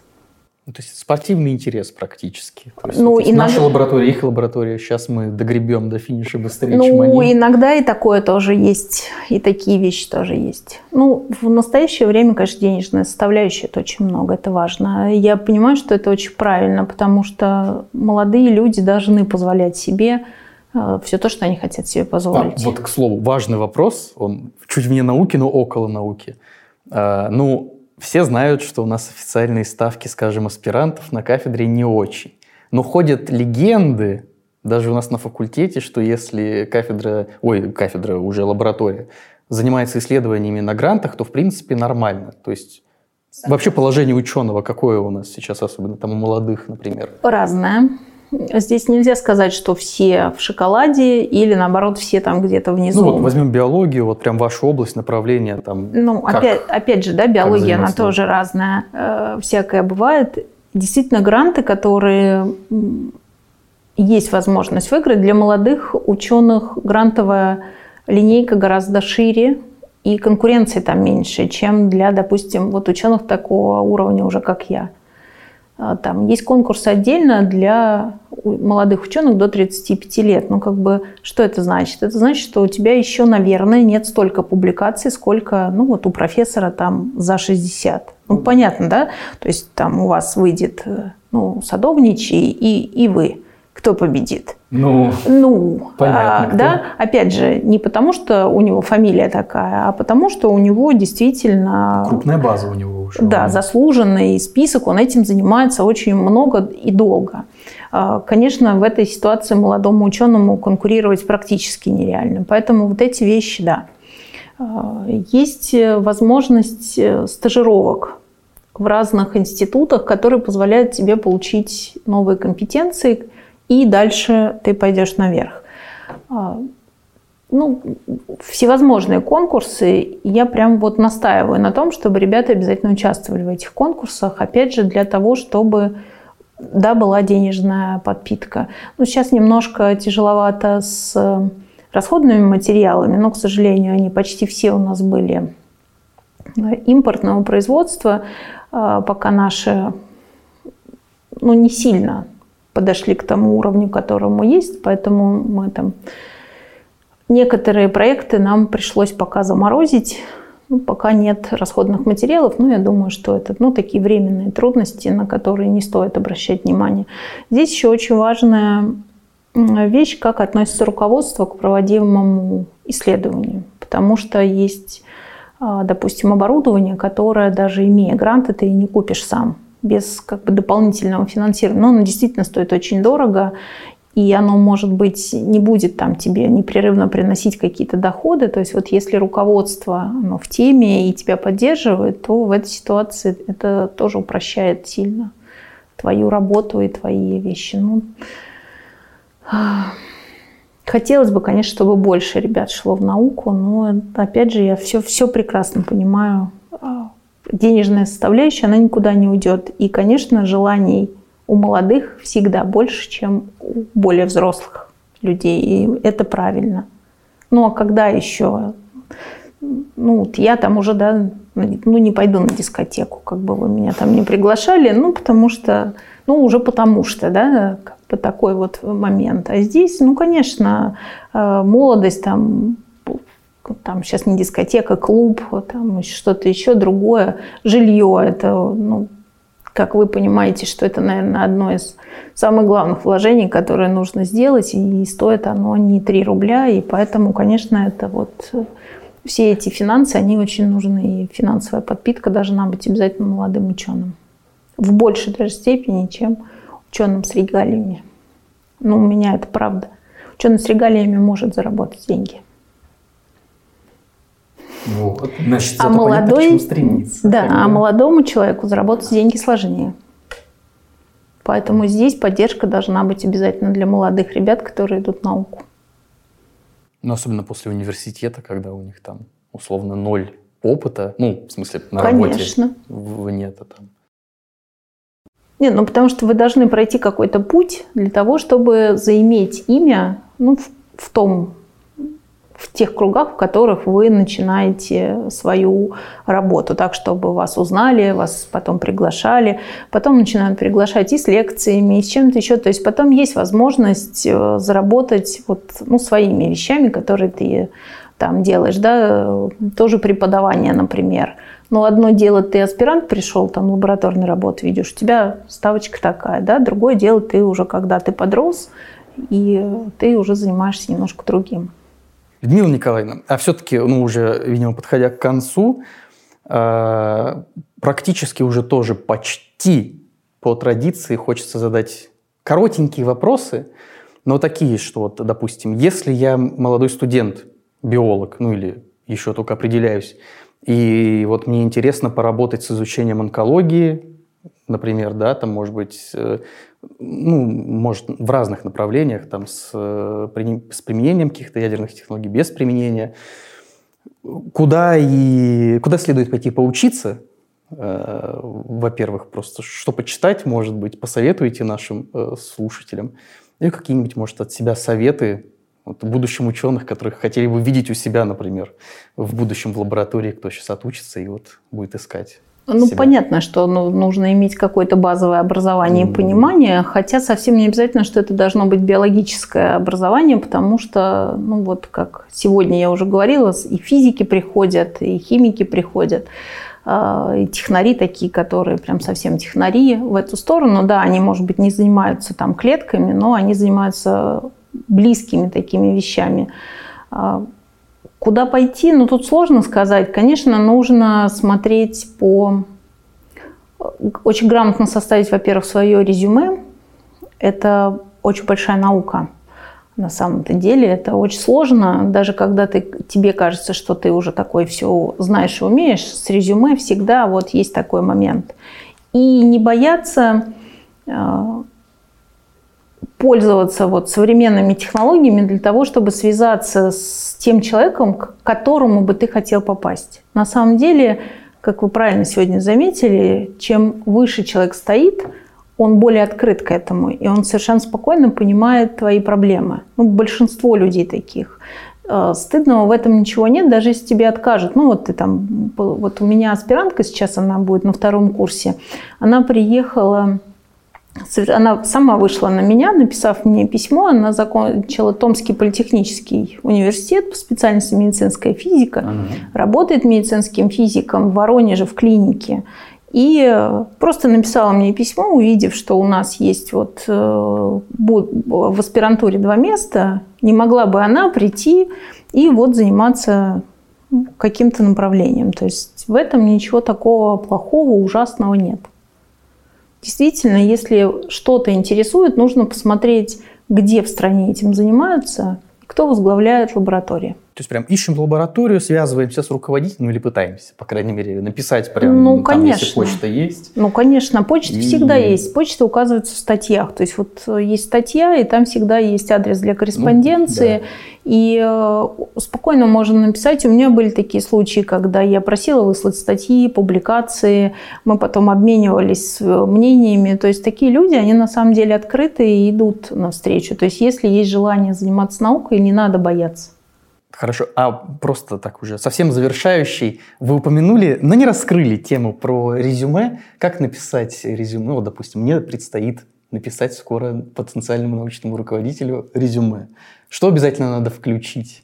[0.67, 2.73] Ну, то есть спортивный интерес практически.
[2.81, 3.43] То есть, ну, вот иногда...
[3.43, 7.31] Наша лаборатория, их лаборатория, сейчас мы догребем до финиша быстрее, ну, чем они.
[7.31, 10.81] иногда и такое тоже есть, и такие вещи тоже есть.
[10.91, 15.15] Ну, в настоящее время, конечно, денежная составляющая это очень много, это важно.
[15.15, 20.25] Я понимаю, что это очень правильно, потому что молодые люди должны позволять себе
[20.73, 22.61] э, все то, что они хотят себе позволить.
[22.61, 26.35] А, вот, к слову, важный вопрос, он чуть вне науки, но около науки.
[26.91, 32.33] А, ну, все знают, что у нас официальные ставки, скажем, аспирантов на кафедре не очень.
[32.71, 34.27] Но ходят легенды,
[34.63, 39.07] даже у нас на факультете, что если кафедра, ой, кафедра, уже лаборатория,
[39.49, 42.33] занимается исследованиями на грантах, то в принципе нормально.
[42.43, 42.83] То есть
[43.47, 47.11] вообще положение ученого какое у нас сейчас, особенно там у молодых, например?
[47.23, 47.89] Разное.
[48.31, 53.05] Здесь нельзя сказать, что все в шоколаде или наоборот все там где-то внизу.
[53.05, 55.89] Ну вот возьмем биологию, вот прям вашу область, направление там.
[55.93, 60.45] Ну как, опять, опять же, да, биология, она тоже разная, э, всякая бывает.
[60.73, 62.53] Действительно, гранты, которые
[63.95, 67.63] есть возможность выиграть для молодых ученых, грантовая
[68.07, 69.59] линейка гораздо шире,
[70.03, 74.91] и конкуренции там меньше, чем для, допустим, вот ученых такого уровня уже, как я.
[75.77, 78.13] А, там есть конкурс отдельно для
[78.43, 80.49] молодых ученых до 35 лет.
[80.49, 82.01] Ну, как бы, что это значит?
[82.01, 86.71] Это значит, что у тебя еще, наверное, нет столько публикаций, сколько, ну, вот у профессора
[86.71, 88.13] там за 60.
[88.27, 89.09] Ну, понятно, да?
[89.39, 93.43] То есть там у вас выйдет, э, ну, садовничий и, и вы
[93.77, 94.55] кто победит?
[94.71, 96.57] Ну, Ну, Понятно, а, кто.
[96.57, 100.91] да, опять же, не потому что у него фамилия такая, а потому что у него
[100.93, 103.21] действительно крупная база у него уже.
[103.21, 107.43] да, заслуженный список, он этим занимается очень много и долго.
[107.91, 112.43] А, Конечно, в этой ситуации молодому ученому конкурировать практически нереально.
[112.47, 113.85] Поэтому вот эти вещи, да.
[114.57, 118.17] А, Есть возможность э, стажировок
[118.73, 123.27] в разных институтах, которые позволяют тебе получить новые компетенции,
[123.67, 125.63] и дальше ты пойдешь наверх.
[126.29, 126.57] А,
[127.49, 127.81] Ну,
[128.41, 130.17] всевозможные конкурсы.
[130.23, 134.41] Я прям вот настаиваю на том, чтобы ребята обязательно участвовали в этих конкурсах.
[134.41, 135.95] Опять же, для того, чтобы
[136.59, 138.67] да, была денежная подпитка.
[138.97, 141.49] Ну, сейчас немножко тяжеловато с э,
[141.93, 145.53] расходными материалами, но, к сожалению, они почти все у нас были
[146.57, 148.23] э, импортного производства,
[148.71, 149.93] э, пока наши
[151.39, 152.25] ну, не сильно
[152.77, 155.93] подошли к тому уровню, которому есть, поэтому мы там
[157.27, 160.21] некоторые проекты нам пришлось пока заморозить,
[160.69, 165.25] ну, пока нет расходных материалов, но я думаю, что это ну, такие временные трудности, на
[165.25, 167.07] которые не стоит обращать внимание.
[167.49, 168.93] Здесь еще очень важная
[169.55, 173.63] вещь, как относится руководство к проводимому исследованию.
[173.79, 175.01] Потому что есть,
[175.59, 179.55] а, допустим, оборудование, которое даже имея гранты, ты не купишь сам
[179.87, 181.81] без как бы, дополнительного финансирования.
[181.81, 183.53] Но оно действительно стоит очень дорого,
[184.15, 188.47] и оно, может быть, не будет там тебе непрерывно приносить какие-то доходы.
[188.47, 193.37] То есть вот если руководство оно в теме и тебя поддерживает, то в этой ситуации
[193.47, 195.31] это тоже упрощает сильно
[195.97, 197.75] твою работу и твои вещи.
[197.75, 198.01] Ну,
[200.85, 205.27] хотелось бы, конечно, чтобы больше ребят шло в науку, но опять же я все, все
[205.27, 206.51] прекрасно понимаю.
[207.51, 209.69] Денежная составляющая, она никуда не уйдет.
[209.77, 211.09] И, конечно, желаний
[211.47, 214.91] у молодых всегда больше, чем у более взрослых
[215.21, 215.61] людей.
[215.61, 216.85] И это правильно.
[217.49, 218.73] Ну, а когда еще?
[219.61, 223.93] Ну, вот я там уже, да, ну, не пойду на дискотеку, как бы вы меня
[223.93, 225.93] там не приглашали, ну, потому что,
[226.27, 229.49] ну, уже потому что, да, как бы такой вот момент.
[229.49, 230.97] А здесь, ну, конечно,
[231.33, 232.77] э, молодость там,
[233.83, 239.07] там сейчас не дискотека, клуб, там что-то еще другое, жилье, это, ну,
[239.73, 241.95] как вы понимаете, что это, наверное, одно из
[242.33, 247.77] самых главных вложений, которые нужно сделать, и стоит оно не 3 рубля, и поэтому, конечно,
[247.87, 248.51] это вот
[249.25, 254.13] все эти финансы, они очень нужны, и финансовая подпитка должна быть обязательно молодым ученым.
[254.77, 256.37] В большей даже степени, чем
[256.91, 258.03] ученым с регалиями.
[258.79, 259.89] Ну, у меня это правда.
[260.35, 262.41] Ученый с регалиями может заработать деньги.
[264.87, 265.31] Вот.
[265.39, 267.27] Значит, А понятно, молодой, чему стремиться.
[267.27, 269.93] да, а молодому человеку заработать деньги сложнее.
[271.43, 275.63] Поэтому здесь поддержка должна быть обязательно для молодых ребят, которые идут в науку.
[277.01, 279.19] Ну, особенно после университета, когда у них там
[279.53, 282.63] условно ноль опыта, ну, в смысле, на Конечно.
[282.65, 283.89] работе вне-то там.
[285.59, 290.55] Нет, ну потому что вы должны пройти какой-то путь для того, чтобы заиметь имя ну,
[290.55, 291.53] в, в том,
[292.57, 295.93] в тех кругах, в которых вы начинаете свою
[296.25, 299.59] работу, так, чтобы вас узнали, вас потом приглашали,
[299.91, 302.57] потом начинают приглашать и с лекциями, и с чем-то еще.
[302.57, 307.69] То есть потом есть возможность э, заработать вот, ну, своими вещами, которые ты
[308.17, 311.35] там делаешь, да, э, тоже преподавание, например.
[311.69, 316.57] Но одно дело, ты аспирант пришел, там лабораторную работу ведешь, у тебя ставочка такая, да,
[316.57, 318.69] другое дело, ты уже когда ты подрос,
[319.29, 319.63] и
[319.99, 321.71] ты уже занимаешься немножко другим.
[322.41, 325.83] Людмила Николаевна, а все-таки, ну, уже, видимо, подходя к концу,
[326.49, 327.43] э,
[327.81, 330.07] практически уже тоже почти
[330.39, 332.09] по традиции хочется задать
[332.43, 333.67] коротенькие вопросы,
[334.23, 337.45] но такие, что вот, допустим, если я молодой студент,
[337.81, 340.15] биолог, ну или еще только определяюсь,
[340.65, 344.17] и вот мне интересно поработать с изучением онкологии,
[344.67, 346.39] например, да, там, может быть, э,
[346.99, 350.27] ну, может, в разных направлениях, там, с, э,
[350.71, 353.15] с применением каких-то ядерных технологий, без применения.
[354.53, 357.21] Куда, и, куда следует пойти поучиться?
[357.71, 363.13] Э, Во-первых, просто что почитать, может быть, посоветуйте нашим э, слушателям.
[363.59, 365.47] И какие-нибудь, может, от себя советы
[365.83, 368.73] вот, будущим ученых, которых хотели бы видеть у себя, например,
[369.15, 372.41] в будущем в лаборатории, кто сейчас отучится и вот будет искать.
[372.67, 372.97] Ну, себя.
[372.97, 376.13] понятно, что ну, нужно иметь какое-то базовое образование и Мгм.
[376.13, 381.87] понимание, хотя совсем не обязательно, что это должно быть биологическое образование, потому что, ну вот
[381.89, 386.27] как сегодня я уже говорила, и физики приходят, и химики приходят.
[386.89, 390.83] э, технари такие, которые прям совсем технари в эту сторону.
[390.83, 394.43] Да, они, может быть, не занимаются там клетками, но они занимаются
[394.87, 396.47] близкими такими вещами.
[398.19, 398.91] Куда пойти?
[398.93, 400.11] Ну, тут сложно сказать.
[400.11, 402.63] Конечно, нужно смотреть по...
[404.23, 406.63] Очень грамотно составить, во-первых, свое резюме.
[407.39, 409.29] Это очень большая наука.
[409.97, 412.05] На самом-то деле это очень сложно.
[412.05, 416.75] Даже когда ты, тебе кажется, что ты уже такой все знаешь и умеешь, с резюме
[416.75, 418.55] всегда вот есть такой момент.
[419.13, 420.53] И не бояться
[421.07, 421.63] а,
[423.17, 429.27] пользоваться вот современными технологиями для того, чтобы связаться с тем человеком, к которому бы ты
[429.27, 430.21] хотел попасть.
[430.33, 431.19] На самом деле,
[431.61, 435.25] как вы правильно сегодня заметили, чем выше человек стоит,
[435.77, 439.81] он более открыт к этому, и он совершенно спокойно понимает твои проблемы.
[439.95, 441.59] Ну, большинство людей таких.
[442.09, 444.75] Э, стыдного в этом ничего нет, даже если тебе откажут.
[444.75, 448.75] Ну, вот ты там, вот у меня аспирантка сейчас, она будет на втором курсе,
[449.19, 450.39] она приехала
[451.47, 454.07] она сама вышла на меня, написав мне письмо.
[454.07, 459.27] Она закончила Томский политехнический университет по специальности медицинская физика, ага.
[459.53, 462.63] работает медицинским физиком в Воронеже в клинике.
[463.11, 469.39] И э, просто написала мне письмо, увидев, что у нас есть вот э, в аспирантуре
[469.39, 471.87] два места, не могла бы она прийти
[472.33, 473.61] и вот заниматься
[474.37, 475.51] каким-то направлением.
[475.53, 478.79] То есть в этом ничего такого плохого, ужасного нет.
[480.07, 487.35] Действительно, если что-то интересует, нужно посмотреть, где в стране этим занимаются, кто возглавляет лаборатории.
[487.57, 492.23] То есть прям ищем лабораторию, связываемся с руководителем или пытаемся, по крайней мере, написать прям,
[492.23, 492.85] ну, там, конечно.
[492.85, 493.71] если почта есть.
[493.73, 494.81] Ну, конечно, почта и...
[494.81, 495.55] всегда есть.
[495.55, 496.93] Почта указывается в статьях.
[496.93, 500.73] То есть вот э, есть статья, и там всегда есть адрес для корреспонденции.
[500.73, 500.85] Ну, да.
[501.23, 502.07] И э,
[502.37, 503.65] спокойно можно написать.
[503.65, 507.73] У меня были такие случаи, когда я просила выслать статьи, публикации,
[508.05, 510.35] мы потом обменивались э, мнениями.
[510.37, 513.75] То есть такие люди, они на самом деле открыты и идут навстречу.
[513.75, 516.76] То есть если есть желание заниматься наукой, не надо бояться.
[517.31, 523.41] Хорошо, а просто так уже совсем завершающий, вы упомянули, но не раскрыли тему про резюме.
[523.57, 524.85] Как написать резюме?
[524.85, 529.89] Ну, вот, допустим, мне предстоит написать скоро потенциальному научному руководителю резюме.
[530.29, 531.83] Что обязательно надо включить?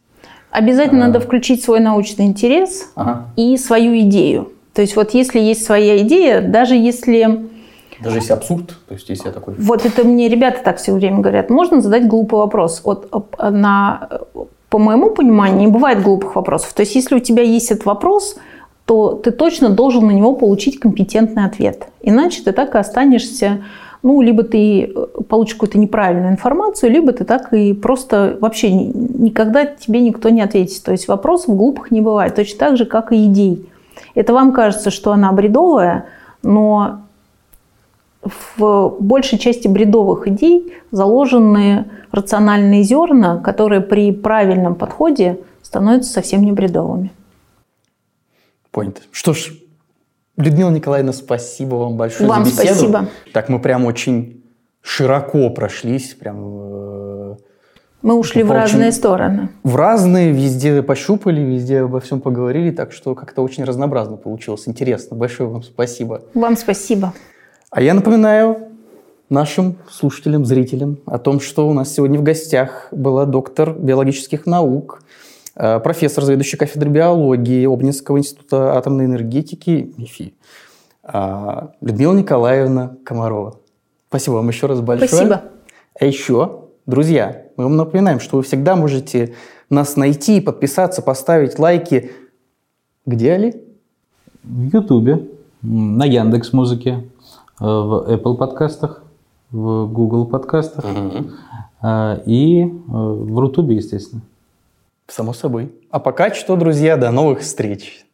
[0.49, 1.07] Обязательно а...
[1.07, 3.33] надо включить свой научный интерес ага.
[3.35, 4.53] и свою идею.
[4.73, 7.49] То есть вот если есть своя идея, даже если...
[8.01, 9.53] Даже если абсурд, то есть если я такой...
[9.55, 11.49] Вот это мне ребята так все время говорят.
[11.49, 12.81] Можно задать глупый вопрос.
[12.83, 14.09] Вот на
[14.73, 16.73] по моему пониманию, не бывает глупых вопросов.
[16.73, 18.37] То есть, если у тебя есть этот вопрос,
[18.85, 21.89] то ты точно должен на него получить компетентный ответ.
[22.01, 23.63] Иначе ты так и останешься,
[24.01, 29.67] ну, либо ты э, получишь какую-то неправильную информацию, либо ты так и просто вообще никогда
[29.67, 30.81] тебе никто не ответит.
[30.81, 33.69] То есть вопросов глупых не бывает, точно так же, как и идей.
[34.15, 36.07] Это вам кажется, что она бредовая,
[36.41, 37.03] но
[38.23, 46.51] в большей части бредовых идей заложены рациональные зерна, которые при правильном подходе становятся совсем не
[46.51, 47.11] бредовыми.
[48.71, 49.01] Понято.
[49.11, 49.53] Что ж,
[50.37, 52.75] Людмила Николаевна, спасибо вам большое вам за беседу.
[52.75, 53.07] спасибо.
[53.33, 54.43] Так мы прям очень
[54.81, 57.35] широко прошлись, прям э,
[58.03, 59.49] мы ушли в разные стороны.
[59.63, 64.67] В разные, везде пощупали, везде обо всем поговорили, так что как-то очень разнообразно получилось.
[64.67, 65.15] Интересно.
[65.15, 66.21] Большое вам спасибо.
[66.33, 67.13] Вам спасибо.
[67.75, 68.67] А я напоминаю
[69.29, 75.01] нашим слушателям, зрителям о том, что у нас сегодня в гостях была доктор биологических наук,
[75.55, 80.35] э, профессор, заведующий кафедрой биологии Обнинского института атомной энергетики МИФИ,
[81.01, 83.57] э, Людмила Николаевна Комарова.
[84.07, 85.07] Спасибо вам еще раз большое.
[85.07, 85.41] Спасибо.
[85.99, 89.33] А еще, друзья, мы вам напоминаем, что вы всегда можете
[89.71, 92.11] нас найти, подписаться, поставить лайки.
[93.07, 93.63] Где, Али?
[94.43, 95.27] В Ютубе,
[95.63, 97.03] на Яндекс Музыке,
[97.63, 99.03] в Apple подкастах,
[99.51, 101.29] в Google подкастах угу.
[102.25, 104.21] и э, в Рутубе, естественно.
[105.07, 105.71] Само собой.
[105.89, 108.05] А пока что, друзья, до новых встреч.